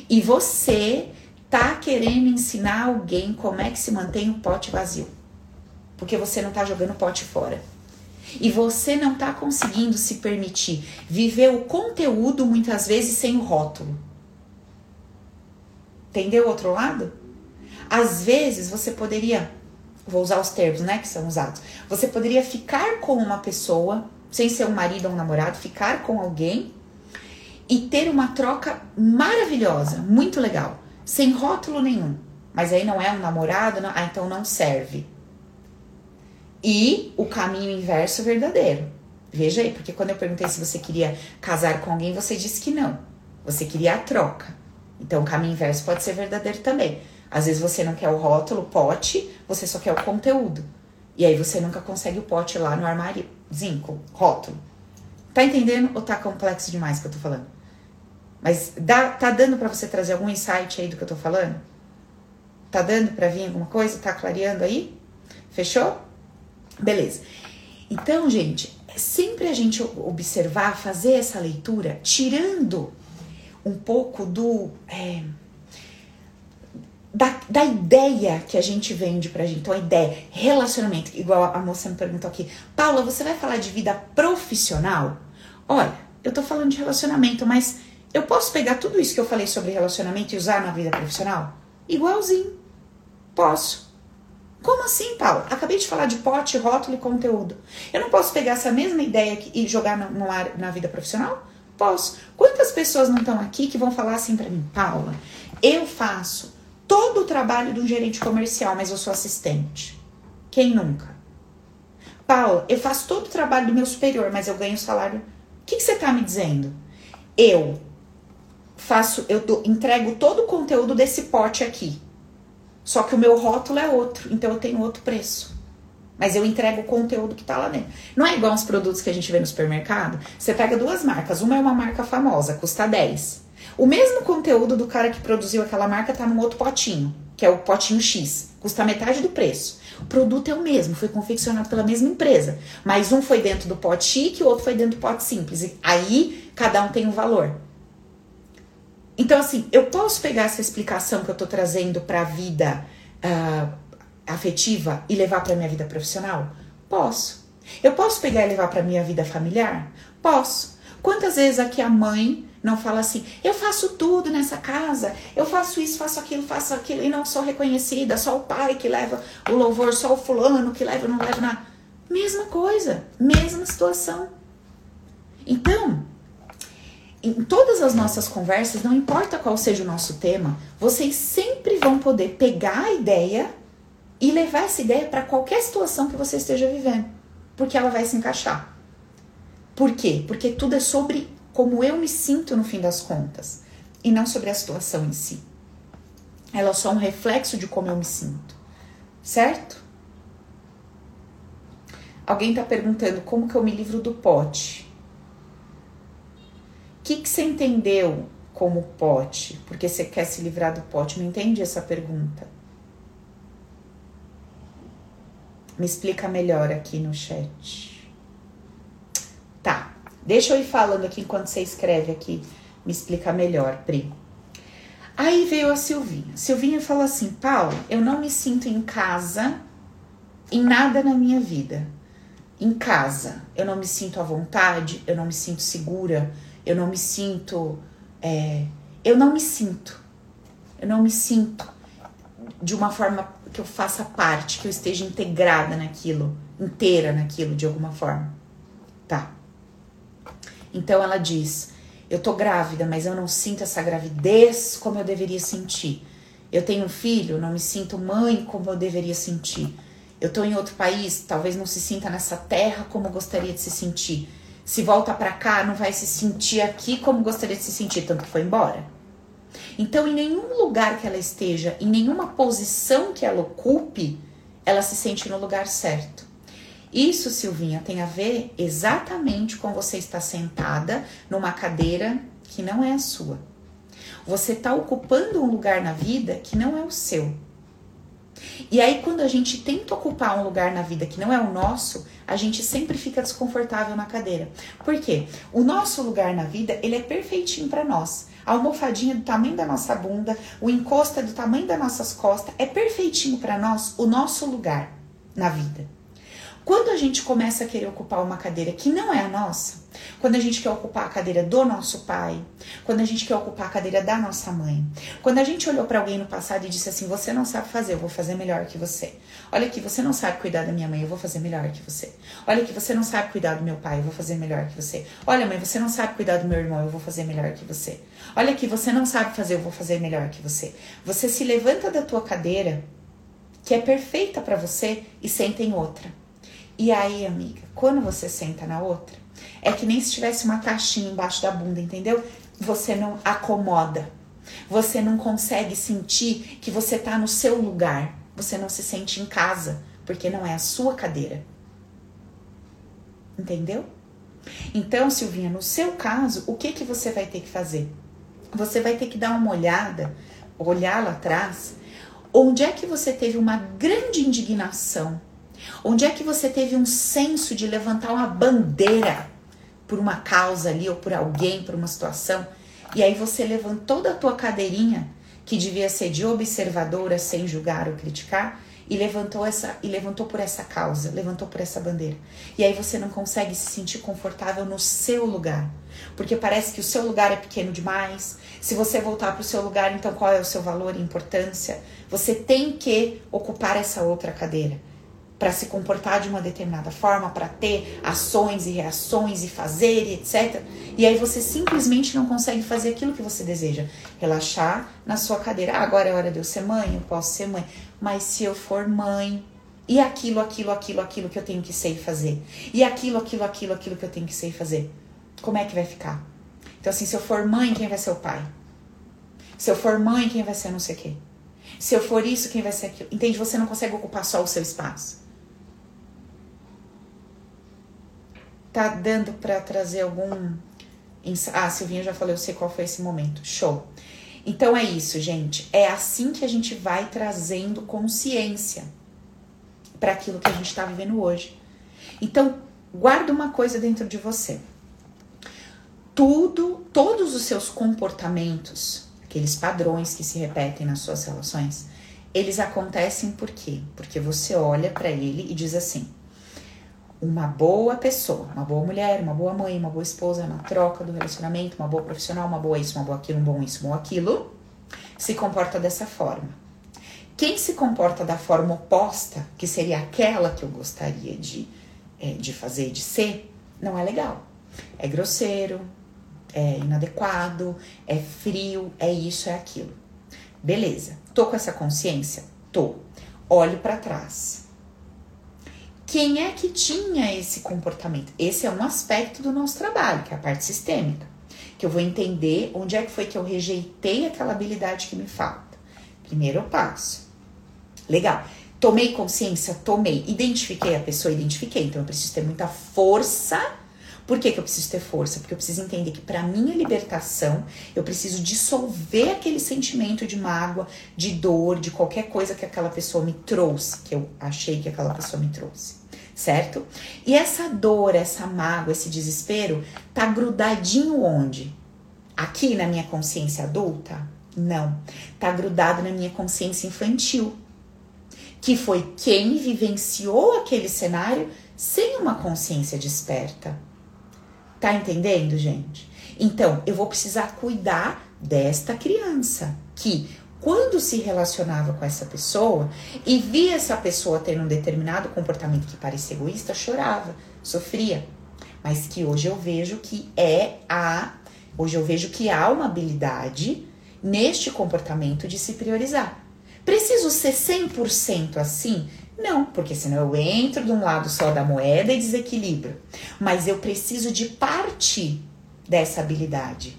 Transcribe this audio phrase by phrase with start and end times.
[0.09, 1.09] E você
[1.49, 5.07] tá querendo ensinar alguém como é que se mantém o pote vazio.
[5.95, 7.61] Porque você não tá jogando o pote fora.
[8.39, 13.95] E você não tá conseguindo se permitir viver o conteúdo muitas vezes sem o rótulo.
[16.09, 17.13] Entendeu o outro lado?
[17.89, 19.51] Às vezes você poderia,
[20.07, 21.61] vou usar os termos, né, que são usados.
[21.89, 26.19] Você poderia ficar com uma pessoa, sem ser um marido ou um namorado, ficar com
[26.19, 26.73] alguém
[27.71, 32.17] e ter uma troca maravilhosa, muito legal, sem rótulo nenhum.
[32.53, 35.07] Mas aí não é um namorado, não, ah, então não serve.
[36.61, 38.91] E o caminho inverso verdadeiro.
[39.31, 42.71] Veja aí, porque quando eu perguntei se você queria casar com alguém, você disse que
[42.71, 42.99] não.
[43.45, 44.53] Você queria a troca.
[44.99, 46.99] Então o caminho inverso pode ser verdadeiro também.
[47.31, 50.61] Às vezes você não quer o rótulo, o pote, você só quer o conteúdo.
[51.15, 54.57] E aí você nunca consegue o pote lá no armário, zinco, rótulo.
[55.33, 57.60] Tá entendendo ou tá complexo demais que eu tô falando?
[58.41, 61.61] Mas dá, tá dando para você trazer algum insight aí do que eu tô falando?
[62.71, 63.99] Tá dando para vir alguma coisa?
[63.99, 64.97] Tá clareando aí?
[65.51, 66.01] Fechou?
[66.79, 67.21] Beleza.
[67.89, 72.91] Então, gente, é sempre a gente observar, fazer essa leitura, tirando
[73.63, 74.71] um pouco do.
[74.87, 75.21] É,
[77.13, 79.59] da, da ideia que a gente vende pra gente.
[79.59, 83.69] Então, a ideia, relacionamento, igual a moça me perguntou aqui, Paula, você vai falar de
[83.69, 85.17] vida profissional?
[85.67, 87.79] Olha, eu tô falando de relacionamento, mas
[88.13, 91.53] eu posso pegar tudo isso que eu falei sobre relacionamento e usar na vida profissional?
[91.87, 92.59] Igualzinho.
[93.33, 93.91] Posso.
[94.61, 95.45] Como assim, Paulo?
[95.49, 97.57] Acabei de falar de pote, rótulo e conteúdo.
[97.91, 101.47] Eu não posso pegar essa mesma ideia e jogar no, no ar, na vida profissional?
[101.77, 102.19] Posso.
[102.37, 105.15] Quantas pessoas não estão aqui que vão falar assim para mim, Paula?
[105.63, 106.53] Eu faço
[106.87, 109.99] todo o trabalho de um gerente comercial, mas eu sou assistente.
[110.51, 111.15] Quem nunca?
[112.27, 115.19] Paula, eu faço todo o trabalho do meu superior, mas eu ganho salário.
[115.19, 116.73] O que, que você está me dizendo?
[117.35, 117.79] Eu
[118.81, 122.01] faço, eu do, entrego todo o conteúdo desse pote aqui.
[122.83, 125.55] Só que o meu rótulo é outro, então eu tenho outro preço.
[126.17, 127.89] Mas eu entrego o conteúdo que tá lá dentro.
[128.15, 130.19] Não é igual os produtos que a gente vê no supermercado.
[130.37, 131.41] Você pega duas marcas.
[131.41, 133.41] Uma é uma marca famosa, custa 10.
[133.77, 137.49] O mesmo conteúdo do cara que produziu aquela marca tá num outro potinho, que é
[137.49, 138.51] o potinho X.
[138.59, 139.79] Custa metade do preço.
[139.99, 142.57] O produto é o mesmo, foi confeccionado pela mesma empresa.
[142.83, 145.75] Mas um foi dentro do pote chique o outro foi dentro do pote simples.
[145.81, 147.55] Aí, cada um tem um valor.
[149.21, 152.83] Então, assim, eu posso pegar essa explicação que eu tô trazendo para a vida
[153.23, 153.71] uh,
[154.25, 156.47] afetiva e levar para minha vida profissional?
[156.89, 157.47] Posso.
[157.83, 159.91] Eu posso pegar e levar para minha vida familiar?
[160.23, 160.79] Posso.
[161.03, 165.79] Quantas vezes aqui a mãe não fala assim: eu faço tudo nessa casa, eu faço
[165.79, 169.53] isso, faço aquilo, faço aquilo, e não sou reconhecida, só o pai que leva o
[169.53, 171.59] louvor, só o fulano que leva, não leva nada.
[172.09, 174.29] Mesma coisa, mesma situação.
[175.45, 176.09] Então,
[177.23, 181.99] em todas as nossas conversas, não importa qual seja o nosso tema, vocês sempre vão
[181.99, 183.53] poder pegar a ideia
[184.19, 187.05] e levar essa ideia para qualquer situação que você esteja vivendo,
[187.55, 188.75] porque ela vai se encaixar.
[189.75, 190.23] Por quê?
[190.27, 193.63] Porque tudo é sobre como eu me sinto no fim das contas
[194.03, 195.41] e não sobre a situação em si.
[196.53, 198.55] Ela é só um reflexo de como eu me sinto,
[199.23, 199.81] certo?
[202.25, 204.90] Alguém está perguntando como que eu me livro do pote.
[207.03, 209.59] Que, que você entendeu como pote?
[209.65, 211.19] Porque você quer se livrar do pote?
[211.19, 212.47] Não entendi essa pergunta.
[215.77, 218.11] Me explica melhor aqui no chat.
[219.63, 219.95] Tá,
[220.25, 222.41] deixa eu ir falando aqui enquanto você escreve aqui.
[222.85, 224.11] Me explica melhor, Pri.
[225.17, 226.35] Aí veio a Silvinha.
[226.35, 229.61] Silvinha falou assim: Paulo, eu não me sinto em casa
[230.51, 231.87] em nada na minha vida.
[232.59, 236.31] Em casa, eu não me sinto à vontade, eu não me sinto segura,
[236.65, 237.79] eu não me sinto.
[238.21, 238.65] É,
[239.03, 239.99] eu não me sinto.
[240.79, 241.69] Eu não me sinto
[242.61, 247.65] de uma forma que eu faça parte, que eu esteja integrada naquilo, inteira naquilo de
[247.65, 248.33] alguma forma.
[249.07, 249.31] Tá.
[250.73, 251.71] Então ela diz:
[252.09, 256.05] Eu tô grávida, mas eu não sinto essa gravidez como eu deveria sentir.
[256.51, 259.73] Eu tenho um filho, não me sinto mãe como eu deveria sentir.
[260.19, 263.71] Eu tô em outro país, talvez não se sinta nessa terra como gostaria de se
[263.71, 264.29] sentir.
[264.63, 268.23] Se volta para cá, não vai se sentir aqui como gostaria de se sentir, tanto
[268.23, 268.85] que foi embora.
[269.77, 274.19] Então, em nenhum lugar que ela esteja, em nenhuma posição que ela ocupe,
[274.65, 276.25] ela se sente no lugar certo.
[276.93, 282.93] Isso, Silvinha, tem a ver exatamente com você estar sentada numa cadeira que não é
[282.93, 283.39] a sua.
[284.27, 287.33] Você está ocupando um lugar na vida que não é o seu.
[288.69, 291.51] E aí, quando a gente tenta ocupar um lugar na vida que não é o
[291.51, 294.49] nosso, a gente sempre fica desconfortável na cadeira.
[294.83, 295.27] Por quê?
[295.51, 298.27] O nosso lugar na vida, ele é perfeitinho para nós.
[298.45, 302.53] A almofadinha do tamanho da nossa bunda, o encosto é do tamanho das nossas costas,
[302.57, 304.91] é perfeitinho para nós o nosso lugar
[305.35, 306.00] na vida.
[306.63, 309.81] Quando a gente começa a querer ocupar uma cadeira que não é a nossa,
[310.19, 312.39] quando a gente quer ocupar a cadeira do nosso pai,
[312.85, 314.85] quando a gente quer ocupar a cadeira da nossa mãe,
[315.21, 317.93] quando a gente olhou para alguém no passado e disse assim: Você não sabe fazer,
[317.93, 319.15] eu vou fazer melhor que você.
[319.51, 322.13] Olha aqui, você não sabe cuidar da minha mãe, eu vou fazer melhor que você.
[322.45, 325.05] Olha aqui, você não sabe cuidar do meu pai, eu vou fazer melhor que você.
[325.25, 327.99] Olha, mãe, você não sabe cuidar do meu irmão, eu vou fazer melhor que você.
[328.35, 330.75] Olha aqui, você não sabe fazer, eu vou fazer melhor que você.
[331.03, 332.83] Você se levanta da tua cadeira,
[333.65, 336.20] que é perfeita para você, e senta em outra.
[336.81, 339.15] E aí, amiga, quando você senta na outra,
[339.61, 342.23] é que nem se tivesse uma caixinha embaixo da bunda, entendeu?
[342.59, 344.11] Você não acomoda.
[344.67, 348.17] Você não consegue sentir que você tá no seu lugar.
[348.35, 351.45] Você não se sente em casa, porque não é a sua cadeira.
[353.37, 353.85] Entendeu?
[354.73, 357.93] Então, Silvinha, no seu caso, o que que você vai ter que fazer?
[358.51, 360.15] Você vai ter que dar uma olhada,
[360.57, 361.75] olhar lá atrás,
[362.33, 365.21] onde é que você teve uma grande indignação
[365.83, 369.29] Onde é que você teve um senso de levantar uma bandeira
[369.87, 372.45] por uma causa ali ou por alguém, por uma situação?
[372.95, 375.07] E aí você levantou da tua cadeirinha,
[375.45, 380.41] que devia ser de observadora, sem julgar ou criticar, e levantou essa e levantou por
[380.41, 382.17] essa causa, levantou por essa bandeira.
[382.57, 385.69] E aí você não consegue se sentir confortável no seu lugar,
[386.17, 388.37] porque parece que o seu lugar é pequeno demais.
[388.59, 391.81] Se você voltar para o seu lugar, então qual é o seu valor e importância?
[392.09, 394.77] Você tem que ocupar essa outra cadeira.
[395.41, 400.13] Para se comportar de uma determinada forma, para ter ações e reações e fazer e
[400.13, 400.61] etc.
[400.95, 403.87] E aí você simplesmente não consegue fazer aquilo que você deseja.
[404.19, 405.73] Relaxar na sua cadeira.
[405.73, 407.65] Ah, agora é hora de eu ser mãe, eu posso ser mãe.
[407.99, 409.43] Mas se eu for mãe,
[409.87, 412.39] e aquilo, aquilo, aquilo, aquilo que eu tenho que ser e fazer?
[412.71, 414.93] E aquilo, aquilo, aquilo, aquilo que eu tenho que ser e fazer?
[415.41, 416.23] Como é que vai ficar?
[416.79, 418.45] Então, assim, se eu for mãe, quem vai ser o pai?
[419.57, 421.13] Se eu for mãe, quem vai ser não sei o quê?
[421.79, 423.09] Se eu for isso, quem vai ser aquilo?
[423.11, 423.39] Entende?
[423.39, 425.20] Você não consegue ocupar só o seu espaço.
[428.71, 430.53] Tá dando para trazer algum.
[431.53, 433.41] Ah, Silvinha já falou, eu sei qual foi esse momento.
[433.43, 433.87] Show.
[434.45, 435.69] Então é isso, gente.
[435.71, 438.83] É assim que a gente vai trazendo consciência
[439.99, 441.59] para aquilo que a gente está vivendo hoje.
[442.19, 442.59] Então,
[442.93, 444.59] guarda uma coisa dentro de você.
[446.15, 451.87] Tudo, todos os seus comportamentos, aqueles padrões que se repetem nas suas relações,
[452.33, 453.81] eles acontecem por quê?
[453.95, 456.09] Porque você olha para ele e diz assim:
[457.21, 461.11] uma boa pessoa, uma boa mulher, uma boa mãe, uma boa esposa na troca do
[461.11, 463.95] relacionamento, uma boa profissional, uma boa isso, uma boa aquilo, um bom isso, um bom
[463.95, 464.51] aquilo,
[465.19, 466.49] se comporta dessa forma.
[467.37, 471.67] Quem se comporta da forma oposta, que seria aquela que eu gostaria de,
[472.19, 474.43] é, de fazer, de ser, não é legal.
[474.97, 475.81] É grosseiro,
[476.53, 477.75] é inadequado,
[478.07, 479.93] é frio, é isso, é aquilo.
[480.63, 482.43] Beleza, tô com essa consciência?
[482.71, 482.95] Tô.
[483.47, 484.60] Olho para trás
[486.11, 488.33] quem é que tinha esse comportamento?
[488.37, 491.25] Esse é um aspecto do nosso trabalho, que é a parte sistêmica.
[491.77, 495.25] Que eu vou entender onde é que foi que eu rejeitei aquela habilidade que me
[495.25, 495.79] falta.
[496.27, 497.29] Primeiro passo.
[498.09, 498.43] Legal.
[498.77, 499.73] Tomei consciência?
[499.73, 500.25] Tomei.
[500.27, 501.33] Identifiquei a pessoa?
[501.33, 501.85] Identifiquei.
[501.85, 503.79] Então eu preciso ter muita força
[504.27, 505.39] por que, que, eu preciso ter força?
[505.39, 510.87] Porque eu preciso entender que para minha libertação eu preciso dissolver aquele sentimento de mágoa,
[511.17, 515.13] de dor, de qualquer coisa que aquela pessoa me trouxe, que eu achei que aquela
[515.13, 516.00] pessoa me trouxe
[516.41, 516.85] certo?
[517.25, 519.83] E essa dor, essa mágoa, esse desespero
[520.13, 521.73] tá grudadinho onde?
[522.35, 524.27] Aqui na minha consciência adulta?
[524.57, 524.99] Não.
[525.39, 527.55] Tá grudado na minha consciência infantil,
[528.59, 533.77] que foi quem vivenciou aquele cenário sem uma consciência desperta.
[534.79, 536.09] Tá entendendo, gente?
[536.39, 540.27] Então, eu vou precisar cuidar desta criança que
[540.61, 542.87] quando se relacionava com essa pessoa
[543.25, 548.27] e via essa pessoa tendo um determinado comportamento que parecia egoísta, chorava, sofria.
[548.83, 551.33] Mas que hoje eu vejo que é a.
[551.77, 553.87] Hoje eu vejo que há uma habilidade
[554.21, 556.45] neste comportamento de se priorizar.
[556.85, 559.09] Preciso ser 100% assim?
[559.37, 562.95] Não, porque senão eu entro de um lado só da moeda e desequilibro.
[563.39, 565.41] Mas eu preciso de parte
[565.87, 566.97] dessa habilidade.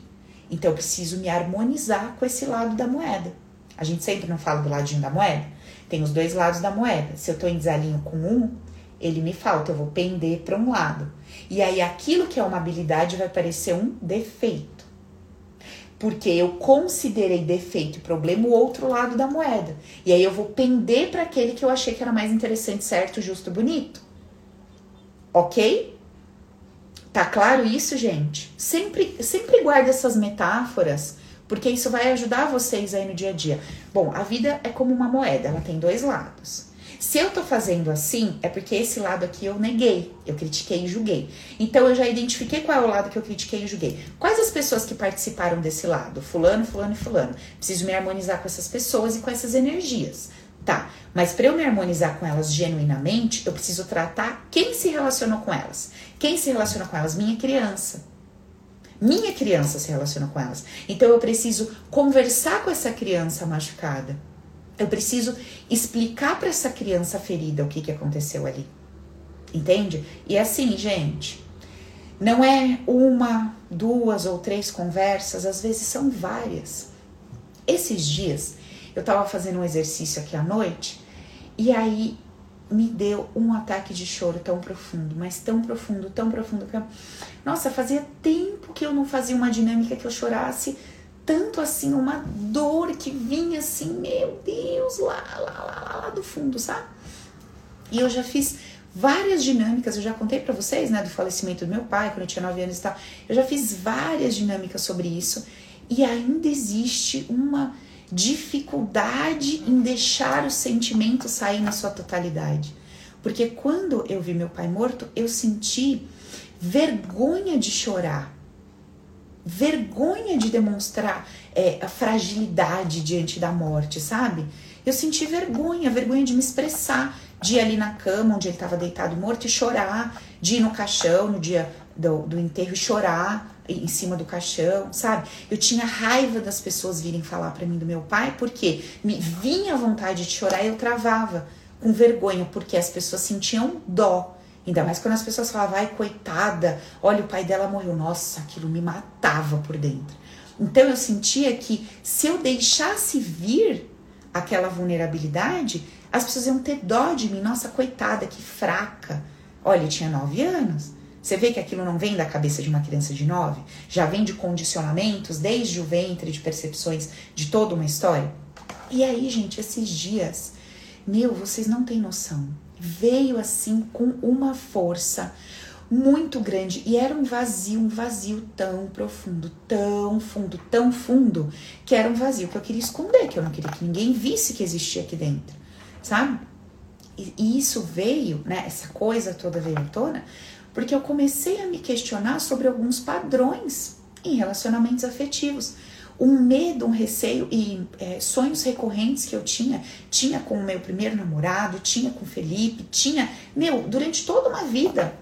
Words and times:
Então 0.50 0.70
eu 0.70 0.74
preciso 0.74 1.18
me 1.18 1.28
harmonizar 1.28 2.16
com 2.18 2.26
esse 2.26 2.44
lado 2.44 2.76
da 2.76 2.86
moeda. 2.86 3.41
A 3.82 3.84
gente 3.84 4.04
sempre 4.04 4.28
não 4.28 4.38
fala 4.38 4.62
do 4.62 4.68
ladinho 4.68 5.00
da 5.00 5.10
moeda. 5.10 5.44
Tem 5.88 6.04
os 6.04 6.12
dois 6.12 6.34
lados 6.34 6.60
da 6.60 6.70
moeda. 6.70 7.16
Se 7.16 7.32
eu 7.32 7.36
tô 7.36 7.48
em 7.48 7.56
desalinho 7.56 8.00
com 8.04 8.16
um, 8.16 8.54
ele 9.00 9.20
me 9.20 9.32
falta, 9.32 9.72
eu 9.72 9.76
vou 9.76 9.88
pender 9.88 10.42
para 10.42 10.56
um 10.56 10.70
lado. 10.70 11.10
E 11.50 11.60
aí 11.60 11.80
aquilo 11.80 12.28
que 12.28 12.38
é 12.38 12.44
uma 12.44 12.58
habilidade 12.58 13.16
vai 13.16 13.28
parecer 13.28 13.74
um 13.74 13.96
defeito. 14.00 14.84
Porque 15.98 16.28
eu 16.28 16.50
considerei 16.50 17.42
defeito 17.44 17.98
e 17.98 18.00
problema 18.00 18.46
o 18.46 18.52
outro 18.52 18.88
lado 18.88 19.16
da 19.16 19.26
moeda. 19.26 19.74
E 20.06 20.12
aí 20.12 20.22
eu 20.22 20.30
vou 20.30 20.44
pender 20.44 21.10
para 21.10 21.22
aquele 21.22 21.50
que 21.50 21.64
eu 21.64 21.68
achei 21.68 21.92
que 21.92 22.04
era 22.04 22.12
mais 22.12 22.30
interessante, 22.30 22.84
certo, 22.84 23.20
justo, 23.20 23.50
bonito. 23.50 24.00
OK? 25.34 25.98
Tá 27.12 27.24
claro 27.24 27.66
isso, 27.66 27.96
gente? 27.96 28.48
Sempre 28.56 29.16
sempre 29.24 29.60
guarda 29.60 29.90
essas 29.90 30.14
metáforas 30.14 31.20
porque 31.52 31.68
isso 31.68 31.90
vai 31.90 32.10
ajudar 32.12 32.46
vocês 32.46 32.94
aí 32.94 33.06
no 33.06 33.12
dia 33.12 33.28
a 33.28 33.32
dia. 33.34 33.60
Bom, 33.92 34.10
a 34.14 34.22
vida 34.22 34.58
é 34.64 34.70
como 34.70 34.94
uma 34.94 35.06
moeda, 35.06 35.48
ela 35.48 35.60
tem 35.60 35.78
dois 35.78 36.00
lados. 36.00 36.68
Se 36.98 37.18
eu 37.18 37.28
tô 37.28 37.42
fazendo 37.42 37.90
assim, 37.90 38.38
é 38.40 38.48
porque 38.48 38.74
esse 38.74 38.98
lado 38.98 39.26
aqui 39.26 39.44
eu 39.44 39.58
neguei, 39.58 40.14
eu 40.24 40.34
critiquei 40.34 40.86
e 40.86 40.88
julguei. 40.88 41.28
Então 41.60 41.86
eu 41.86 41.94
já 41.94 42.08
identifiquei 42.08 42.62
qual 42.62 42.78
é 42.78 42.86
o 42.86 42.88
lado 42.88 43.10
que 43.10 43.18
eu 43.18 43.22
critiquei 43.22 43.64
e 43.64 43.66
julguei. 43.66 44.02
Quais 44.18 44.40
as 44.40 44.50
pessoas 44.50 44.86
que 44.86 44.94
participaram 44.94 45.60
desse 45.60 45.86
lado? 45.86 46.22
Fulano, 46.22 46.64
fulano 46.64 46.94
e 46.94 46.96
fulano. 46.96 47.34
Preciso 47.58 47.84
me 47.84 47.92
harmonizar 47.92 48.38
com 48.38 48.46
essas 48.46 48.66
pessoas 48.66 49.16
e 49.16 49.18
com 49.18 49.30
essas 49.30 49.54
energias. 49.54 50.30
Tá, 50.64 50.90
mas 51.12 51.32
para 51.32 51.48
eu 51.48 51.54
me 51.54 51.66
harmonizar 51.66 52.18
com 52.18 52.26
elas 52.26 52.50
genuinamente, 52.50 53.46
eu 53.46 53.52
preciso 53.52 53.84
tratar 53.84 54.46
quem 54.50 54.72
se 54.72 54.88
relacionou 54.88 55.40
com 55.40 55.52
elas. 55.52 55.90
Quem 56.18 56.38
se 56.38 56.50
relacionou 56.50 56.88
com 56.88 56.96
elas? 56.96 57.14
Minha 57.14 57.36
criança. 57.36 58.10
Minha 59.02 59.32
criança 59.32 59.80
se 59.80 59.90
relaciona 59.90 60.28
com 60.28 60.38
elas. 60.38 60.64
Então 60.88 61.08
eu 61.08 61.18
preciso 61.18 61.72
conversar 61.90 62.62
com 62.62 62.70
essa 62.70 62.92
criança 62.92 63.44
machucada. 63.44 64.16
Eu 64.78 64.86
preciso 64.86 65.36
explicar 65.68 66.38
para 66.38 66.48
essa 66.48 66.70
criança 66.70 67.18
ferida 67.18 67.64
o 67.64 67.68
que, 67.68 67.80
que 67.80 67.90
aconteceu 67.90 68.46
ali. 68.46 68.64
Entende? 69.52 70.04
E 70.24 70.38
assim, 70.38 70.76
gente, 70.76 71.44
não 72.20 72.44
é 72.44 72.78
uma, 72.86 73.56
duas 73.68 74.24
ou 74.24 74.38
três 74.38 74.70
conversas, 74.70 75.44
às 75.46 75.60
vezes 75.60 75.82
são 75.82 76.08
várias. 76.08 76.90
Esses 77.66 78.06
dias 78.06 78.54
eu 78.94 79.02
tava 79.02 79.28
fazendo 79.28 79.58
um 79.58 79.64
exercício 79.64 80.22
aqui 80.22 80.36
à 80.36 80.44
noite 80.44 81.00
e 81.58 81.72
aí 81.72 82.16
me 82.72 82.88
deu 82.88 83.28
um 83.34 83.52
ataque 83.52 83.92
de 83.92 84.06
choro 84.06 84.38
tão 84.38 84.58
profundo, 84.58 85.14
mas 85.16 85.38
tão 85.38 85.60
profundo, 85.62 86.10
tão 86.10 86.30
profundo 86.30 86.66
que 86.66 86.76
eu... 86.76 86.82
Nossa, 87.44 87.70
fazia 87.70 88.04
tempo 88.22 88.72
que 88.72 88.84
eu 88.84 88.92
não 88.92 89.04
fazia 89.04 89.36
uma 89.36 89.50
dinâmica 89.50 89.96
que 89.96 90.04
eu 90.04 90.10
chorasse 90.10 90.76
tanto 91.24 91.60
assim, 91.60 91.92
uma 91.92 92.24
dor 92.26 92.96
que 92.96 93.10
vinha 93.10 93.60
assim, 93.60 93.92
meu 94.00 94.40
Deus, 94.44 94.98
lá, 94.98 95.22
lá, 95.38 95.64
lá, 95.64 96.00
lá 96.02 96.10
do 96.10 96.22
fundo, 96.22 96.58
sabe? 96.58 96.86
E 97.90 98.00
eu 98.00 98.08
já 98.08 98.24
fiz 98.24 98.56
várias 98.94 99.42
dinâmicas, 99.44 99.96
eu 99.96 100.02
já 100.02 100.12
contei 100.12 100.40
para 100.40 100.52
vocês, 100.52 100.90
né, 100.90 101.02
do 101.02 101.08
falecimento 101.08 101.64
do 101.64 101.70
meu 101.70 101.82
pai, 101.84 102.10
quando 102.10 102.22
eu 102.22 102.26
tinha 102.26 102.44
9 102.44 102.62
anos 102.62 102.78
e 102.78 102.82
tal. 102.82 102.96
Eu 103.28 103.34
já 103.34 103.44
fiz 103.44 103.72
várias 103.74 104.34
dinâmicas 104.34 104.82
sobre 104.82 105.08
isso 105.08 105.46
e 105.88 106.04
ainda 106.04 106.48
existe 106.48 107.26
uma 107.28 107.74
dificuldade 108.12 109.64
em 109.66 109.80
deixar 109.80 110.44
o 110.44 110.50
sentimento 110.50 111.30
sair 111.30 111.60
na 111.60 111.72
sua 111.72 111.88
totalidade. 111.88 112.76
Porque 113.22 113.46
quando 113.46 114.04
eu 114.06 114.20
vi 114.20 114.34
meu 114.34 114.50
pai 114.50 114.68
morto, 114.68 115.08
eu 115.16 115.26
senti 115.26 116.06
vergonha 116.60 117.58
de 117.58 117.70
chorar, 117.70 118.36
vergonha 119.44 120.36
de 120.36 120.50
demonstrar 120.50 121.26
é, 121.54 121.78
a 121.80 121.88
fragilidade 121.88 123.00
diante 123.00 123.40
da 123.40 123.50
morte, 123.50 123.98
sabe? 123.98 124.44
Eu 124.84 124.92
senti 124.92 125.24
vergonha, 125.24 125.88
vergonha 125.90 126.24
de 126.24 126.34
me 126.34 126.40
expressar. 126.40 127.18
de 127.40 127.54
ir 127.54 127.60
ali 127.60 127.76
na 127.76 127.94
cama 127.94 128.36
onde 128.36 128.46
ele 128.46 128.54
estava 128.54 128.76
deitado 128.76 129.16
morto 129.16 129.46
e 129.46 129.50
chorar, 129.50 130.22
de 130.40 130.56
ir 130.56 130.60
no 130.60 130.70
caixão 130.70 131.26
no 131.26 131.40
dia 131.40 131.68
do, 131.96 132.18
do 132.18 132.38
enterro 132.38 132.72
e 132.72 132.76
chorar 132.76 133.51
em 133.68 133.86
cima 133.86 134.16
do 134.16 134.24
caixão, 134.24 134.92
sabe? 134.92 135.28
Eu 135.50 135.56
tinha 135.56 135.84
raiva 135.84 136.40
das 136.40 136.60
pessoas 136.60 137.00
virem 137.00 137.22
falar 137.22 137.52
para 137.52 137.66
mim 137.66 137.78
do 137.78 137.86
meu 137.86 138.00
pai, 138.00 138.34
porque 138.38 138.84
me 139.02 139.14
vinha 139.14 139.76
vontade 139.76 140.24
de 140.24 140.30
chorar 140.30 140.64
e 140.64 140.68
eu 140.68 140.76
travava 140.76 141.46
com 141.80 141.92
vergonha, 141.92 142.44
porque 142.50 142.76
as 142.76 142.90
pessoas 142.90 143.22
sentiam 143.22 143.80
dó. 143.86 144.36
Ainda 144.66 144.84
mais 144.84 144.98
quando 144.98 145.14
as 145.14 145.22
pessoas 145.22 145.50
falavam, 145.50 145.76
ai, 145.76 145.88
coitada, 145.88 146.80
olha, 147.02 147.24
o 147.24 147.28
pai 147.28 147.44
dela 147.44 147.68
morreu. 147.68 147.96
Nossa, 147.96 148.40
aquilo 148.40 148.68
me 148.68 148.80
matava 148.80 149.58
por 149.58 149.76
dentro. 149.76 150.16
Então 150.58 150.84
eu 150.84 150.96
sentia 150.96 151.56
que 151.56 151.88
se 152.02 152.28
eu 152.28 152.38
deixasse 152.38 153.18
vir 153.18 153.90
aquela 154.32 154.68
vulnerabilidade, 154.68 155.84
as 156.12 156.24
pessoas 156.24 156.46
iam 156.46 156.60
ter 156.60 156.80
dó 156.82 157.14
de 157.14 157.28
mim. 157.28 157.40
Nossa, 157.40 157.68
coitada, 157.68 158.26
que 158.26 158.40
fraca. 158.40 159.22
Olha, 159.64 159.88
tinha 159.88 160.08
nove 160.08 160.42
anos. 160.42 160.92
Você 161.22 161.36
vê 161.36 161.52
que 161.52 161.60
aquilo 161.60 161.84
não 161.84 161.96
vem 161.96 162.16
da 162.16 162.26
cabeça 162.26 162.60
de 162.62 162.68
uma 162.68 162.80
criança 162.80 163.14
de 163.14 163.24
nove? 163.24 163.62
Já 163.88 164.06
vem 164.06 164.24
de 164.24 164.34
condicionamentos, 164.34 165.38
desde 165.38 165.78
o 165.78 165.84
ventre, 165.84 166.32
de 166.32 166.40
percepções, 166.40 167.10
de 167.34 167.46
toda 167.46 167.76
uma 167.76 167.84
história? 167.84 168.32
E 168.90 169.04
aí, 169.04 169.30
gente, 169.30 169.60
esses 169.60 169.88
dias, 169.88 170.54
meu, 171.06 171.32
vocês 171.32 171.68
não 171.68 171.84
têm 171.84 172.00
noção. 172.00 172.48
Veio 172.78 173.38
assim 173.38 173.82
com 173.92 174.14
uma 174.20 174.52
força 174.52 175.32
muito 175.88 176.40
grande 176.40 176.82
e 176.86 176.96
era 176.96 177.14
um 177.14 177.22
vazio, 177.22 177.78
um 177.78 177.88
vazio 177.88 178.48
tão 178.56 178.86
profundo, 178.86 179.50
tão 179.68 180.18
fundo, 180.18 180.58
tão 180.70 180.90
fundo, 180.90 181.52
que 181.84 181.94
era 181.94 182.08
um 182.08 182.14
vazio 182.14 182.48
que 182.48 182.56
eu 182.56 182.62
queria 182.62 182.82
esconder, 182.82 183.28
que 183.28 183.38
eu 183.38 183.42
não 183.42 183.50
queria 183.50 183.70
que 183.70 183.84
ninguém 183.84 184.12
visse 184.12 184.54
que 184.54 184.62
existia 184.62 185.02
aqui 185.02 185.14
dentro, 185.14 185.54
sabe? 186.02 186.40
E, 187.16 187.34
e 187.36 187.58
isso 187.58 187.82
veio, 187.82 188.40
né? 188.44 188.64
Essa 188.66 188.88
coisa 188.88 189.34
toda 189.34 189.60
veio 189.60 189.78
à 189.78 189.84
tona 189.84 190.24
porque 190.74 190.94
eu 190.94 191.00
comecei 191.00 191.60
a 191.60 191.66
me 191.66 191.78
questionar 191.78 192.40
sobre 192.40 192.68
alguns 192.68 193.00
padrões 193.00 193.96
em 194.24 194.36
relacionamentos 194.36 195.04
afetivos. 195.04 195.74
Um 196.20 196.40
medo, 196.40 196.86
um 196.86 196.90
receio 196.90 197.48
e 197.50 197.86
é, 197.98 198.20
sonhos 198.20 198.62
recorrentes 198.62 199.24
que 199.24 199.34
eu 199.34 199.42
tinha, 199.42 199.82
tinha 200.10 200.38
com 200.40 200.56
o 200.56 200.62
meu 200.62 200.78
primeiro 200.78 201.16
namorado, 201.16 201.80
tinha 201.80 202.10
com 202.10 202.24
o 202.24 202.28
Felipe, 202.28 202.84
tinha, 202.90 203.28
meu, 203.56 203.82
durante 203.82 204.24
toda 204.24 204.48
uma 204.48 204.64
vida. 204.64 205.12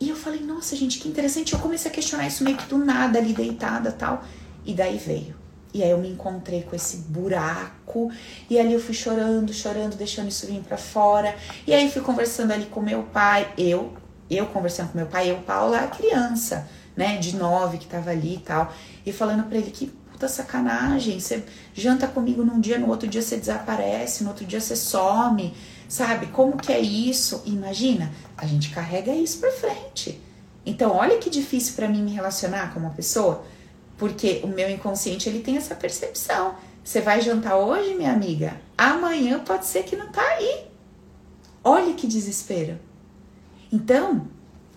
E 0.00 0.08
eu 0.08 0.16
falei, 0.16 0.40
nossa, 0.40 0.76
gente, 0.76 1.00
que 1.00 1.08
interessante. 1.08 1.52
Eu 1.52 1.58
comecei 1.58 1.90
a 1.90 1.94
questionar 1.94 2.26
isso 2.26 2.44
meio 2.44 2.56
que 2.56 2.66
do 2.66 2.78
nada, 2.78 3.18
ali 3.18 3.32
deitada 3.32 3.90
tal. 3.90 4.24
E 4.64 4.72
daí 4.72 4.96
veio. 4.96 5.34
E 5.74 5.82
aí 5.82 5.90
eu 5.90 5.98
me 5.98 6.08
encontrei 6.08 6.62
com 6.62 6.76
esse 6.76 6.98
buraco. 6.98 8.10
E 8.48 8.58
ali 8.58 8.72
eu 8.72 8.80
fui 8.80 8.94
chorando, 8.94 9.52
chorando, 9.52 9.96
deixando 9.96 10.28
isso 10.28 10.46
vir 10.46 10.60
para 10.60 10.76
fora. 10.76 11.34
E 11.66 11.74
aí 11.74 11.90
fui 11.90 12.02
conversando 12.02 12.52
ali 12.52 12.66
com 12.66 12.80
meu 12.80 13.02
pai. 13.04 13.52
Eu, 13.58 13.92
eu 14.30 14.46
conversando 14.46 14.90
com 14.90 14.98
meu 14.98 15.06
pai, 15.06 15.30
eu, 15.30 15.36
Paula, 15.38 15.80
a 15.80 15.86
criança, 15.86 16.68
né, 16.96 17.16
de 17.16 17.36
nove 17.36 17.78
que 17.78 17.86
tava 17.86 18.10
ali 18.10 18.34
e 18.34 18.40
tal, 18.40 18.72
e 19.06 19.12
falando 19.12 19.44
para 19.44 19.58
ele 19.58 19.70
que 19.70 19.86
puta 19.86 20.28
sacanagem, 20.28 21.20
você 21.20 21.44
janta 21.72 22.08
comigo 22.08 22.44
num 22.44 22.60
dia, 22.60 22.78
no 22.78 22.88
outro 22.88 23.08
dia 23.08 23.22
você 23.22 23.36
desaparece, 23.36 24.24
no 24.24 24.30
outro 24.30 24.44
dia 24.44 24.60
você 24.60 24.74
some, 24.74 25.54
sabe? 25.88 26.26
Como 26.26 26.56
que 26.56 26.72
é 26.72 26.80
isso? 26.80 27.42
Imagina, 27.46 28.10
a 28.36 28.44
gente 28.44 28.70
carrega 28.70 29.12
isso 29.12 29.38
pra 29.38 29.52
frente. 29.52 30.20
Então, 30.66 30.94
olha 30.94 31.18
que 31.18 31.30
difícil 31.30 31.74
para 31.76 31.88
mim 31.88 32.02
me 32.02 32.10
relacionar 32.10 32.74
com 32.74 32.80
uma 32.80 32.90
pessoa, 32.90 33.44
porque 33.96 34.40
o 34.42 34.48
meu 34.48 34.68
inconsciente 34.68 35.28
ele 35.28 35.40
tem 35.40 35.56
essa 35.56 35.74
percepção. 35.74 36.56
Você 36.84 37.00
vai 37.00 37.20
jantar 37.20 37.56
hoje, 37.56 37.94
minha 37.94 38.12
amiga? 38.12 38.60
Amanhã 38.76 39.38
pode 39.38 39.66
ser 39.66 39.84
que 39.84 39.96
não 39.96 40.08
tá 40.08 40.22
aí. 40.22 40.66
Olha 41.62 41.94
que 41.94 42.06
desespero. 42.06 42.78
Então, 43.72 44.26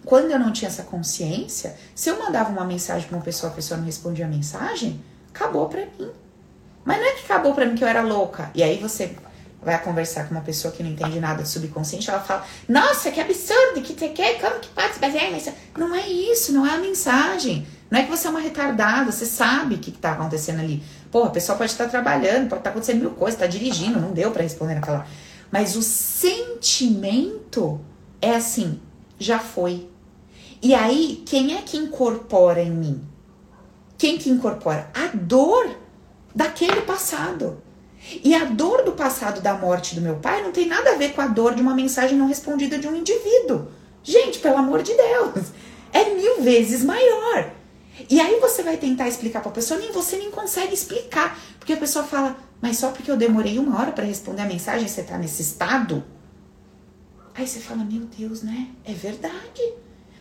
quando 0.06 0.32
eu 0.32 0.40
não 0.40 0.52
tinha 0.52 0.70
essa 0.70 0.84
consciência, 0.84 1.76
se 1.94 2.10
eu 2.10 2.20
mandava 2.20 2.50
uma 2.50 2.66
mensagem 2.66 3.08
para 3.08 3.18
uma 3.18 3.24
pessoa, 3.24 3.52
a 3.52 3.56
pessoa 3.56 3.78
não 3.78 3.86
respondia 3.86 4.26
a 4.26 4.30
mensagem, 4.30 5.02
acabou 5.34 5.70
para 5.70 5.86
mim. 5.86 6.10
Mas 6.84 6.98
não 6.98 7.06
é 7.06 7.12
que 7.12 7.24
acabou 7.24 7.54
para 7.54 7.66
mim 7.66 7.76
que 7.76 7.84
eu 7.84 7.88
era 7.88 8.02
louca. 8.02 8.50
E 8.56 8.64
aí 8.64 8.78
você 8.78 9.16
vai 9.62 9.80
conversar 9.82 10.28
com 10.28 10.34
uma 10.34 10.42
pessoa 10.42 10.74
que 10.74 10.82
não 10.82 10.90
entende 10.90 11.20
nada 11.20 11.44
de 11.44 11.50
subconsciente, 11.50 12.10
ela 12.10 12.20
fala: 12.20 12.44
"Nossa, 12.68 13.12
que 13.12 13.22
absurdo, 13.22 13.82
que 13.84 13.94
você 13.94 14.10
quer, 14.10 14.42
como 14.42 14.60
que 14.60 14.70
pode 14.70 14.96
se 14.96 15.00
basear 15.00 15.32
nisso?". 15.32 15.54
Não 15.78 15.94
é 15.94 16.08
isso, 16.08 16.52
não 16.52 16.66
é 16.66 16.72
a 16.72 16.80
mensagem. 16.80 17.68
Não 17.90 18.00
é 18.00 18.04
que 18.04 18.10
você 18.10 18.26
é 18.26 18.30
uma 18.30 18.40
retardada, 18.40 19.12
você 19.12 19.26
sabe 19.26 19.76
o 19.76 19.78
que 19.78 19.92
está 19.92 20.14
acontecendo 20.14 20.62
ali. 20.62 20.82
Porra, 21.12 21.28
a 21.28 21.32
pessoa 21.32 21.58
pode 21.58 21.72
estar 21.72 21.90
trabalhando, 21.90 22.48
pode 22.48 22.62
estar 22.62 22.70
acontecendo 22.72 23.02
mil 23.02 23.12
coisas, 23.12 23.40
está 23.40 23.46
dirigindo, 23.46 24.00
não 24.00 24.14
deu 24.14 24.32
para 24.32 24.44
responder 24.44 24.76
naquela. 24.76 25.06
Mas 25.52 25.76
o 25.76 25.82
sentimento 25.82 27.82
é 28.22 28.36
assim, 28.36 28.80
já 29.20 29.40
foi. 29.40 29.90
E 30.62 30.76
aí, 30.76 31.24
quem 31.26 31.58
é 31.58 31.62
que 31.62 31.78
incorpora 31.78 32.62
em 32.62 32.70
mim? 32.70 33.02
Quem 33.98 34.18
que 34.18 34.30
incorpora? 34.30 34.90
A 34.94 35.08
dor 35.16 35.76
daquele 36.34 36.82
passado. 36.82 37.62
E 38.24 38.34
a 38.34 38.46
dor 38.46 38.84
do 38.84 38.94
passado 38.94 39.42
da 39.42 39.54
morte 39.54 39.96
do 39.96 40.02
meu 40.02 40.16
pai 40.16 40.42
não 40.42 40.52
tem 40.52 40.68
nada 40.68 40.92
a 40.92 40.96
ver 40.96 41.14
com 41.14 41.22
a 41.22 41.28
dor 41.28 41.56
de 41.56 41.62
uma 41.62 41.76
mensagem 41.76 42.18
não 42.18 42.28
respondida 42.28 42.78
de 42.78 42.88
um 42.88 42.96
indivíduo. 42.96 43.68
Gente, 44.04 44.40
pelo 44.40 44.58
amor 44.58 44.82
de 44.82 44.94
Deus, 44.96 45.48
é 45.94 46.16
mil 46.16 46.42
vezes 46.42 46.84
maior. 46.84 47.52
E 48.10 48.20
aí 48.20 48.40
você 48.40 48.64
vai 48.64 48.78
tentar 48.78 49.08
explicar 49.08 49.42
para 49.42 49.52
a 49.52 49.54
pessoa, 49.54 49.80
nem 49.80 49.92
você 49.92 50.18
nem 50.18 50.32
consegue 50.32 50.74
explicar, 50.74 51.40
porque 51.60 51.74
a 51.74 51.78
pessoa 51.78 52.04
fala: 52.04 52.36
"Mas 52.60 52.78
só 52.78 52.90
porque 52.90 53.12
eu 53.12 53.18
demorei 53.18 53.60
uma 53.60 53.80
hora 53.80 53.92
para 53.92 54.04
responder 54.04 54.42
a 54.42 54.46
mensagem, 54.46 54.88
você 54.88 55.04
tá 55.04 55.18
nesse 55.18 55.42
estado?" 55.42 56.04
Aí 57.34 57.48
você 57.48 57.60
fala, 57.60 57.84
meu 57.84 58.02
Deus, 58.02 58.42
né? 58.44 58.68
É 58.84 58.94
verdade. 58.94 59.62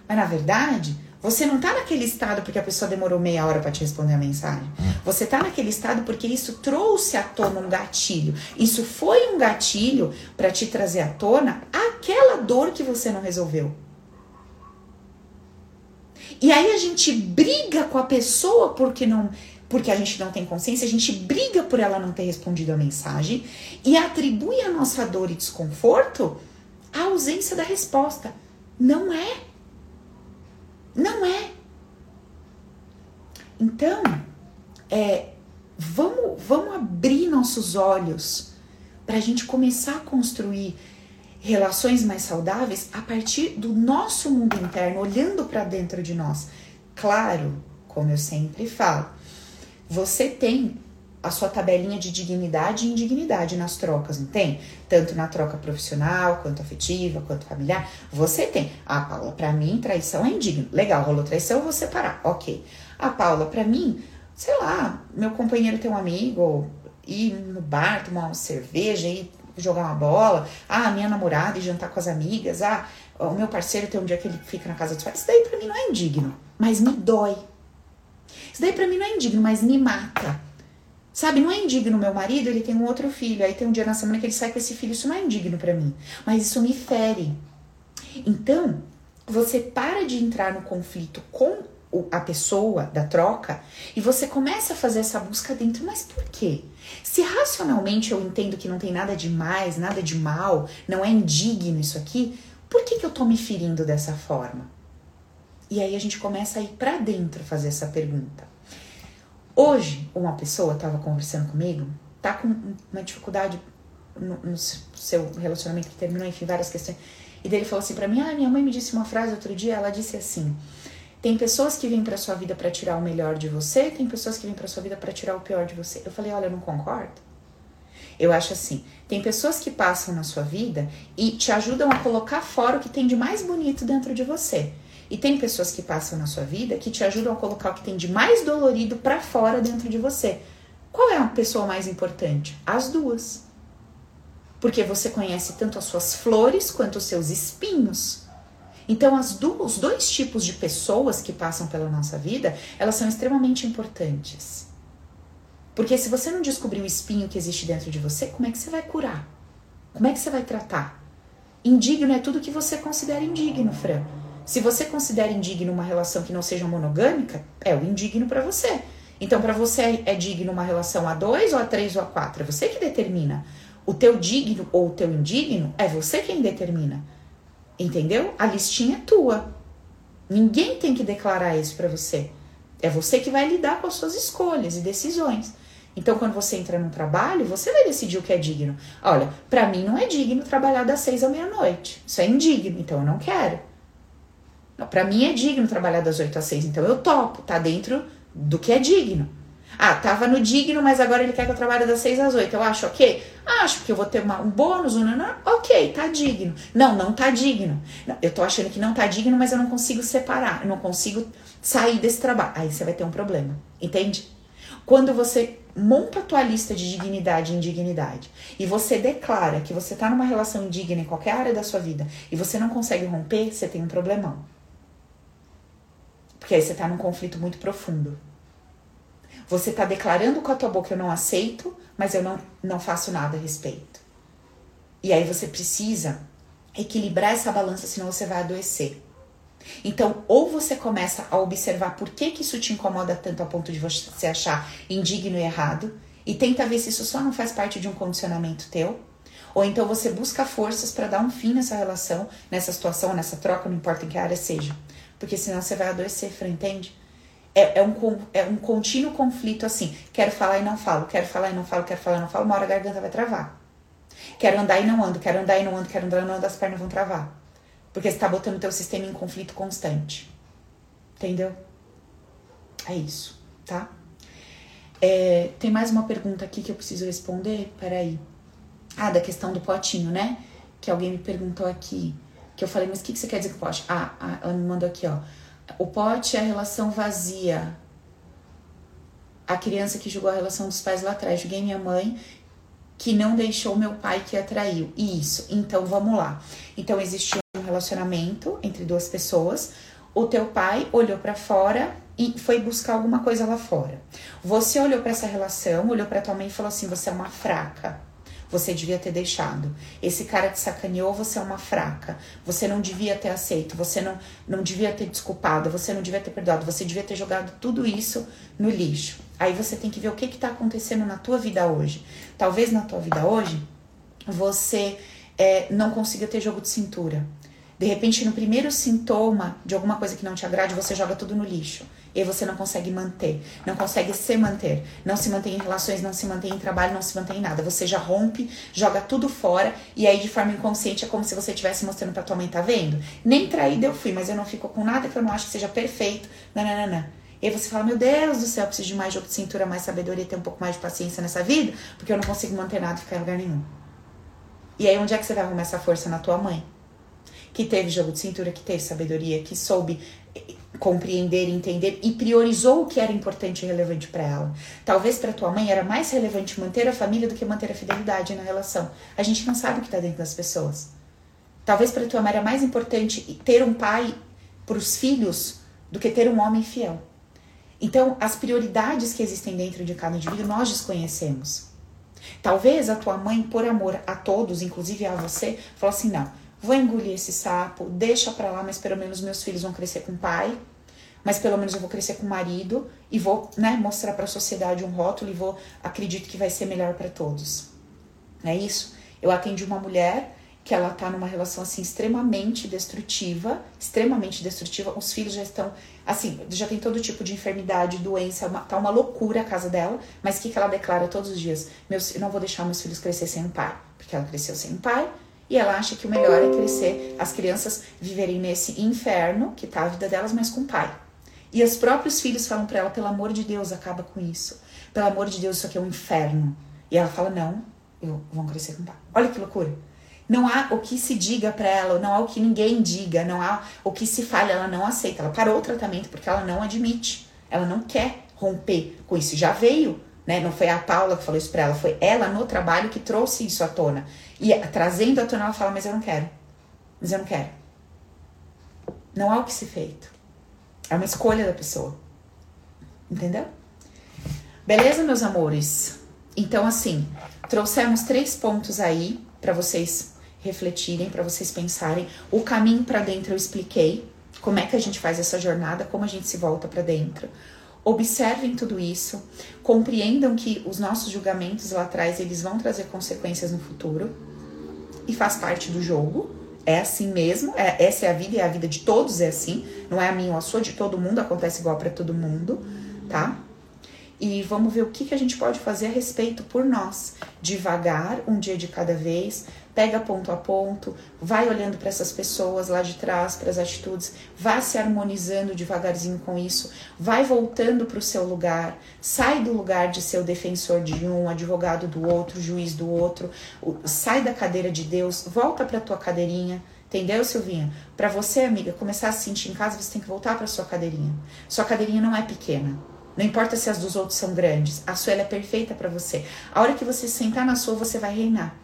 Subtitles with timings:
[0.08, 3.70] Mas na verdade, você não tá naquele estado porque a pessoa demorou meia hora para
[3.70, 4.64] te responder a mensagem.
[4.80, 4.92] Hum.
[5.04, 8.34] Você tá naquele estado porque isso trouxe à tona um gatilho.
[8.56, 13.74] Isso foi um gatilho para te trazer à tona aquela dor que você não resolveu.
[16.40, 19.30] E aí a gente briga com a pessoa porque não
[19.68, 22.76] porque a gente não tem consciência, a gente briga por ela não ter respondido a
[22.76, 23.44] mensagem
[23.84, 26.36] e atribui a nossa dor e desconforto
[26.92, 28.34] a ausência da resposta.
[28.78, 29.40] Não é.
[30.94, 31.50] Não é.
[33.58, 34.02] Então,
[34.90, 35.34] é,
[35.76, 38.52] vamos, vamos abrir nossos olhos
[39.06, 40.76] para a gente começar a construir
[41.40, 46.48] relações mais saudáveis a partir do nosso mundo interno, olhando para dentro de nós.
[46.94, 49.08] Claro, como eu sempre falo,
[49.88, 50.76] você tem
[51.22, 54.60] a sua tabelinha de dignidade e indignidade nas trocas, não tem?
[54.88, 57.88] Tanto na troca profissional, quanto afetiva, quanto familiar.
[58.10, 58.72] Você tem.
[58.86, 60.66] Ah, Paula, para mim, traição é indigno.
[60.72, 62.20] Legal, rolou traição, eu vou separar.
[62.24, 62.64] Ok.
[62.98, 64.02] Ah, Paula, para mim,
[64.34, 66.70] sei lá, meu companheiro tem um amigo,
[67.06, 70.48] ir no bar, tomar uma cerveja, ir jogar uma bola.
[70.66, 72.62] Ah, minha namorada e jantar com as amigas.
[72.62, 72.86] Ah,
[73.18, 75.18] o meu parceiro tem um dia que ele fica na casa dos pais.
[75.18, 77.36] Isso daí pra mim não é indigno, mas me dói.
[78.52, 80.48] Isso daí pra mim não é indigno, mas me mata.
[81.12, 83.84] Sabe, não é indigno meu marido, ele tem um outro filho, aí tem um dia
[83.84, 85.92] na semana que ele sai com esse filho, isso não é indigno para mim,
[86.24, 87.32] mas isso me fere.
[88.24, 88.82] Então,
[89.26, 91.58] você para de entrar no conflito com
[92.10, 93.60] a pessoa da troca
[93.96, 96.64] e você começa a fazer essa busca dentro, mas por quê?
[97.02, 101.08] Se racionalmente eu entendo que não tem nada de mais, nada de mal, não é
[101.08, 102.38] indigno isso aqui,
[102.68, 104.70] por que, que eu tô me ferindo dessa forma?
[105.68, 108.49] E aí a gente começa a ir para dentro fazer essa pergunta.
[109.54, 111.86] Hoje, uma pessoa estava conversando comigo,
[112.22, 112.54] tá com
[112.92, 113.60] uma dificuldade
[114.18, 116.96] no, no seu relacionamento que terminou, enfim, várias questões.
[117.42, 119.74] E dele falou assim para mim: "Ah, minha mãe me disse uma frase outro dia,
[119.74, 120.56] ela disse assim:
[121.20, 124.38] tem pessoas que vêm para sua vida para tirar o melhor de você, tem pessoas
[124.38, 126.02] que vêm para sua vida para tirar o pior de você".
[126.04, 127.20] Eu falei: "Olha, eu não concordo".
[128.18, 132.42] Eu acho assim, tem pessoas que passam na sua vida e te ajudam a colocar
[132.42, 134.74] fora o que tem de mais bonito dentro de você.
[135.10, 137.82] E tem pessoas que passam na sua vida que te ajudam a colocar o que
[137.82, 140.40] tem de mais dolorido para fora dentro de você.
[140.92, 142.56] Qual é a pessoa mais importante?
[142.64, 143.42] As duas.
[144.60, 148.22] Porque você conhece tanto as suas flores quanto os seus espinhos.
[148.88, 153.08] Então, as do, os dois tipos de pessoas que passam pela nossa vida, elas são
[153.08, 154.68] extremamente importantes.
[155.74, 158.58] Porque se você não descobrir o espinho que existe dentro de você, como é que
[158.58, 159.26] você vai curar?
[159.92, 161.02] Como é que você vai tratar?
[161.64, 164.02] Indigno é tudo que você considera indigno, Fran.
[164.50, 168.80] Se você considera indigno uma relação que não seja monogâmica, é o indigno para você.
[169.20, 172.42] Então, para você é digno uma relação a dois, ou a três, ou a quatro.
[172.42, 173.46] É você que determina.
[173.86, 177.00] O teu digno ou o teu indigno é você quem determina.
[177.78, 178.34] Entendeu?
[178.36, 179.54] A listinha é tua.
[180.28, 182.28] Ninguém tem que declarar isso para você.
[182.82, 185.54] É você que vai lidar com as suas escolhas e decisões.
[185.94, 188.76] Então, quando você entra num trabalho, você vai decidir o que é digno.
[189.00, 192.02] Olha, para mim não é digno trabalhar das seis à meia-noite.
[192.04, 193.69] Isso é indigno, então eu não quero.
[194.86, 198.04] Para mim é digno trabalhar das 8 às 6, então eu topo, tá dentro
[198.34, 199.28] do que é digno.
[199.78, 202.52] Ah, tava no digno, mas agora ele quer que eu trabalhe das 6 às 8.
[202.52, 203.22] Eu acho ok?
[203.62, 205.06] Acho que eu vou ter uma, um bônus, um
[205.44, 206.54] ok, tá digno.
[206.74, 207.80] Não, não tá digno.
[208.20, 211.26] Eu tô achando que não tá digno, mas eu não consigo separar, eu não consigo
[211.62, 212.52] sair desse trabalho.
[212.56, 214.28] Aí você vai ter um problema, entende?
[214.84, 219.94] Quando você monta a tua lista de dignidade e indignidade e você declara que você
[219.94, 223.52] tá numa relação indigna em qualquer área da sua vida e você não consegue romper,
[223.52, 224.44] você tem um problemão.
[226.40, 228.18] Porque aí você tá num conflito muito profundo.
[229.48, 233.12] Você tá declarando com a tua boca eu não aceito, mas eu não, não faço
[233.12, 234.00] nada a respeito.
[235.02, 236.20] E aí você precisa
[236.76, 239.00] equilibrar essa balança, senão você vai adoecer.
[239.84, 243.70] Então, ou você começa a observar por que, que isso te incomoda tanto a ponto
[243.70, 247.80] de você achar indigno e errado, e tenta ver se isso só não faz parte
[247.80, 249.00] de um condicionamento teu,
[249.54, 253.68] ou então você busca forças para dar um fim nessa relação, nessa situação, nessa troca,
[253.68, 254.74] não importa em que área seja.
[255.20, 256.98] Porque senão você vai adoecer, entende?
[257.54, 259.96] É, é, um, é um contínuo conflito assim.
[260.12, 262.46] Quero falar e não falo, quero falar e não falo, quero falar e não falo,
[262.46, 263.60] uma hora a garganta vai travar.
[264.38, 266.46] Quero andar e não ando, quero andar e não ando, quero andar e não ando,
[266.46, 267.38] as pernas vão travar.
[267.92, 270.30] Porque você tá botando o teu sistema em conflito constante.
[271.16, 271.54] Entendeu?
[272.88, 273.90] É isso, tá?
[275.02, 277.72] É, tem mais uma pergunta aqui que eu preciso responder?
[277.78, 278.18] Peraí.
[278.96, 280.38] Ah, da questão do potinho, né?
[280.80, 282.14] Que alguém me perguntou aqui.
[282.60, 283.86] Que eu falei, mas o que, que você quer dizer com pote?
[283.88, 285.16] Ah, ah, ela me mandou aqui, ó.
[285.78, 287.74] O pote é a relação vazia.
[289.48, 291.40] A criança que julgou a relação dos pais lá atrás.
[291.40, 292.20] Julguei minha mãe
[292.98, 294.92] que não deixou meu pai que atraiu.
[294.94, 295.46] Isso.
[295.48, 296.42] Então vamos lá.
[296.76, 299.72] Então existiu um relacionamento entre duas pessoas.
[300.14, 304.02] O teu pai olhou para fora e foi buscar alguma coisa lá fora.
[304.44, 307.30] Você olhou para essa relação, olhou para tua mãe e falou assim: "Você é uma
[307.30, 308.09] fraca"
[308.50, 309.74] você devia ter deixado.
[310.02, 312.18] Esse cara te sacaneou, você é uma fraca.
[312.44, 316.30] Você não devia ter aceito, você não, não devia ter desculpado, você não devia ter
[316.30, 318.26] perdoado, você devia ter jogado tudo isso
[318.58, 319.18] no lixo.
[319.38, 322.04] Aí você tem que ver o que está acontecendo na tua vida hoje.
[322.36, 323.62] Talvez na tua vida hoje
[324.26, 324.98] você
[325.38, 327.24] é, não consiga ter jogo de cintura.
[327.78, 331.34] De repente, no primeiro sintoma de alguma coisa que não te agrade, você joga tudo
[331.34, 331.84] no lixo.
[332.14, 336.12] E você não consegue manter, não consegue se manter, não se mantém em relações, não
[336.12, 337.62] se mantém em trabalho, não se mantém em nada.
[337.62, 341.52] Você já rompe, joga tudo fora e aí de forma inconsciente é como se você
[341.52, 343.00] estivesse mostrando pra tua mãe, tá vendo?
[343.24, 345.52] Nem traída eu fui, mas eu não fico com nada que eu não acho que
[345.52, 346.28] seja perfeito.
[346.54, 347.12] Nananana.
[347.42, 349.64] E aí você fala, meu Deus do céu, eu preciso de mais jogo de cintura,
[349.64, 352.80] mais sabedoria, ter um pouco mais de paciência nessa vida, porque eu não consigo manter
[352.80, 353.62] nada e ficar em lugar nenhum.
[354.78, 356.62] E aí onde é que você vai arrumar essa força na tua mãe?
[357.52, 360.00] Que teve jogo de cintura, que teve sabedoria, que soube
[360.78, 364.54] compreender, entender e priorizou o que era importante e relevante para ela.
[364.84, 368.34] Talvez para tua mãe era mais relevante manter a família do que manter a fidelidade
[368.34, 368.90] na relação.
[369.16, 370.90] A gente não sabe o que está dentro das pessoas.
[371.64, 374.14] Talvez para tua mãe era mais importante ter um pai
[374.64, 375.60] para os filhos
[375.90, 377.02] do que ter um homem fiel.
[377.80, 381.70] Então, as prioridades que existem dentro de cada indivíduo nós desconhecemos.
[382.42, 386.30] Talvez a tua mãe, por amor a todos, inclusive a você, falou assim: não,
[386.60, 390.16] vou engolir esse sapo, deixa pra lá, mas pelo menos meus filhos vão crescer com
[390.16, 390.56] pai,
[391.24, 394.84] mas pelo menos eu vou crescer com marido e vou, né, mostrar para a sociedade
[394.84, 397.68] um rótulo e vou acredito que vai ser melhor para todos.
[398.44, 398.94] É isso?
[399.20, 404.92] Eu atendi uma mulher que ela tá numa relação assim extremamente destrutiva, extremamente destrutiva.
[404.96, 405.72] Os filhos já estão
[406.06, 409.98] assim, já tem todo tipo de enfermidade, doença, uma, tá uma loucura a casa dela,
[410.22, 411.68] mas o que, que ela declara todos os dias?
[411.88, 414.76] Meus, eu não vou deixar meus filhos crescer sem um pai porque ela cresceu sem
[414.76, 415.08] pai,
[415.50, 419.82] e ela acha que o melhor é crescer, as crianças viverem nesse inferno que tá
[419.82, 420.88] a vida delas, mas com pai.
[421.52, 424.62] E os próprios filhos falam para ela, pelo amor de Deus, acaba com isso.
[424.94, 426.56] Pelo amor de Deus, isso aqui é um inferno.
[426.88, 427.64] E ela fala, não,
[428.00, 428.94] eu vou crescer com pai.
[429.12, 429.74] Olha que loucura.
[430.28, 433.42] Não há o que se diga para ela, não há o que ninguém diga, não
[433.42, 435.24] há o que se fale, ela não aceita.
[435.24, 437.28] Ela parou o tratamento porque ela não admite.
[437.50, 439.36] Ela não quer romper com isso.
[439.36, 440.38] Já veio, né?
[440.38, 443.44] Não foi a Paula que falou isso pra ela, foi ela no trabalho que trouxe
[443.44, 444.06] isso à tona.
[444.38, 446.30] E trazendo à tona, ela fala: Mas eu não quero.
[447.00, 447.48] Mas eu não quero.
[449.12, 450.08] Não há o que se feito.
[450.88, 451.98] É uma escolha da pessoa.
[453.10, 453.44] Entendeu?
[454.64, 455.98] Beleza, meus amores?
[456.36, 457.08] Então, assim,
[457.48, 460.12] trouxemos três pontos aí para vocês
[460.44, 462.06] refletirem, para vocês pensarem.
[462.30, 464.08] O caminho para dentro eu expliquei.
[464.40, 467.28] Como é que a gente faz essa jornada, como a gente se volta para dentro.
[467.84, 469.22] Observem tudo isso,
[469.62, 474.10] compreendam que os nossos julgamentos lá atrás eles vão trazer consequências no futuro
[475.08, 476.30] e faz parte do jogo.
[476.66, 479.28] É assim mesmo, é, essa é a vida e é a vida de todos é
[479.28, 482.12] assim, não é a minha ou a sua, de todo mundo, acontece igual para todo
[482.12, 482.60] mundo,
[483.08, 483.38] tá?
[484.20, 487.14] e vamos ver o que, que a gente pode fazer a respeito por nós.
[487.40, 492.68] Devagar, um dia de cada vez, pega ponto a ponto, vai olhando para essas pessoas
[492.68, 497.98] lá de trás, para as atitudes, vai se harmonizando devagarzinho com isso, vai voltando para
[497.98, 502.40] o seu lugar, sai do lugar de ser o defensor de um, advogado do outro,
[502.40, 503.30] juiz do outro,
[503.84, 506.62] sai da cadeira de Deus, volta para tua cadeirinha.
[506.86, 507.72] Entendeu, Silvinha?
[507.96, 510.64] Para você, amiga, começar a se sentir em casa, você tem que voltar para sua
[510.64, 511.14] cadeirinha.
[511.48, 512.76] Sua cadeirinha não é pequena.
[513.16, 516.24] Não importa se as dos outros são grandes, a sua é perfeita para você.
[516.52, 518.56] A hora que você sentar na sua, você vai reinar.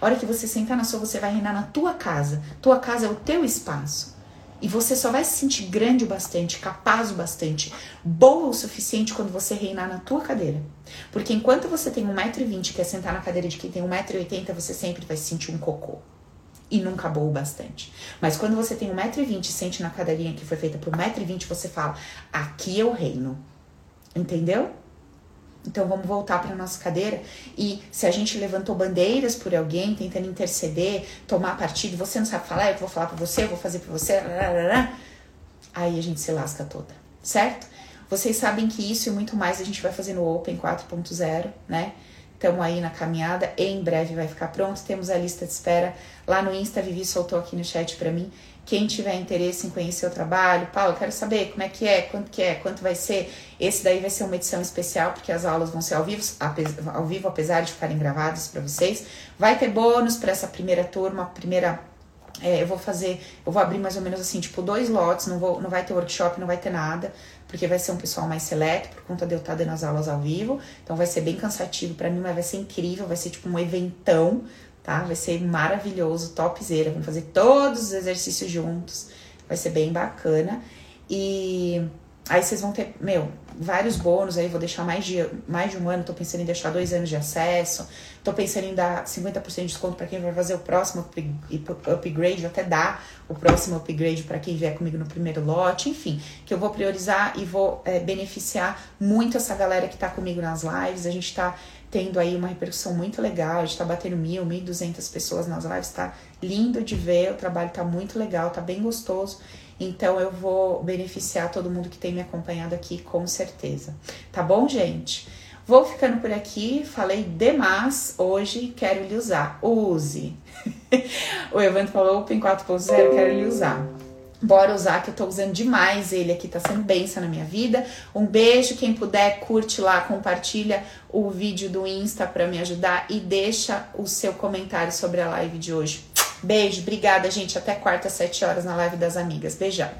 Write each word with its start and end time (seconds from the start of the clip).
A 0.00 0.06
hora 0.06 0.16
que 0.16 0.26
você 0.26 0.46
sentar 0.46 0.76
na 0.76 0.84
sua, 0.84 1.00
você 1.00 1.18
vai 1.18 1.32
reinar 1.32 1.52
na 1.52 1.62
tua 1.62 1.94
casa. 1.94 2.42
Tua 2.60 2.78
casa 2.78 3.06
é 3.06 3.08
o 3.08 3.14
teu 3.14 3.44
espaço. 3.44 4.18
E 4.60 4.66
você 4.66 4.96
só 4.96 5.12
vai 5.12 5.24
se 5.24 5.38
sentir 5.38 5.66
grande 5.66 6.04
o 6.04 6.08
bastante, 6.08 6.58
capaz 6.58 7.12
o 7.12 7.14
bastante, 7.14 7.72
boa 8.02 8.48
o 8.48 8.52
suficiente 8.52 9.14
quando 9.14 9.30
você 9.30 9.54
reinar 9.54 9.88
na 9.88 9.98
tua 9.98 10.20
cadeira. 10.20 10.60
Porque 11.12 11.32
enquanto 11.32 11.68
você 11.68 11.90
tem 11.90 12.04
1,20m 12.04 12.70
e 12.70 12.72
quer 12.72 12.84
sentar 12.84 13.12
na 13.12 13.20
cadeira 13.20 13.46
de 13.46 13.56
quem 13.56 13.70
tem 13.70 13.82
1,80m, 13.82 14.52
você 14.52 14.74
sempre 14.74 15.06
vai 15.06 15.16
se 15.16 15.24
sentir 15.24 15.52
um 15.52 15.58
cocô. 15.58 15.98
E 16.70 16.80
nunca 16.80 17.08
boa 17.08 17.28
o 17.28 17.32
bastante. 17.32 17.92
Mas 18.20 18.36
quando 18.36 18.56
você 18.56 18.74
tem 18.74 18.90
1,20m 18.90 19.40
e 19.40 19.44
sente 19.44 19.82
na 19.82 19.90
cadeirinha 19.90 20.34
que 20.34 20.44
foi 20.44 20.56
feita 20.56 20.76
por 20.76 20.92
1,20m, 20.92 21.46
você 21.46 21.68
fala: 21.68 21.96
aqui 22.32 22.78
eu 22.78 22.92
reino. 22.92 23.38
Entendeu? 24.14 24.72
Então 25.68 25.86
vamos 25.86 26.06
voltar 26.06 26.40
para 26.40 26.56
nossa 26.56 26.82
cadeira 26.82 27.20
e 27.56 27.82
se 27.92 28.06
a 28.06 28.10
gente 28.10 28.38
levantou 28.38 28.74
bandeiras 28.74 29.36
por 29.36 29.54
alguém, 29.54 29.94
tentando 29.94 30.26
interceder, 30.26 31.06
tomar 31.26 31.58
partido, 31.58 31.94
você 31.94 32.18
não 32.18 32.26
sabe 32.26 32.48
falar, 32.48 32.72
eu 32.72 32.78
vou 32.78 32.88
falar 32.88 33.06
para 33.06 33.16
você, 33.16 33.44
eu 33.44 33.48
vou 33.48 33.58
fazer 33.58 33.80
para 33.80 33.92
você, 33.92 34.14
aí 35.74 35.98
a 35.98 36.02
gente 36.02 36.20
se 36.20 36.32
lasca 36.32 36.64
toda, 36.64 36.94
certo? 37.22 37.66
Vocês 38.08 38.38
sabem 38.38 38.66
que 38.66 38.90
isso 38.90 39.10
e 39.10 39.12
muito 39.12 39.36
mais 39.36 39.60
a 39.60 39.64
gente 39.64 39.82
vai 39.82 39.92
fazer 39.92 40.14
no 40.14 40.26
Open 40.26 40.56
4.0, 40.56 41.52
né? 41.68 41.92
Estamos 42.32 42.60
aí 42.60 42.80
na 42.80 42.88
caminhada, 42.88 43.52
em 43.58 43.82
breve 43.82 44.14
vai 44.14 44.28
ficar 44.28 44.48
pronto. 44.48 44.80
Temos 44.86 45.10
a 45.10 45.18
lista 45.18 45.44
de 45.44 45.50
espera 45.52 45.92
lá 46.24 46.40
no 46.40 46.54
Insta. 46.54 46.80
Vivi 46.80 47.04
soltou 47.04 47.36
aqui 47.36 47.56
no 47.56 47.64
chat 47.64 47.96
para 47.96 48.12
mim. 48.12 48.30
Quem 48.68 48.86
tiver 48.86 49.14
interesse 49.14 49.66
em 49.66 49.70
conhecer 49.70 50.06
o 50.06 50.10
trabalho, 50.10 50.66
Paulo, 50.66 50.94
quero 50.94 51.10
saber 51.10 51.52
como 51.52 51.62
é 51.62 51.70
que 51.70 51.88
é, 51.88 52.02
quanto 52.02 52.30
que 52.30 52.42
é, 52.42 52.54
quanto 52.56 52.82
vai 52.82 52.94
ser. 52.94 53.32
Esse 53.58 53.82
daí 53.82 53.98
vai 53.98 54.10
ser 54.10 54.24
uma 54.24 54.36
edição 54.36 54.60
especial, 54.60 55.12
porque 55.12 55.32
as 55.32 55.46
aulas 55.46 55.70
vão 55.70 55.80
ser 55.80 55.94
ao 55.94 56.04
vivo, 56.04 56.22
ao 56.92 57.06
vivo 57.06 57.28
apesar 57.28 57.62
de 57.62 57.72
ficarem 57.72 57.96
gravadas 57.96 58.48
para 58.48 58.60
vocês. 58.60 59.06
Vai 59.38 59.58
ter 59.58 59.70
bônus 59.70 60.18
para 60.18 60.32
essa 60.32 60.46
primeira 60.46 60.84
turma, 60.84 61.24
primeira 61.24 61.80
é, 62.42 62.62
eu 62.62 62.66
vou 62.66 62.76
fazer, 62.78 63.20
eu 63.44 63.50
vou 63.50 63.60
abrir 63.62 63.78
mais 63.78 63.96
ou 63.96 64.02
menos 64.02 64.20
assim, 64.20 64.38
tipo, 64.38 64.60
dois 64.60 64.90
lotes, 64.90 65.26
não, 65.26 65.38
vou, 65.38 65.62
não 65.62 65.70
vai 65.70 65.82
ter 65.82 65.94
workshop, 65.94 66.38
não 66.38 66.46
vai 66.46 66.58
ter 66.58 66.70
nada, 66.70 67.10
porque 67.48 67.66
vai 67.66 67.78
ser 67.78 67.92
um 67.92 67.96
pessoal 67.96 68.28
mais 68.28 68.42
seleto, 68.42 68.94
por 68.94 69.02
conta 69.04 69.26
de 69.26 69.34
eu 69.34 69.38
estar 69.38 69.54
dando 69.54 69.70
as 69.70 69.82
aulas 69.82 70.08
ao 70.08 70.20
vivo. 70.20 70.60
Então 70.84 70.94
vai 70.94 71.06
ser 71.06 71.22
bem 71.22 71.36
cansativo 71.36 71.94
para 71.94 72.10
mim, 72.10 72.20
mas 72.20 72.34
vai 72.34 72.42
ser 72.42 72.58
incrível, 72.58 73.06
vai 73.06 73.16
ser 73.16 73.30
tipo 73.30 73.48
um 73.48 73.58
eventão 73.58 74.44
tá? 74.88 75.00
Vai 75.00 75.14
ser 75.14 75.38
maravilhoso, 75.42 76.30
topzera. 76.30 76.88
Vamos 76.88 77.04
fazer 77.04 77.20
todos 77.34 77.82
os 77.82 77.92
exercícios 77.92 78.50
juntos. 78.50 79.08
Vai 79.46 79.54
ser 79.54 79.68
bem 79.68 79.92
bacana. 79.92 80.62
E 81.10 81.86
aí 82.26 82.42
vocês 82.42 82.62
vão 82.62 82.72
ter, 82.72 82.94
meu, 82.98 83.30
vários 83.54 83.96
bônus 83.96 84.38
aí. 84.38 84.48
Vou 84.48 84.58
deixar 84.58 84.84
mais 84.84 85.04
de, 85.04 85.26
mais 85.46 85.72
de 85.72 85.76
um 85.76 85.90
ano. 85.90 86.04
Tô 86.04 86.14
pensando 86.14 86.40
em 86.40 86.46
deixar 86.46 86.70
dois 86.70 86.94
anos 86.94 87.10
de 87.10 87.16
acesso. 87.16 87.86
Tô 88.24 88.32
pensando 88.32 88.64
em 88.64 88.74
dar 88.74 89.04
50% 89.04 89.54
de 89.56 89.66
desconto 89.66 89.94
para 89.94 90.06
quem 90.06 90.22
vai 90.22 90.32
fazer 90.32 90.54
o 90.54 90.58
próximo 90.58 91.04
upgrade, 91.86 92.46
até 92.46 92.64
dar 92.64 93.04
o 93.28 93.34
próximo 93.34 93.76
upgrade 93.76 94.22
para 94.22 94.38
quem 94.38 94.56
vier 94.56 94.74
comigo 94.74 94.96
no 94.96 95.04
primeiro 95.04 95.44
lote. 95.44 95.90
Enfim, 95.90 96.18
que 96.46 96.54
eu 96.54 96.58
vou 96.58 96.70
priorizar 96.70 97.34
e 97.36 97.44
vou 97.44 97.82
é, 97.84 98.00
beneficiar 98.00 98.82
muito 98.98 99.36
essa 99.36 99.54
galera 99.54 99.86
que 99.86 99.98
tá 99.98 100.08
comigo 100.08 100.40
nas 100.40 100.62
lives. 100.62 101.04
A 101.04 101.10
gente 101.10 101.34
tá 101.34 101.58
tendo 101.90 102.18
aí 102.18 102.36
uma 102.36 102.48
repercussão 102.48 102.94
muito 102.94 103.20
legal. 103.20 103.60
A 103.60 103.66
gente 103.66 103.78
tá 103.78 103.84
batendo 103.84 104.16
mil, 104.16 104.44
mil 104.44 104.60
duzentas 104.60 105.08
pessoas 105.08 105.46
nas 105.46 105.64
lives. 105.64 105.90
Tá 105.90 106.14
lindo 106.42 106.82
de 106.82 106.94
ver, 106.94 107.32
o 107.32 107.34
trabalho 107.34 107.70
tá 107.70 107.84
muito 107.84 108.18
legal, 108.18 108.50
tá 108.50 108.60
bem 108.60 108.82
gostoso. 108.82 109.40
Então 109.80 110.18
eu 110.18 110.30
vou 110.30 110.82
beneficiar 110.82 111.50
todo 111.50 111.70
mundo 111.70 111.88
que 111.88 111.98
tem 111.98 112.12
me 112.12 112.20
acompanhado 112.20 112.74
aqui, 112.74 112.98
com 112.98 113.26
certeza. 113.26 113.94
Tá 114.32 114.42
bom, 114.42 114.68
gente? 114.68 115.28
Vou 115.66 115.84
ficando 115.84 116.20
por 116.20 116.32
aqui, 116.32 116.82
falei 116.84 117.22
demais 117.22 118.14
hoje, 118.16 118.72
quero 118.74 119.06
lhe 119.06 119.14
usar. 119.14 119.58
Use! 119.62 120.34
o 121.52 121.60
Evandro 121.60 121.92
falou 121.92 122.20
Open 122.20 122.40
4.0, 122.40 123.14
quero 123.14 123.34
lhe 123.34 123.44
usar. 123.44 123.86
Bora 124.40 124.72
usar 124.72 125.02
que 125.02 125.10
eu 125.10 125.14
tô 125.14 125.26
usando 125.26 125.52
demais 125.52 126.12
ele 126.12 126.30
aqui, 126.30 126.46
tá 126.46 126.60
sendo 126.60 126.82
benção 126.82 127.22
na 127.22 127.28
minha 127.28 127.44
vida. 127.44 127.84
Um 128.14 128.24
beijo, 128.24 128.76
quem 128.76 128.94
puder, 128.94 129.40
curte 129.40 129.80
lá, 129.80 130.00
compartilha 130.02 130.84
o 131.10 131.28
vídeo 131.28 131.68
do 131.68 131.86
Insta 131.86 132.24
para 132.24 132.46
me 132.46 132.60
ajudar 132.60 133.06
e 133.10 133.18
deixa 133.18 133.88
o 133.94 134.06
seu 134.06 134.32
comentário 134.32 134.92
sobre 134.92 135.20
a 135.20 135.28
live 135.28 135.58
de 135.58 135.74
hoje. 135.74 136.04
Beijo, 136.40 136.82
obrigada, 136.82 137.28
gente. 137.30 137.58
Até 137.58 137.74
quarta, 137.74 138.06
às 138.06 138.14
7 138.14 138.44
horas 138.44 138.64
na 138.64 138.76
live 138.76 138.96
das 138.96 139.16
amigas. 139.16 139.56
Beijão. 139.56 139.90